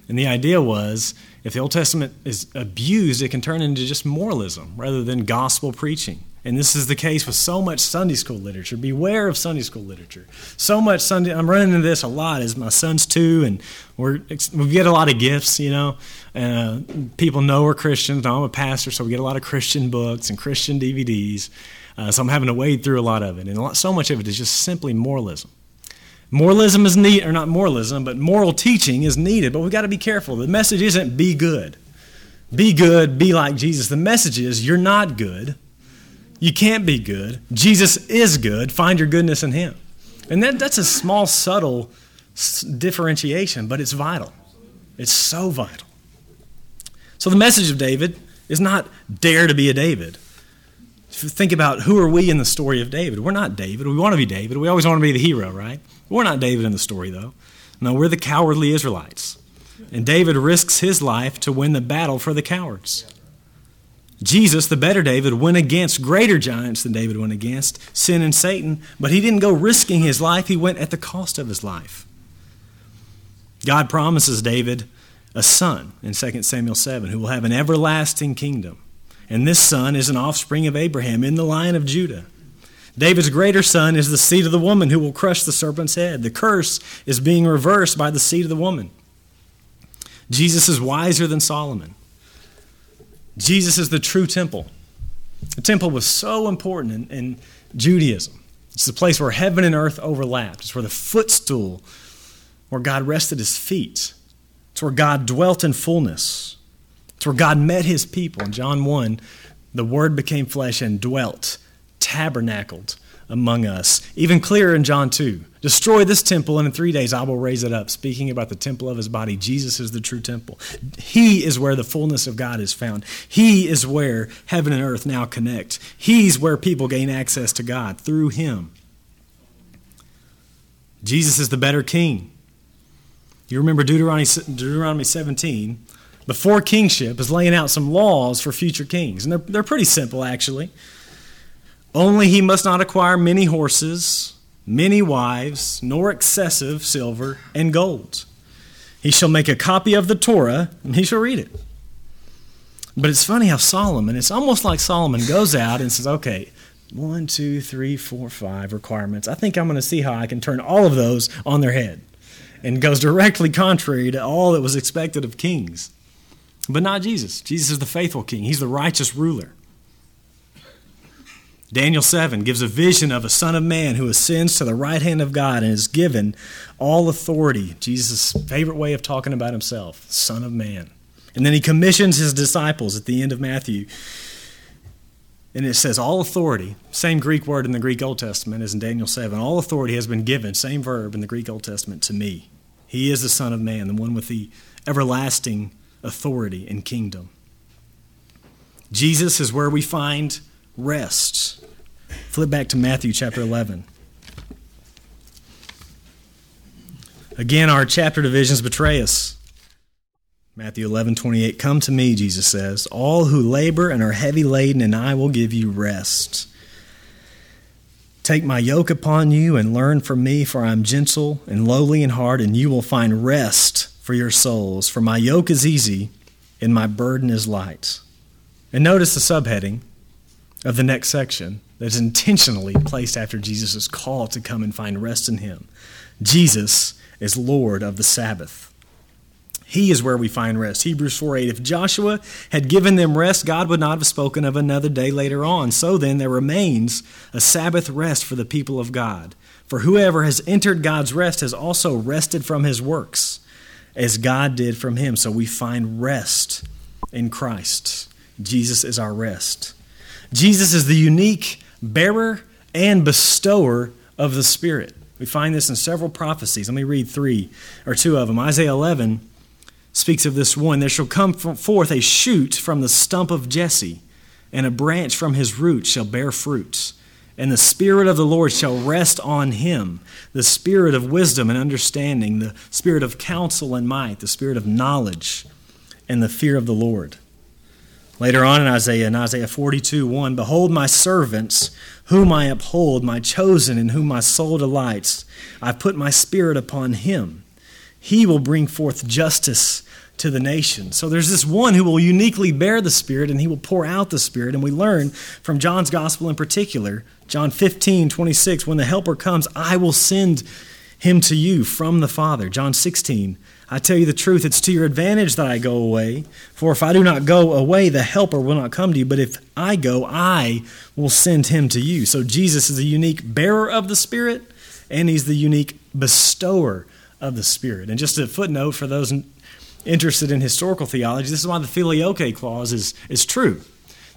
And 0.08 0.18
the 0.18 0.26
idea 0.26 0.60
was 0.60 1.14
if 1.44 1.52
the 1.52 1.58
Old 1.58 1.72
Testament 1.72 2.12
is 2.24 2.46
abused, 2.54 3.22
it 3.22 3.30
can 3.30 3.40
turn 3.40 3.62
into 3.62 3.86
just 3.86 4.04
moralism 4.04 4.74
rather 4.76 5.02
than 5.02 5.24
gospel 5.24 5.72
preaching. 5.72 6.24
And 6.42 6.56
this 6.56 6.74
is 6.74 6.86
the 6.86 6.94
case 6.94 7.26
with 7.26 7.34
so 7.34 7.60
much 7.60 7.80
Sunday 7.80 8.14
school 8.14 8.38
literature. 8.38 8.76
Beware 8.76 9.28
of 9.28 9.36
Sunday 9.36 9.60
school 9.60 9.82
literature. 9.82 10.26
So 10.56 10.80
much 10.80 11.02
Sunday. 11.02 11.34
I'm 11.34 11.50
running 11.50 11.74
into 11.74 11.86
this 11.86 12.02
a 12.02 12.08
lot 12.08 12.40
as 12.40 12.56
my 12.56 12.70
son's 12.70 13.04
two, 13.04 13.44
and 13.44 13.62
we're 13.98 14.20
we 14.54 14.70
get 14.70 14.86
a 14.86 14.92
lot 14.92 15.12
of 15.12 15.18
gifts. 15.18 15.60
You 15.60 15.70
know, 15.70 15.96
uh, 16.34 16.80
people 17.18 17.42
know 17.42 17.64
we're 17.64 17.74
Christians. 17.74 18.24
I'm 18.24 18.42
a 18.42 18.48
pastor, 18.48 18.90
so 18.90 19.04
we 19.04 19.10
get 19.10 19.20
a 19.20 19.24
lot 19.24 19.36
of 19.36 19.42
Christian 19.42 19.90
books 19.90 20.30
and 20.30 20.38
Christian 20.38 20.80
DVDs. 20.80 21.50
Uh, 21.98 22.10
so 22.10 22.22
I'm 22.22 22.28
having 22.28 22.46
to 22.46 22.54
wade 22.54 22.82
through 22.82 22.98
a 22.98 23.02
lot 23.02 23.22
of 23.22 23.38
it, 23.38 23.46
and 23.46 23.58
lot, 23.58 23.76
so 23.76 23.92
much 23.92 24.10
of 24.10 24.18
it 24.20 24.26
is 24.26 24.38
just 24.38 24.60
simply 24.60 24.94
moralism. 24.94 25.50
Moralism 26.30 26.86
is 26.86 26.96
needed, 26.96 27.26
or 27.26 27.32
not 27.32 27.48
moralism, 27.48 28.04
but 28.04 28.16
moral 28.16 28.52
teaching 28.52 29.02
is 29.02 29.16
needed. 29.16 29.52
But 29.52 29.60
we've 29.60 29.72
got 29.72 29.82
to 29.82 29.88
be 29.88 29.98
careful. 29.98 30.36
The 30.36 30.46
message 30.46 30.80
isn't 30.82 31.16
be 31.16 31.34
good. 31.34 31.76
Be 32.54 32.72
good, 32.72 33.18
be 33.18 33.32
like 33.32 33.56
Jesus. 33.56 33.88
The 33.88 33.96
message 33.96 34.38
is 34.38 34.66
you're 34.66 34.76
not 34.76 35.16
good 35.16 35.56
you 36.40 36.54
can't 36.54 36.86
be 36.86 36.98
good. 36.98 37.40
Jesus 37.52 38.08
is 38.08 38.38
good. 38.38 38.72
Find 38.72 38.98
your 38.98 39.06
goodness 39.06 39.42
in 39.42 39.52
Him. 39.52 39.76
And 40.30 40.42
that, 40.42 40.58
that's 40.58 40.78
a 40.78 40.84
small, 40.84 41.26
subtle 41.26 41.90
differentiation, 42.78 43.66
but 43.66 43.80
it's 43.80 43.92
vital. 43.92 44.32
It's 44.96 45.12
so 45.12 45.50
vital. 45.50 45.86
So 47.18 47.28
the 47.28 47.36
message 47.36 47.70
of 47.70 47.76
David 47.76 48.18
is 48.48 48.60
not 48.60 48.88
dare 49.12 49.46
to 49.46 49.54
be 49.54 49.68
a 49.68 49.74
David. 49.74 50.16
Think 51.10 51.52
about 51.52 51.82
who 51.82 51.98
are 51.98 52.08
we 52.08 52.30
in 52.30 52.38
the 52.38 52.44
story 52.44 52.80
of 52.80 52.90
David? 52.90 53.20
We're 53.20 53.32
not 53.32 53.56
David. 53.56 53.86
We 53.86 53.96
want 53.96 54.12
to 54.12 54.16
be 54.16 54.26
David. 54.26 54.56
We 54.56 54.68
always 54.68 54.86
want 54.86 54.98
to 54.98 55.02
be 55.02 55.12
the 55.12 55.18
hero, 55.18 55.50
right? 55.50 55.80
We're 56.08 56.24
not 56.24 56.40
David 56.40 56.64
in 56.64 56.72
the 56.72 56.78
story, 56.78 57.10
though. 57.10 57.34
No, 57.80 57.92
we're 57.92 58.08
the 58.08 58.16
cowardly 58.16 58.72
Israelites. 58.72 59.38
And 59.92 60.06
David 60.06 60.36
risks 60.36 60.80
his 60.80 61.02
life 61.02 61.40
to 61.40 61.52
win 61.52 61.72
the 61.72 61.80
battle 61.80 62.18
for 62.18 62.32
the 62.32 62.42
cowards. 62.42 63.06
Jesus, 64.22 64.66
the 64.66 64.76
better 64.76 65.02
David, 65.02 65.34
went 65.34 65.56
against 65.56 66.02
greater 66.02 66.38
giants 66.38 66.82
than 66.82 66.92
David 66.92 67.16
went 67.16 67.32
against, 67.32 67.78
sin 67.96 68.20
and 68.20 68.34
Satan, 68.34 68.82
but 68.98 69.10
he 69.10 69.20
didn't 69.20 69.40
go 69.40 69.52
risking 69.52 70.00
his 70.00 70.20
life, 70.20 70.48
he 70.48 70.56
went 70.56 70.78
at 70.78 70.90
the 70.90 70.98
cost 70.98 71.38
of 71.38 71.48
his 71.48 71.64
life. 71.64 72.06
God 73.64 73.88
promises 73.88 74.42
David 74.42 74.84
a 75.34 75.42
son 75.42 75.92
in 76.02 76.12
2 76.12 76.42
Samuel 76.42 76.74
7 76.74 77.08
who 77.08 77.18
will 77.18 77.28
have 77.28 77.44
an 77.44 77.52
everlasting 77.52 78.34
kingdom. 78.34 78.82
And 79.30 79.46
this 79.46 79.60
son 79.60 79.94
is 79.94 80.10
an 80.10 80.16
offspring 80.16 80.66
of 80.66 80.74
Abraham 80.74 81.22
in 81.22 81.36
the 81.36 81.44
line 81.44 81.76
of 81.76 81.86
Judah. 81.86 82.26
David's 82.98 83.30
greater 83.30 83.62
son 83.62 83.94
is 83.94 84.10
the 84.10 84.18
seed 84.18 84.44
of 84.44 84.52
the 84.52 84.58
woman 84.58 84.90
who 84.90 84.98
will 84.98 85.12
crush 85.12 85.44
the 85.44 85.52
serpent's 85.52 85.94
head. 85.94 86.22
The 86.24 86.30
curse 86.30 86.80
is 87.06 87.20
being 87.20 87.46
reversed 87.46 87.96
by 87.96 88.10
the 88.10 88.18
seed 88.18 88.44
of 88.44 88.48
the 88.48 88.56
woman. 88.56 88.90
Jesus 90.28 90.68
is 90.68 90.80
wiser 90.80 91.26
than 91.26 91.40
Solomon. 91.40 91.94
Jesus 93.38 93.78
is 93.78 93.88
the 93.88 94.00
true 94.00 94.26
temple. 94.26 94.66
The 95.54 95.62
temple 95.62 95.90
was 95.90 96.06
so 96.06 96.48
important 96.48 97.10
in, 97.10 97.16
in 97.16 97.38
Judaism. 97.76 98.42
It's 98.72 98.84
the 98.86 98.92
place 98.92 99.20
where 99.20 99.30
heaven 99.30 99.64
and 99.64 99.74
earth 99.74 99.98
overlapped. 100.00 100.60
It's 100.60 100.74
where 100.74 100.82
the 100.82 100.88
footstool, 100.88 101.82
where 102.68 102.80
God 102.80 103.06
rested 103.06 103.38
his 103.38 103.56
feet. 103.56 104.14
It's 104.72 104.82
where 104.82 104.90
God 104.90 105.26
dwelt 105.26 105.64
in 105.64 105.72
fullness. 105.72 106.56
It's 107.20 107.26
where 107.26 107.34
God 107.34 107.58
met 107.58 107.84
his 107.84 108.06
people. 108.06 108.44
In 108.44 108.50
John 108.50 108.86
1, 108.86 109.20
the 109.74 109.84
Word 109.84 110.16
became 110.16 110.46
flesh 110.46 110.80
and 110.80 110.98
dwelt, 110.98 111.58
tabernacled 111.98 112.96
among 113.28 113.66
us. 113.66 114.10
Even 114.16 114.40
clearer 114.40 114.74
in 114.74 114.84
John 114.84 115.10
2 115.10 115.44
Destroy 115.60 116.04
this 116.04 116.22
temple, 116.22 116.58
and 116.58 116.64
in 116.64 116.72
three 116.72 116.92
days 116.92 117.12
I 117.12 117.22
will 117.24 117.36
raise 117.36 117.62
it 117.62 117.74
up. 117.74 117.90
Speaking 117.90 118.30
about 118.30 118.48
the 118.48 118.54
temple 118.54 118.88
of 118.88 118.96
his 118.96 119.10
body, 119.10 119.36
Jesus 119.36 119.78
is 119.80 119.90
the 119.90 120.00
true 120.00 120.20
temple. 120.20 120.58
He 120.96 121.44
is 121.44 121.58
where 121.58 121.76
the 121.76 121.84
fullness 121.84 122.26
of 122.26 122.36
God 122.36 122.58
is 122.58 122.72
found. 122.72 123.04
He 123.28 123.68
is 123.68 123.86
where 123.86 124.30
heaven 124.46 124.72
and 124.72 124.82
earth 124.82 125.04
now 125.04 125.26
connect. 125.26 125.78
He's 125.98 126.38
where 126.38 126.56
people 126.56 126.88
gain 126.88 127.10
access 127.10 127.52
to 127.52 127.62
God 127.62 128.00
through 128.00 128.30
him. 128.30 128.72
Jesus 131.04 131.38
is 131.38 131.50
the 131.50 131.58
better 131.58 131.82
king. 131.82 132.30
You 133.48 133.58
remember 133.58 133.84
Deuteronomy, 133.84 134.24
Deuteronomy 134.24 135.04
17? 135.04 135.84
Before 136.30 136.60
kingship 136.60 137.18
is 137.18 137.32
laying 137.32 137.56
out 137.56 137.70
some 137.70 137.90
laws 137.90 138.40
for 138.40 138.52
future 138.52 138.84
kings. 138.84 139.24
And 139.24 139.32
they're, 139.32 139.38
they're 139.38 139.62
pretty 139.64 139.82
simple, 139.84 140.22
actually. 140.22 140.70
Only 141.92 142.28
he 142.28 142.40
must 142.40 142.64
not 142.64 142.80
acquire 142.80 143.16
many 143.16 143.46
horses, 143.46 144.34
many 144.64 145.02
wives, 145.02 145.82
nor 145.82 146.08
excessive 146.08 146.84
silver 146.84 147.38
and 147.52 147.72
gold. 147.72 148.26
He 149.02 149.10
shall 149.10 149.28
make 149.28 149.48
a 149.48 149.56
copy 149.56 149.94
of 149.94 150.06
the 150.06 150.14
Torah, 150.14 150.70
and 150.84 150.94
he 150.94 151.02
shall 151.02 151.18
read 151.18 151.40
it. 151.40 151.50
But 152.96 153.10
it's 153.10 153.24
funny 153.24 153.48
how 153.48 153.56
Solomon, 153.56 154.14
it's 154.14 154.30
almost 154.30 154.64
like 154.64 154.78
Solomon 154.78 155.22
goes 155.26 155.56
out 155.56 155.80
and 155.80 155.90
says, 155.90 156.06
okay, 156.06 156.52
one, 156.92 157.26
two, 157.26 157.60
three, 157.60 157.96
four, 157.96 158.30
five 158.30 158.72
requirements. 158.72 159.26
I 159.26 159.34
think 159.34 159.58
I'm 159.58 159.66
going 159.66 159.74
to 159.74 159.82
see 159.82 160.02
how 160.02 160.14
I 160.14 160.28
can 160.28 160.40
turn 160.40 160.60
all 160.60 160.86
of 160.86 160.94
those 160.94 161.28
on 161.44 161.60
their 161.60 161.72
head. 161.72 162.02
And 162.62 162.80
goes 162.80 163.00
directly 163.00 163.50
contrary 163.50 164.12
to 164.12 164.22
all 164.22 164.52
that 164.52 164.60
was 164.60 164.76
expected 164.76 165.24
of 165.24 165.36
kings. 165.36 165.90
But 166.72 166.82
not 166.82 167.02
Jesus. 167.02 167.40
Jesus 167.40 167.70
is 167.70 167.78
the 167.78 167.86
faithful 167.86 168.22
king, 168.22 168.44
he's 168.44 168.60
the 168.60 168.68
righteous 168.68 169.14
ruler. 169.14 169.52
Daniel 171.72 172.02
7 172.02 172.42
gives 172.42 172.62
a 172.62 172.66
vision 172.66 173.12
of 173.12 173.24
a 173.24 173.30
Son 173.30 173.54
of 173.54 173.62
Man 173.62 173.94
who 173.94 174.08
ascends 174.08 174.56
to 174.56 174.64
the 174.64 174.74
right 174.74 175.02
hand 175.02 175.22
of 175.22 175.30
God 175.30 175.62
and 175.62 175.72
is 175.72 175.86
given 175.86 176.34
all 176.78 177.08
authority. 177.08 177.76
Jesus' 177.78 178.32
favorite 178.32 178.76
way 178.76 178.92
of 178.92 179.02
talking 179.02 179.32
about 179.32 179.52
himself, 179.52 180.10
Son 180.10 180.42
of 180.42 180.52
Man. 180.52 180.90
And 181.36 181.46
then 181.46 181.52
he 181.52 181.60
commissions 181.60 182.16
his 182.16 182.34
disciples 182.34 182.96
at 182.96 183.04
the 183.04 183.22
end 183.22 183.30
of 183.30 183.40
Matthew. 183.40 183.86
And 185.54 185.64
it 185.64 185.74
says, 185.74 185.96
All 185.96 186.20
authority, 186.20 186.74
same 186.90 187.20
Greek 187.20 187.46
word 187.46 187.66
in 187.66 187.72
the 187.72 187.78
Greek 187.78 188.02
Old 188.02 188.18
Testament 188.18 188.64
as 188.64 188.74
in 188.74 188.80
Daniel 188.80 189.06
7, 189.06 189.38
all 189.38 189.58
authority 189.58 189.94
has 189.94 190.08
been 190.08 190.24
given, 190.24 190.54
same 190.54 190.82
verb 190.82 191.14
in 191.14 191.20
the 191.20 191.26
Greek 191.28 191.48
Old 191.48 191.62
Testament, 191.62 192.02
to 192.04 192.12
me. 192.12 192.50
He 192.86 193.12
is 193.12 193.22
the 193.22 193.28
Son 193.28 193.52
of 193.52 193.60
Man, 193.60 193.86
the 193.86 193.94
one 193.94 194.12
with 194.12 194.26
the 194.26 194.50
everlasting 194.88 195.70
authority 196.02 196.66
and 196.68 196.84
kingdom. 196.84 197.30
Jesus 198.92 199.40
is 199.40 199.52
where 199.52 199.70
we 199.70 199.82
find 199.82 200.40
rest. 200.76 201.64
Flip 202.28 202.50
back 202.50 202.68
to 202.68 202.76
Matthew 202.76 203.12
chapter 203.12 203.40
11. 203.40 203.84
Again, 207.38 207.70
our 207.70 207.84
chapter 207.84 208.20
divisions 208.20 208.60
betray 208.60 209.00
us. 209.00 209.36
Matthew 210.56 210.84
11, 210.86 211.14
28. 211.14 211.58
Come 211.58 211.80
to 211.80 211.92
me, 211.92 212.14
Jesus 212.14 212.46
says, 212.46 212.86
all 212.88 213.26
who 213.26 213.40
labor 213.40 213.88
and 213.88 214.02
are 214.02 214.12
heavy 214.12 214.44
laden, 214.44 214.82
and 214.82 214.94
I 214.94 215.14
will 215.14 215.30
give 215.30 215.52
you 215.52 215.70
rest. 215.70 216.48
Take 218.22 218.44
my 218.44 218.58
yoke 218.58 218.90
upon 218.90 219.30
you 219.30 219.56
and 219.56 219.72
learn 219.72 220.00
from 220.00 220.22
me, 220.22 220.44
for 220.44 220.64
I 220.64 220.72
am 220.72 220.82
gentle 220.82 221.40
and 221.46 221.66
lowly 221.66 222.02
in 222.02 222.10
heart, 222.10 222.40
and 222.40 222.56
you 222.56 222.68
will 222.68 222.82
find 222.82 223.24
rest 223.24 223.89
for 224.10 224.14
your 224.14 224.28
souls. 224.28 224.88
For 224.88 225.00
my 225.00 225.18
yoke 225.18 225.50
is 225.50 225.64
easy 225.64 226.10
and 226.60 226.74
my 226.74 226.88
burden 226.88 227.30
is 227.30 227.46
light. 227.46 228.00
And 228.72 228.82
notice 228.82 229.14
the 229.14 229.20
subheading 229.20 229.82
of 230.64 230.74
the 230.74 230.82
next 230.82 231.10
section 231.10 231.60
that's 231.78 231.96
intentionally 231.96 232.74
placed 232.74 233.16
after 233.16 233.38
Jesus' 233.38 233.86
call 233.86 234.26
to 234.26 234.40
come 234.40 234.64
and 234.64 234.74
find 234.74 235.00
rest 235.00 235.28
in 235.28 235.38
Him. 235.38 235.68
Jesus 236.20 237.00
is 237.20 237.36
Lord 237.36 237.84
of 237.84 237.98
the 237.98 238.02
Sabbath. 238.02 238.74
He 239.64 239.92
is 239.92 240.02
where 240.02 240.16
we 240.16 240.26
find 240.26 240.58
rest. 240.58 240.82
Hebrews 240.82 241.16
4 241.16 241.36
8. 241.36 241.48
If 241.48 241.62
Joshua 241.62 242.18
had 242.50 242.68
given 242.68 242.96
them 242.96 243.16
rest, 243.16 243.46
God 243.46 243.68
would 243.68 243.78
not 243.78 243.98
have 243.98 244.06
spoken 244.08 244.44
of 244.44 244.56
another 244.56 244.88
day 244.88 245.12
later 245.12 245.44
on. 245.44 245.70
So 245.70 245.96
then, 245.96 246.18
there 246.18 246.28
remains 246.28 247.04
a 247.32 247.40
Sabbath 247.40 247.88
rest 247.88 248.24
for 248.24 248.34
the 248.34 248.44
people 248.44 248.80
of 248.80 248.90
God. 248.90 249.36
For 249.68 249.80
whoever 249.80 250.24
has 250.24 250.42
entered 250.48 250.82
God's 250.82 251.12
rest 251.12 251.42
has 251.42 251.54
also 251.54 251.94
rested 251.94 252.44
from 252.44 252.64
his 252.64 252.82
works, 252.82 253.38
as 254.00 254.16
God 254.16 254.56
did 254.56 254.78
from 254.78 254.96
him. 254.96 255.14
So 255.14 255.30
we 255.30 255.44
find 255.44 256.00
rest 256.00 256.64
in 257.12 257.28
Christ. 257.28 258.08
Jesus 258.40 258.82
is 258.82 258.98
our 258.98 259.12
rest. 259.12 259.74
Jesus 260.32 260.72
is 260.72 260.86
the 260.86 260.96
unique 260.96 261.62
bearer 261.82 262.40
and 262.74 263.04
bestower 263.04 263.92
of 264.16 264.34
the 264.34 264.42
Spirit. 264.42 264.94
We 265.18 265.26
find 265.26 265.54
this 265.54 265.68
in 265.68 265.76
several 265.76 266.08
prophecies. 266.08 266.66
Let 266.66 266.74
me 266.74 266.82
read 266.84 267.08
three 267.08 267.50
or 267.84 267.94
two 267.94 268.16
of 268.16 268.26
them. 268.26 268.38
Isaiah 268.38 268.72
11 268.72 269.20
speaks 269.92 270.24
of 270.24 270.34
this 270.34 270.56
one. 270.56 270.80
There 270.80 270.88
shall 270.88 271.06
come 271.06 271.34
forth 271.34 271.90
a 271.90 272.00
shoot 272.00 272.54
from 272.54 272.80
the 272.80 272.88
stump 272.88 273.30
of 273.30 273.50
Jesse, 273.50 274.00
and 274.50 274.64
a 274.64 274.70
branch 274.70 275.14
from 275.14 275.34
his 275.34 275.58
root 275.58 275.86
shall 275.86 276.06
bear 276.06 276.32
fruit. 276.32 276.94
And 277.38 277.50
the 277.50 277.56
Spirit 277.56 278.06
of 278.06 278.16
the 278.16 278.26
Lord 278.26 278.52
shall 278.52 278.76
rest 278.78 279.18
on 279.20 279.52
him 279.52 280.00
the 280.32 280.42
Spirit 280.42 280.94
of 280.94 281.10
wisdom 281.10 281.48
and 281.50 281.58
understanding, 281.58 282.38
the 282.38 282.54
Spirit 282.70 283.02
of 283.02 283.18
counsel 283.18 283.74
and 283.74 283.88
might, 283.88 284.20
the 284.20 284.28
Spirit 284.28 284.56
of 284.56 284.66
knowledge 284.66 285.46
and 286.08 286.22
the 286.22 286.28
fear 286.28 286.56
of 286.56 286.66
the 286.66 286.74
Lord. 286.74 287.16
Later 288.18 288.44
on 288.44 288.60
in 288.60 288.66
Isaiah, 288.66 289.06
in 289.06 289.14
Isaiah 289.14 289.48
42 289.48 290.06
1, 290.06 290.36
Behold 290.36 290.70
my 290.70 290.84
servants, 290.84 291.70
whom 292.04 292.30
I 292.32 292.46
uphold, 292.46 293.02
my 293.02 293.18
chosen, 293.18 293.78
in 293.78 293.90
whom 293.90 294.06
my 294.06 294.20
soul 294.20 294.58
delights. 294.58 295.24
I 295.62 295.72
put 295.72 295.96
my 295.96 296.10
spirit 296.10 296.58
upon 296.58 296.92
him. 296.92 297.44
He 297.98 298.26
will 298.26 298.38
bring 298.38 298.66
forth 298.66 299.06
justice 299.06 299.82
to 300.20 300.30
the 300.30 300.40
nation. 300.40 300.92
So 300.92 301.08
there's 301.08 301.30
this 301.30 301.46
one 301.46 301.74
who 301.74 301.82
will 301.82 301.98
uniquely 301.98 302.52
bear 302.52 302.80
the 302.80 302.90
Spirit 302.90 303.30
and 303.30 303.40
he 303.40 303.46
will 303.46 303.56
pour 303.56 303.86
out 303.86 304.10
the 304.10 304.18
Spirit. 304.18 304.54
And 304.54 304.62
we 304.62 304.70
learn 304.70 305.10
from 305.10 305.58
John's 305.58 305.88
Gospel 305.90 306.28
in 306.28 306.36
particular, 306.36 307.04
John 307.26 307.50
15, 307.50 308.10
26, 308.10 308.66
when 308.66 308.76
the 308.76 308.84
Helper 308.84 309.16
comes, 309.16 309.48
I 309.56 309.76
will 309.76 309.92
send 309.92 310.42
him 310.98 311.22
to 311.22 311.34
you 311.34 311.64
from 311.64 312.00
the 312.00 312.08
Father. 312.08 312.50
John 312.50 312.74
16, 312.74 313.38
I 313.70 313.78
tell 313.78 313.96
you 313.96 314.04
the 314.04 314.12
truth, 314.12 314.44
it's 314.44 314.60
to 314.62 314.72
your 314.72 314.84
advantage 314.84 315.36
that 315.36 315.46
I 315.46 315.56
go 315.56 315.76
away. 315.76 316.24
For 316.52 316.70
if 316.72 316.82
I 316.82 316.92
do 316.92 317.02
not 317.02 317.24
go 317.24 317.54
away, 317.54 317.88
the 317.88 318.02
Helper 318.02 318.40
will 318.40 318.56
not 318.56 318.72
come 318.72 318.92
to 318.92 318.98
you. 318.98 319.06
But 319.06 319.20
if 319.20 319.38
I 319.56 319.76
go, 319.76 320.04
I 320.04 320.64
will 320.96 321.08
send 321.08 321.46
him 321.46 321.70
to 321.70 321.80
you. 321.80 322.04
So 322.04 322.22
Jesus 322.22 322.68
is 322.68 322.76
the 322.76 322.84
unique 322.84 323.22
bearer 323.24 323.70
of 323.70 323.88
the 323.88 323.96
Spirit, 323.96 324.42
and 324.90 325.08
he's 325.08 325.24
the 325.24 325.36
unique 325.36 325.78
bestower 325.98 326.86
of 327.22 327.36
the 327.36 327.42
Spirit. 327.42 327.88
And 327.88 327.98
just 327.98 328.18
a 328.18 328.26
footnote 328.26 328.72
for 328.72 328.86
those 328.86 329.14
interested 329.84 330.30
in 330.30 330.40
historical 330.40 330.86
theology, 330.86 331.30
this 331.30 331.40
is 331.40 331.46
why 331.46 331.58
the 331.58 331.66
filioque 331.66 332.34
clause 332.34 332.72
is, 332.72 332.94
is 333.08 333.24
true. 333.24 333.62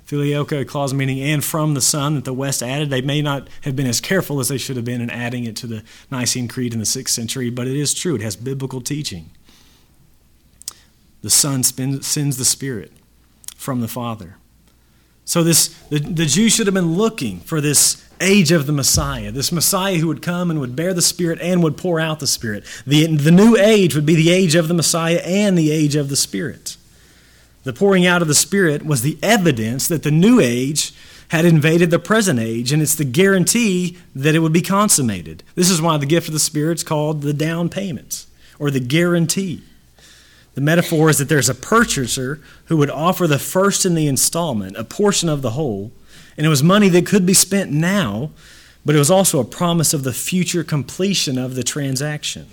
Filioque 0.06 0.68
clause 0.68 0.94
meaning 0.94 1.22
and 1.22 1.44
from 1.44 1.74
the 1.74 1.82
Son 1.82 2.16
that 2.16 2.26
the 2.26 2.34
West 2.34 2.62
added. 2.62 2.90
They 2.90 3.02
may 3.02 3.22
not 3.22 3.48
have 3.62 3.76
been 3.76 3.88
as 3.88 4.02
careful 4.02 4.40
as 4.40 4.50
they 4.50 4.58
should 4.58 4.76
have 4.76 4.86
been 4.86 5.02
in 5.02 5.10
adding 5.10 5.46
it 5.46 5.56
to 5.58 5.68
the 5.68 5.84
Nicene 6.12 6.48
Creed 6.48 6.74
in 6.74 6.80
the 6.80 6.86
6th 6.86 7.10
century, 7.10 7.50
but 7.50 7.68
it 7.68 7.76
is 7.76 7.94
true. 7.94 8.16
It 8.16 8.22
has 8.22 8.36
biblical 8.36 8.82
teaching 8.82 9.30
the 11.24 11.30
Son 11.30 11.64
sends 11.64 12.38
the 12.38 12.46
Spirit 12.46 12.92
from 13.56 13.80
the 13.80 13.88
Father. 13.88 14.36
So 15.26 15.42
this 15.42 15.70
the, 15.90 16.00
the 16.00 16.26
Jews 16.26 16.54
should 16.54 16.68
have 16.68 16.74
been 16.74 16.96
looking 16.96 17.40
for 17.40 17.62
this 17.62 18.08
age 18.24 18.52
of 18.52 18.66
the 18.66 18.74
Messiah, 18.74 19.32
this 19.32 19.52
Messiah 19.52 19.98
who 19.98 20.08
would 20.08 20.22
come 20.22 20.50
and 20.50 20.60
would 20.60 20.76
bear 20.76 20.94
the 20.94 21.02
Spirit 21.02 21.40
and 21.42 21.62
would 21.62 21.78
pour 21.78 22.00
out 22.00 22.20
the 22.20 22.28
Spirit. 22.28 22.64
The, 22.88 23.08
the 23.08 23.32
new 23.32 23.56
age 23.58 23.96
would 23.96 24.06
be 24.06 24.16
the 24.16 24.32
age 24.32 24.56
of 24.56 24.68
the 24.68 24.74
Messiah 24.74 25.22
and 25.24 25.58
the 25.58 25.72
age 25.72 25.96
of 25.96 26.10
the 26.10 26.16
Spirit. 26.16 26.78
The 27.64 27.74
pouring 27.74 28.06
out 28.06 28.22
of 28.22 28.28
the 28.28 28.36
Spirit 28.36 28.86
was 28.86 29.02
the 29.02 29.18
evidence 29.22 29.88
that 29.88 30.04
the 30.04 30.12
new 30.12 30.40
age 30.40 30.94
had 31.30 31.46
invaded 31.46 31.90
the 31.90 32.00
present 32.00 32.40
age, 32.40 32.72
and 32.72 32.82
it's 32.82 32.96
the 32.96 33.06
guarantee 33.06 33.98
that 34.14 34.36
it 34.36 34.40
would 34.40 34.54
be 34.54 34.62
consummated. 34.62 35.44
This 35.56 35.70
is 35.70 35.82
why 35.82 35.98
the 35.98 36.06
gift 36.06 36.28
of 36.28 36.34
the 36.34 36.40
Spirit 36.40 36.80
is 36.80 36.84
called 36.84 37.22
the 37.22 37.34
down 37.34 37.70
payment 37.70 38.26
or 38.60 38.70
the 38.70 38.80
guarantee. 38.80 39.64
The 40.56 40.62
metaphor 40.62 41.10
is 41.10 41.18
that 41.18 41.30
there's 41.30 41.50
a 41.50 41.56
purchaser 41.56 42.40
who 42.66 42.78
would 42.78 42.92
offer 42.92 43.26
the 43.26 43.40
first 43.40 43.86
in 43.86 43.96
the 43.96 44.08
installment, 44.08 44.78
a 44.78 44.84
portion 44.84 45.28
of 45.28 45.42
the 45.42 45.52
whole, 45.52 45.92
and 46.38 46.46
it 46.46 46.50
was 46.50 46.64
money 46.64 46.90
that 46.90 47.06
could 47.06 47.26
be 47.26 47.34
spent 47.34 47.72
now, 47.72 48.32
but 48.86 48.96
it 48.96 49.00
was 49.00 49.12
also 49.12 49.40
a 49.40 49.46
promise 49.46 49.94
of 49.94 50.04
the 50.04 50.14
future 50.14 50.64
completion 50.64 51.38
of 51.38 51.56
the 51.56 51.64
transaction. 51.64 52.48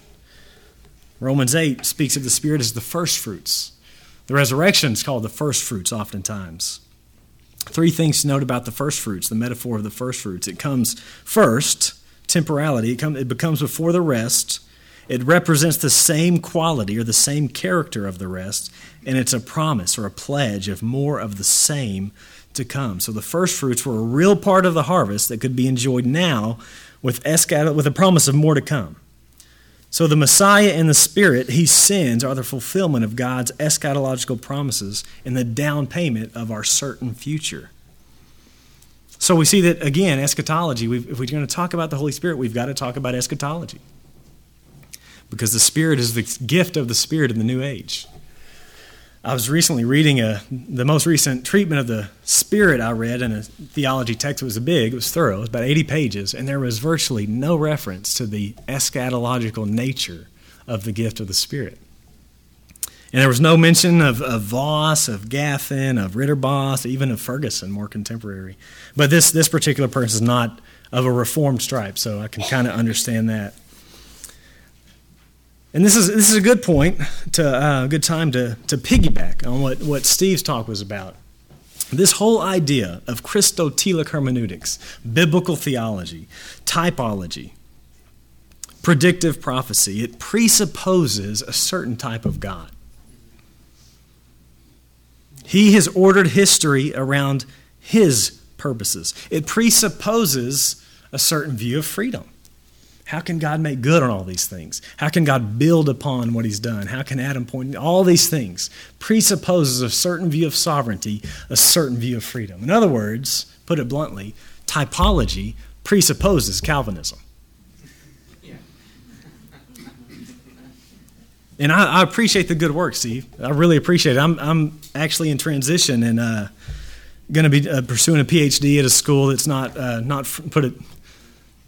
Romans 1.18 1.54
8 1.54 1.84
speaks 1.84 2.16
of 2.16 2.24
the 2.24 2.30
Spirit 2.30 2.60
as 2.60 2.72
the 2.72 2.80
first 2.80 3.18
fruits. 3.18 3.72
The 4.26 4.34
resurrection 4.34 4.92
is 4.92 5.02
called 5.02 5.22
the 5.22 5.28
first 5.28 5.62
fruits, 5.62 5.92
oftentimes. 5.92 6.80
Three 7.66 7.90
things 7.90 8.22
to 8.22 8.28
note 8.28 8.42
about 8.42 8.64
the 8.64 8.70
first 8.70 9.00
fruits, 9.00 9.28
the 9.28 9.34
metaphor 9.34 9.76
of 9.76 9.82
the 9.82 9.90
first 9.90 10.22
fruits. 10.22 10.48
It 10.48 10.58
comes 10.58 10.98
first, 11.24 11.94
temporality, 12.26 12.92
it, 12.92 12.96
come, 12.96 13.16
it 13.16 13.28
becomes 13.28 13.60
before 13.60 13.92
the 13.92 14.00
rest. 14.00 14.60
It 15.08 15.24
represents 15.24 15.76
the 15.76 15.90
same 15.90 16.38
quality 16.38 16.96
or 16.96 17.04
the 17.04 17.12
same 17.12 17.48
character 17.48 18.06
of 18.06 18.18
the 18.18 18.28
rest, 18.28 18.72
and 19.04 19.18
it's 19.18 19.32
a 19.32 19.40
promise 19.40 19.98
or 19.98 20.06
a 20.06 20.10
pledge 20.10 20.68
of 20.68 20.82
more 20.82 21.18
of 21.18 21.36
the 21.36 21.44
same 21.44 22.12
to 22.54 22.64
come. 22.64 23.00
So 23.00 23.12
the 23.12 23.22
first 23.22 23.58
fruits 23.58 23.86
were 23.86 23.98
a 23.98 24.02
real 24.02 24.36
part 24.36 24.66
of 24.66 24.74
the 24.74 24.84
harvest 24.84 25.28
that 25.28 25.40
could 25.40 25.54
be 25.54 25.66
enjoyed 25.66 26.06
now 26.06 26.58
with, 27.02 27.22
eschat- 27.24 27.74
with 27.74 27.86
a 27.86 27.90
promise 27.90 28.28
of 28.28 28.34
more 28.34 28.54
to 28.54 28.60
come. 28.60 28.96
So 29.90 30.06
the 30.06 30.16
Messiah 30.16 30.70
and 30.70 30.88
the 30.88 30.94
Spirit 30.94 31.50
he 31.50 31.66
sends 31.66 32.22
are 32.22 32.34
the 32.34 32.44
fulfillment 32.44 33.04
of 33.04 33.16
God's 33.16 33.50
eschatological 33.52 34.40
promises 34.40 35.02
and 35.24 35.36
the 35.36 35.42
down 35.42 35.88
payment 35.88 36.34
of 36.36 36.52
our 36.52 36.62
certain 36.62 37.12
future. 37.12 37.70
So 39.18 39.34
we 39.34 39.44
see 39.44 39.60
that, 39.62 39.82
again, 39.82 40.18
eschatology, 40.18 40.86
if 40.86 41.18
we're 41.18 41.26
going 41.26 41.46
to 41.46 41.54
talk 41.54 41.74
about 41.74 41.90
the 41.90 41.96
Holy 41.96 42.12
Spirit, 42.12 42.38
we've 42.38 42.54
got 42.54 42.66
to 42.66 42.74
talk 42.74 42.96
about 42.96 43.14
eschatology 43.14 43.80
because 45.28 45.52
the 45.52 45.60
Spirit 45.60 45.98
is 45.98 46.14
the 46.14 46.22
gift 46.46 46.76
of 46.76 46.88
the 46.88 46.94
Spirit 46.94 47.30
in 47.30 47.38
the 47.38 47.44
new 47.44 47.62
age. 47.62 48.06
I 49.22 49.34
was 49.34 49.50
recently 49.50 49.84
reading 49.84 50.18
a, 50.18 50.40
the 50.50 50.86
most 50.86 51.04
recent 51.04 51.44
treatment 51.44 51.78
of 51.78 51.86
the 51.86 52.08
Spirit 52.22 52.80
I 52.80 52.92
read 52.92 53.20
in 53.20 53.32
a 53.32 53.42
theology 53.42 54.14
text. 54.14 54.40
It 54.40 54.46
was 54.46 54.58
big, 54.60 54.92
it 54.92 54.96
was 54.96 55.12
thorough, 55.12 55.36
it 55.36 55.40
was 55.40 55.48
about 55.50 55.64
80 55.64 55.84
pages, 55.84 56.32
and 56.32 56.48
there 56.48 56.58
was 56.58 56.78
virtually 56.78 57.26
no 57.26 57.54
reference 57.54 58.14
to 58.14 58.26
the 58.26 58.54
eschatological 58.66 59.68
nature 59.68 60.28
of 60.66 60.84
the 60.84 60.92
gift 60.92 61.20
of 61.20 61.28
the 61.28 61.34
Spirit. 61.34 61.76
And 63.12 63.20
there 63.20 63.28
was 63.28 63.42
no 63.42 63.58
mention 63.58 64.00
of, 64.00 64.22
of 64.22 64.40
Vos, 64.40 65.06
of 65.06 65.28
Gaffin, 65.28 66.02
of 66.02 66.12
Ridderbos, 66.12 66.86
even 66.86 67.10
of 67.10 67.20
Ferguson, 67.20 67.70
more 67.70 67.88
contemporary. 67.88 68.56
But 68.96 69.10
this, 69.10 69.32
this 69.32 69.50
particular 69.50 69.88
person 69.88 70.16
is 70.16 70.22
not 70.22 70.60
of 70.92 71.04
a 71.04 71.12
reformed 71.12 71.60
stripe, 71.60 71.98
so 71.98 72.20
I 72.20 72.28
can 72.28 72.42
kind 72.44 72.66
of 72.66 72.72
understand 72.72 73.28
that. 73.28 73.52
And 75.72 75.84
this 75.84 75.94
is 75.94 76.08
this 76.08 76.30
is 76.30 76.36
a 76.36 76.40
good 76.40 76.62
point 76.62 77.00
to 77.32 77.46
uh, 77.46 77.84
a 77.84 77.88
good 77.88 78.02
time 78.02 78.32
to 78.32 78.56
to 78.66 78.76
piggyback 78.76 79.46
on 79.46 79.60
what 79.60 79.78
what 79.82 80.04
Steve's 80.04 80.42
talk 80.42 80.66
was 80.66 80.80
about. 80.80 81.14
This 81.92 82.12
whole 82.12 82.40
idea 82.40 83.02
of 83.06 83.22
Christotelic 83.22 84.10
hermeneutics, 84.10 84.78
biblical 85.00 85.56
theology, 85.56 86.28
typology, 86.64 87.52
predictive 88.82 89.40
prophecy, 89.40 90.02
it 90.02 90.18
presupposes 90.18 91.42
a 91.42 91.52
certain 91.52 91.96
type 91.96 92.24
of 92.24 92.38
God. 92.38 92.70
He 95.44 95.72
has 95.72 95.88
ordered 95.88 96.28
history 96.28 96.94
around 96.94 97.44
his 97.80 98.40
purposes. 98.56 99.14
It 99.30 99.46
presupposes 99.48 100.84
a 101.10 101.18
certain 101.18 101.56
view 101.56 101.78
of 101.78 101.86
freedom. 101.86 102.28
How 103.10 103.18
can 103.18 103.40
God 103.40 103.58
make 103.58 103.80
good 103.80 104.04
on 104.04 104.10
all 104.10 104.22
these 104.22 104.46
things? 104.46 104.80
How 104.98 105.08
can 105.08 105.24
God 105.24 105.58
build 105.58 105.88
upon 105.88 106.32
what 106.32 106.44
he's 106.44 106.60
done? 106.60 106.86
How 106.86 107.02
can 107.02 107.18
Adam 107.18 107.44
point? 107.44 107.74
All 107.74 108.04
these 108.04 108.30
things 108.30 108.70
presupposes 109.00 109.82
a 109.82 109.90
certain 109.90 110.30
view 110.30 110.46
of 110.46 110.54
sovereignty, 110.54 111.20
a 111.48 111.56
certain 111.56 111.96
view 111.96 112.18
of 112.18 112.22
freedom. 112.22 112.62
In 112.62 112.70
other 112.70 112.86
words, 112.86 113.52
put 113.66 113.80
it 113.80 113.88
bluntly, 113.88 114.36
typology 114.66 115.54
presupposes 115.82 116.60
Calvinism. 116.60 117.18
And 121.58 121.72
I, 121.72 122.00
I, 122.00 122.02
appreciate 122.02 122.46
the 122.48 122.54
good 122.54 122.70
work, 122.70 122.94
Steve. 122.94 123.26
I 123.42 123.50
really 123.50 123.76
appreciate 123.76 124.16
it. 124.16 124.18
I'm, 124.20 124.38
I'm 124.38 124.80
actually 124.94 125.30
in 125.30 125.36
transition 125.36 126.04
and 126.04 126.20
uh, 126.20 126.46
going 127.30 127.42
to 127.44 127.50
be 127.50 127.68
uh, 127.68 127.82
pursuing 127.82 128.20
a 128.20 128.24
PhD 128.24 128.78
at 128.78 128.84
a 128.84 128.90
school 128.90 129.26
that's 129.26 129.48
not, 129.48 129.76
uh, 129.76 130.00
not 130.00 130.24
put 130.50 130.64
it 130.64 130.74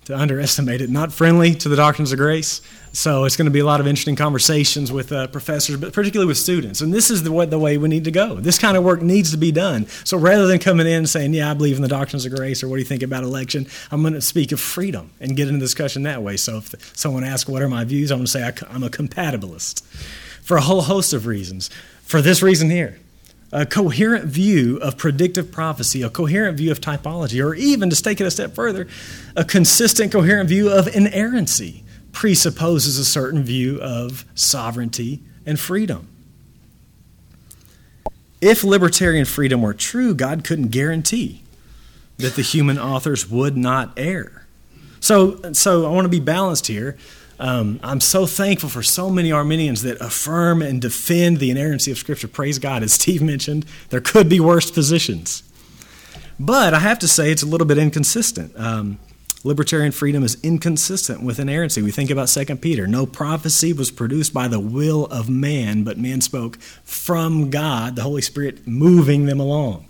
to 0.04 0.16
underestimate 0.16 0.80
it. 0.80 0.90
Not 0.90 1.12
friendly 1.12 1.54
to 1.54 1.68
the 1.68 1.76
doctrines 1.76 2.12
of 2.12 2.18
grace. 2.18 2.60
So 2.92 3.24
it's 3.24 3.36
going 3.36 3.46
to 3.46 3.52
be 3.52 3.60
a 3.60 3.64
lot 3.64 3.80
of 3.80 3.86
interesting 3.86 4.16
conversations 4.16 4.92
with 4.92 5.12
uh, 5.12 5.28
professors, 5.28 5.78
but 5.78 5.92
particularly 5.92 6.28
with 6.28 6.36
students. 6.36 6.80
And 6.80 6.92
this 6.92 7.10
is 7.10 7.22
the 7.22 7.32
way, 7.32 7.46
the 7.46 7.58
way 7.58 7.78
we 7.78 7.88
need 7.88 8.04
to 8.04 8.10
go. 8.10 8.34
This 8.34 8.58
kind 8.58 8.76
of 8.76 8.84
work 8.84 9.00
needs 9.00 9.30
to 9.30 9.38
be 9.38 9.50
done. 9.50 9.86
So 10.04 10.18
rather 10.18 10.46
than 10.46 10.58
coming 10.58 10.86
in 10.86 10.92
and 10.94 11.08
saying, 11.08 11.32
"Yeah, 11.32 11.50
I 11.50 11.54
believe 11.54 11.76
in 11.76 11.82
the 11.82 11.88
doctrines 11.88 12.26
of 12.26 12.34
grace," 12.34 12.62
or 12.62 12.68
"What 12.68 12.76
do 12.76 12.80
you 12.80 12.86
think 12.86 13.02
about 13.02 13.24
election?" 13.24 13.66
I'm 13.90 14.02
going 14.02 14.14
to 14.14 14.20
speak 14.20 14.52
of 14.52 14.60
freedom 14.60 15.10
and 15.20 15.36
get 15.36 15.48
into 15.48 15.60
discussion 15.60 16.02
that 16.02 16.22
way. 16.22 16.36
So 16.36 16.58
if 16.58 16.96
someone 16.96 17.24
asks, 17.24 17.48
"What 17.48 17.62
are 17.62 17.68
my 17.68 17.84
views?" 17.84 18.10
I'm 18.10 18.18
going 18.18 18.26
to 18.26 18.30
say, 18.30 18.52
"I'm 18.68 18.82
a 18.82 18.90
compatibilist." 18.90 19.82
for 20.42 20.56
a 20.56 20.60
whole 20.60 20.82
host 20.82 21.12
of 21.12 21.26
reasons. 21.26 21.70
For 22.02 22.20
this 22.20 22.42
reason 22.42 22.68
here 22.68 22.98
a 23.52 23.66
coherent 23.66 24.24
view 24.24 24.78
of 24.78 24.96
predictive 24.96 25.52
prophecy, 25.52 26.02
a 26.02 26.08
coherent 26.08 26.56
view 26.56 26.72
of 26.72 26.80
typology, 26.80 27.44
or 27.44 27.54
even 27.54 27.90
to 27.90 28.02
take 28.02 28.20
it 28.20 28.26
a 28.26 28.30
step 28.30 28.54
further, 28.54 28.88
a 29.36 29.44
consistent, 29.44 30.10
coherent 30.10 30.48
view 30.48 30.70
of 30.70 30.88
inerrancy 30.88 31.84
presupposes 32.12 32.98
a 32.98 33.04
certain 33.04 33.42
view 33.42 33.78
of 33.80 34.24
sovereignty 34.34 35.22
and 35.44 35.60
freedom. 35.60 36.08
If 38.40 38.64
libertarian 38.64 39.24
freedom 39.24 39.62
were 39.62 39.74
true, 39.74 40.14
God 40.14 40.44
couldn't 40.44 40.68
guarantee 40.68 41.42
that 42.16 42.34
the 42.34 42.42
human 42.42 42.78
authors 42.78 43.28
would 43.30 43.56
not 43.56 43.92
err. 43.96 44.46
So, 45.00 45.52
so 45.52 45.86
I 45.86 45.90
want 45.90 46.04
to 46.06 46.08
be 46.08 46.20
balanced 46.20 46.66
here. 46.68 46.96
Um, 47.42 47.80
I'm 47.82 47.98
so 47.98 48.24
thankful 48.24 48.68
for 48.68 48.84
so 48.84 49.10
many 49.10 49.32
Arminians 49.32 49.82
that 49.82 50.00
affirm 50.00 50.62
and 50.62 50.80
defend 50.80 51.38
the 51.38 51.50
inerrancy 51.50 51.90
of 51.90 51.98
Scripture. 51.98 52.28
Praise 52.28 52.60
God. 52.60 52.84
As 52.84 52.92
Steve 52.92 53.20
mentioned, 53.20 53.66
there 53.90 54.00
could 54.00 54.28
be 54.28 54.38
worse 54.38 54.70
positions. 54.70 55.42
But 56.38 56.72
I 56.72 56.78
have 56.78 57.00
to 57.00 57.08
say 57.08 57.32
it's 57.32 57.42
a 57.42 57.46
little 57.46 57.66
bit 57.66 57.78
inconsistent. 57.78 58.56
Um, 58.56 59.00
libertarian 59.42 59.90
freedom 59.90 60.22
is 60.22 60.36
inconsistent 60.44 61.20
with 61.20 61.40
inerrancy. 61.40 61.82
We 61.82 61.90
think 61.90 62.10
about 62.10 62.28
2 62.28 62.44
Peter. 62.56 62.86
No 62.86 63.06
prophecy 63.06 63.72
was 63.72 63.90
produced 63.90 64.32
by 64.32 64.46
the 64.46 64.60
will 64.60 65.06
of 65.06 65.28
man, 65.28 65.82
but 65.82 65.98
man 65.98 66.20
spoke 66.20 66.60
from 66.84 67.50
God, 67.50 67.96
the 67.96 68.02
Holy 68.02 68.22
Spirit 68.22 68.68
moving 68.68 69.26
them 69.26 69.40
along. 69.40 69.86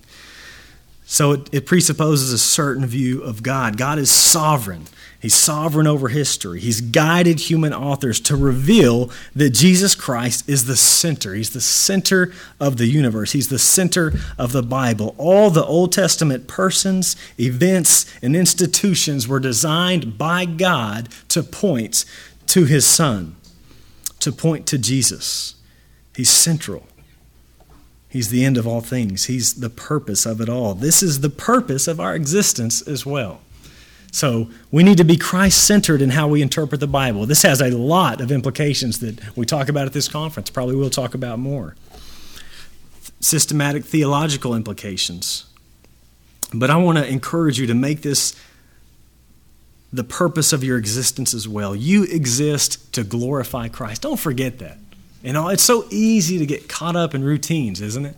So 1.05 1.33
it, 1.33 1.51
it 1.53 1.67
presupposes 1.67 2.33
a 2.33 2.39
certain 2.39 2.87
view 2.87 3.23
of 3.23 3.43
God. 3.43 3.77
God 3.77 3.99
is 3.99 4.11
sovereign. 4.11 4.87
He's 5.23 5.35
sovereign 5.35 5.87
over 5.87 6.09
history. 6.09 6.59
He's 6.59 6.81
guided 6.81 7.39
human 7.39 7.73
authors 7.73 8.19
to 8.23 8.35
reveal 8.35 9.09
that 9.37 9.51
Jesus 9.51 9.95
Christ 9.95 10.49
is 10.49 10.65
the 10.65 10.75
center. 10.75 11.35
He's 11.35 11.51
the 11.51 11.61
center 11.61 12.33
of 12.59 12.77
the 12.77 12.87
universe. 12.87 13.31
He's 13.31 13.47
the 13.47 13.61
center 13.61 14.15
of 14.37 14.51
the 14.51 14.65
Bible. 14.65 15.15
All 15.19 15.49
the 15.51 15.65
Old 15.65 15.93
Testament 15.93 16.49
persons, 16.49 17.15
events, 17.39 18.05
and 18.21 18.35
institutions 18.35 19.29
were 19.29 19.39
designed 19.39 20.19
by 20.19 20.45
God 20.45 21.09
to 21.29 21.45
point 21.45 22.05
to 22.49 22.65
his 22.65 22.85
Son, 22.85 23.37
to 24.19 24.33
point 24.33 24.67
to 24.67 24.77
Jesus. 24.77 25.55
He's 26.17 26.31
central. 26.31 26.85
He's 28.09 28.31
the 28.31 28.45
end 28.45 28.59
of 28.59 28.67
all 28.67 28.81
things. 28.81 29.27
He's 29.27 29.55
the 29.55 29.71
purpose 29.71 30.27
of 30.27 30.41
it 30.41 30.49
all. 30.49 30.75
This 30.75 31.01
is 31.01 31.21
the 31.21 31.31
purpose 31.31 31.87
of 31.87 32.01
our 32.01 32.17
existence 32.17 32.83
as 32.83 33.07
well. 33.07 33.41
So 34.13 34.51
we 34.71 34.83
need 34.83 34.99
to 34.99 35.05
be 35.05 35.17
Christ 35.17 35.67
centered 35.67 36.03
in 36.03 36.11
how 36.11 36.29
we 36.29 36.43
interpret 36.43 36.81
the 36.81 36.87
Bible. 36.87 37.25
This 37.25 37.43
has 37.43 37.61
a 37.63 37.71
lot 37.71 38.21
of 38.21 38.31
implications 38.31 39.01
that 39.01 39.37
we 39.37 39.47
talk 39.47 39.71
about 39.71 39.87
at 39.87 39.95
this 39.95 40.07
conference. 40.07 40.51
Probably 40.51 40.77
we'll 40.77 40.91
talk 40.91 41.15
about 41.15 41.39
more. 41.39 41.75
Systematic 43.21 43.85
theological 43.85 44.55
implications. 44.55 45.47
But 46.53 46.69
I 46.69 46.77
want 46.77 46.99
to 46.99 47.09
encourage 47.09 47.59
you 47.59 47.67
to 47.67 47.75
make 47.75 48.03
this 48.03 48.37
the 49.93 50.05
purpose 50.05 50.53
of 50.53 50.63
your 50.63 50.77
existence 50.77 51.33
as 51.33 51.49
well. 51.49 51.75
You 51.75 52.05
exist 52.05 52.93
to 52.95 53.05
glorify 53.05 53.69
Christ. 53.69 54.03
Don't 54.03 54.21
forget 54.21 54.59
that. 54.59 54.79
You 55.23 55.33
know, 55.33 55.49
it's 55.49 55.63
so 55.63 55.87
easy 55.91 56.39
to 56.39 56.47
get 56.47 56.69
caught 56.69 56.97
up 56.97 57.15
in 57.15 57.25
routines, 57.25 57.81
isn't 57.81 58.05
it? 58.05 58.17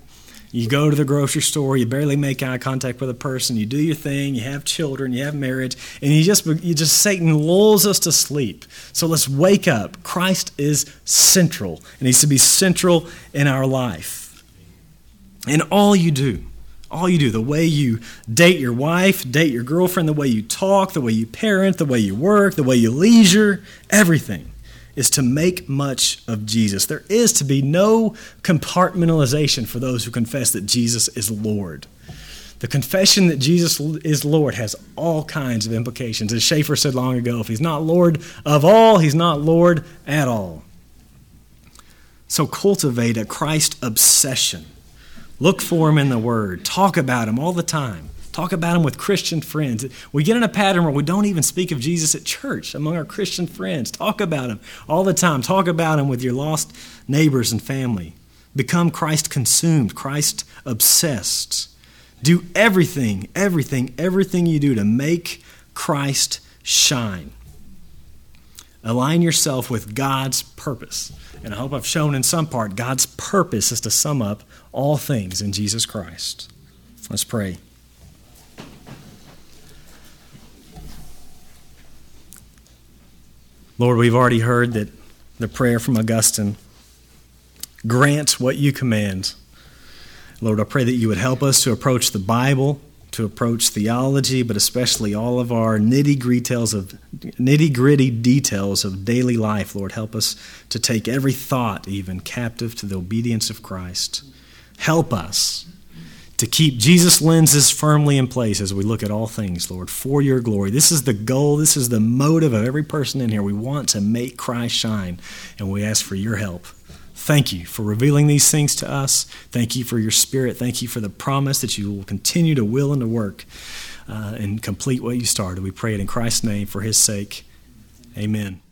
You 0.55 0.69
go 0.69 0.89
to 0.89 0.95
the 0.95 1.05
grocery 1.05 1.43
store, 1.43 1.77
you 1.77 1.85
barely 1.85 2.15
make 2.15 2.41
eye 2.41 2.59
contact 2.59 3.01
with 3.01 3.11
a 3.11 3.15
person, 3.15 3.57
you 3.57 3.67
do 3.67 3.77
your 3.77 3.97
thing, 3.97 4.37
you 4.37 4.43
have 4.43 4.65
children, 4.65 5.13
you 5.13 5.25
have 5.25 5.35
marriage, 5.35 5.77
and 6.01 6.13
you 6.13 6.23
just 6.23 6.47
you 6.47 6.77
just 6.77 6.97
Satan 6.97 7.37
lulls 7.37 7.85
us 7.85 7.99
to 7.99 8.13
sleep. 8.13 8.65
So 8.93 9.09
let's 9.09 9.29
wake 9.29 9.67
up. 9.67 10.01
Christ 10.05 10.53
is 10.57 10.87
central. 11.05 11.83
It 11.99 12.05
needs 12.05 12.21
to 12.21 12.29
be 12.29 12.39
central 12.39 13.09
in 13.33 13.49
our 13.49 13.67
life. 13.67 14.45
In 15.49 15.61
all 15.73 15.97
you 15.97 16.13
do, 16.13 16.45
all 16.89 17.09
you 17.09 17.19
do, 17.19 17.33
the 17.33 17.41
way 17.41 17.65
you 17.65 17.99
date 18.33 18.61
your 18.61 18.73
wife, 18.73 19.29
date 19.29 19.51
your 19.51 19.65
girlfriend, 19.65 20.09
the 20.09 20.13
way 20.13 20.29
you 20.29 20.41
talk, 20.41 20.93
the 20.93 21.01
way 21.01 21.11
you 21.11 21.27
parent, 21.27 21.79
the 21.79 21.85
way 21.85 21.99
you 21.99 22.15
work, 22.15 22.55
the 22.55 22.63
way 22.63 22.77
you 22.77 22.93
leisure, 22.93 23.65
everything 23.91 24.53
is 24.97 25.11
to 25.11 25.23
make 25.23 25.69
much 25.69 26.23
of 26.29 26.47
Jesus. 26.47 26.87
There 26.87 27.05
is 27.09 27.33
to 27.35 27.45
be 27.45 27.63
no 27.63 28.11
compartmentalization 28.43 29.67
for 29.67 29.79
those 29.79 30.05
who 30.05 30.11
confess 30.11 30.51
that 30.53 30.67
Jesus 30.67 31.09
is 31.09 31.31
Lord. 31.31 31.87
The 32.61 32.69
confession 32.69 33.27
that 33.27 33.39
Jesus 33.39 33.79
is 33.79 34.25
Lord 34.25 34.55
has 34.55 34.77
all 34.97 35.25
kinds 35.25 35.67
of 35.67 35.73
implications. 35.73 36.33
As 36.33 36.43
Schaeffer 36.43 36.77
said 36.77 36.95
long 36.95 37.19
ago, 37.19 37.41
if 37.41 37.49
he's 37.49 37.61
not 37.61 37.83
Lord 37.83 38.23
of 38.47 38.65
all, 38.65 38.99
he's 38.99 39.15
not 39.15 39.41
Lord 39.41 39.85
at 40.07 40.29
all. 40.29 40.63
So 42.29 42.47
cultivate 42.47 43.17
a 43.17 43.25
Christ 43.25 43.77
obsession. 43.83 44.65
Look 45.39 45.61
for 45.61 45.91
him 45.91 45.99
in 45.99 46.09
the 46.09 46.19
Word. 46.19 46.65
Talk 46.65 46.97
about 46.97 47.29
him 47.29 47.39
all 47.39 47.53
the 47.53 47.63
time. 47.63 48.11
Talk 48.35 48.53
about 48.53 48.75
him 48.75 48.83
with 48.83 48.99
Christian 48.99 49.41
friends. 49.41 49.87
We 50.13 50.25
get 50.25 50.37
in 50.37 50.43
a 50.43 50.49
pattern 50.49 50.83
where 50.83 50.93
we 50.93 51.05
don't 51.05 51.25
even 51.25 51.45
speak 51.45 51.71
of 51.71 51.79
Jesus 51.79 52.17
at 52.17 52.25
church 52.25 52.75
among 52.75 52.97
our 52.97 53.05
Christian 53.05 53.47
friends. 53.47 53.93
Talk 53.93 54.21
about 54.21 54.51
him 54.51 54.59
all 54.89 55.05
the 55.05 55.15
time. 55.15 55.41
Talk 55.41 55.69
about 55.69 56.01
him 56.01 56.09
with 56.09 56.21
your 56.21 56.33
lost 56.33 56.75
neighbors 57.07 57.53
and 57.53 57.63
family. 57.63 58.15
Become 58.57 58.91
Christ 58.91 59.31
consumed, 59.31 59.95
Christ 59.95 60.45
obsessed. 60.67 61.69
Do 62.25 62.43
everything, 62.57 63.29
everything, 63.37 63.95
everything 63.99 64.47
you 64.47 64.59
do 64.59 64.75
to 64.75 64.85
make 64.85 65.41
Christ 65.75 66.41
shine. 66.65 67.31
Align 68.83 69.23
yourself 69.23 69.71
with 69.71 69.95
God's 69.95 70.43
purpose. 70.43 71.13
And 71.45 71.55
I 71.55 71.59
hope 71.59 71.73
I've 71.73 71.87
shown 71.87 72.17
in 72.17 72.25
some 72.25 72.49
part 72.49 72.75
God's 72.75 73.07
purpose 73.07 73.71
is 73.71 73.81
to 73.83 73.93
sum 73.93 74.21
up 74.21 74.43
all 74.73 74.97
things 74.97 75.41
in 75.41 75.53
Jesus 75.53 75.87
Christ. 75.87 76.53
Let's 77.09 77.23
pray. 77.23 77.59
Lord, 83.77 83.99
we've 83.99 84.15
already 84.15 84.41
heard 84.41 84.73
that 84.75 84.89
the 85.39 85.49
prayer 85.49 85.81
from 85.81 85.97
Augustine 85.97 86.57
grant 87.87 88.39
what 88.39 88.57
you 88.57 88.73
command. 88.73 89.35
Lord, 90.41 90.61
I 90.61 90.65
pray 90.65 90.85
that 90.85 90.93
you 90.93 91.09
would 91.09 91.19
help 91.19 91.43
us 91.43 91.61
to 91.65 91.73
approach 91.73 92.13
the 92.13 92.21
Bible, 92.21 92.81
to 93.11 93.25
approach 93.25 93.71
theology, 93.71 94.45
but 94.45 94.57
especially 94.57 95.13
all 95.13 95.41
of 95.41 95.51
our 95.51 95.79
nitty 95.79 96.19
gritty 97.73 98.11
details 98.11 98.85
of 98.85 99.05
daily 99.05 99.37
life. 99.37 99.75
Lord, 99.75 99.93
help 99.93 100.15
us 100.15 100.37
to 100.69 100.79
take 100.79 101.09
every 101.09 101.33
thought 101.33 101.89
even 101.89 102.21
captive 102.21 102.77
to 102.77 102.87
the 102.87 102.97
obedience 102.97 103.51
of 103.51 103.63
Christ. 103.63 104.23
Help 104.79 105.13
us 105.13 105.67
to 106.37 106.47
keep 106.47 106.79
Jesus' 106.79 107.23
lenses 107.23 107.71
firmly 107.71 108.19
in 108.19 108.27
place 108.27 108.61
as 108.61 108.75
we 108.75 108.83
look 108.83 109.03
at 109.03 109.11
all 109.11 109.27
things, 109.27 109.71
Lord, 109.71 109.91
for 109.91 110.21
your 110.21 110.41
glory. 110.41 110.71
This 110.71 110.91
is 110.91 111.05
the 111.05 111.13
goal, 111.13 111.57
this 111.57 111.77
is 111.77 111.89
the 111.89 112.01
motive 112.01 112.53
of 112.53 112.65
every 112.65 112.83
person 112.83 113.21
in 113.21 113.31
here. 113.31 113.43
We 113.43 113.53
want 113.53 113.89
to 113.91 114.01
make 114.01 114.37
Christ 114.37 114.75
shine, 114.75 115.21
and 115.59 115.71
we 115.71 115.85
ask 115.85 116.05
for 116.05 116.17
your 116.17 116.37
help. 116.37 116.67
Thank 117.15 117.53
you 117.53 117.65
for 117.65 117.83
revealing 117.83 118.27
these 118.27 118.51
things 118.51 118.75
to 118.77 118.91
us. 118.91 119.25
Thank 119.51 119.77
you 119.77 119.85
for 119.85 119.99
your 119.99 120.11
spirit. 120.11 120.57
Thank 120.57 120.83
you 120.83 120.89
for 120.89 121.01
the 121.01 121.09
promise 121.09 121.61
that 121.61 121.79
you 121.79 121.91
will 121.93 122.05
continue 122.05 122.55
to 122.57 122.65
will 122.65 122.93
and 122.93 123.01
to 123.01 123.07
work 123.09 123.45
uh, 124.09 124.35
and 124.37 124.61
complete 124.63 125.03
what 125.03 125.17
you 125.17 125.25
started. 125.25 125.63
We 125.63 125.71
pray 125.71 125.95
it 125.95 126.01
in 126.01 126.07
Christ's 126.07 126.45
name 126.45 126.67
for 126.67 126.81
his 126.81 126.99
sake. 126.99 127.47
Amen. 128.19 128.64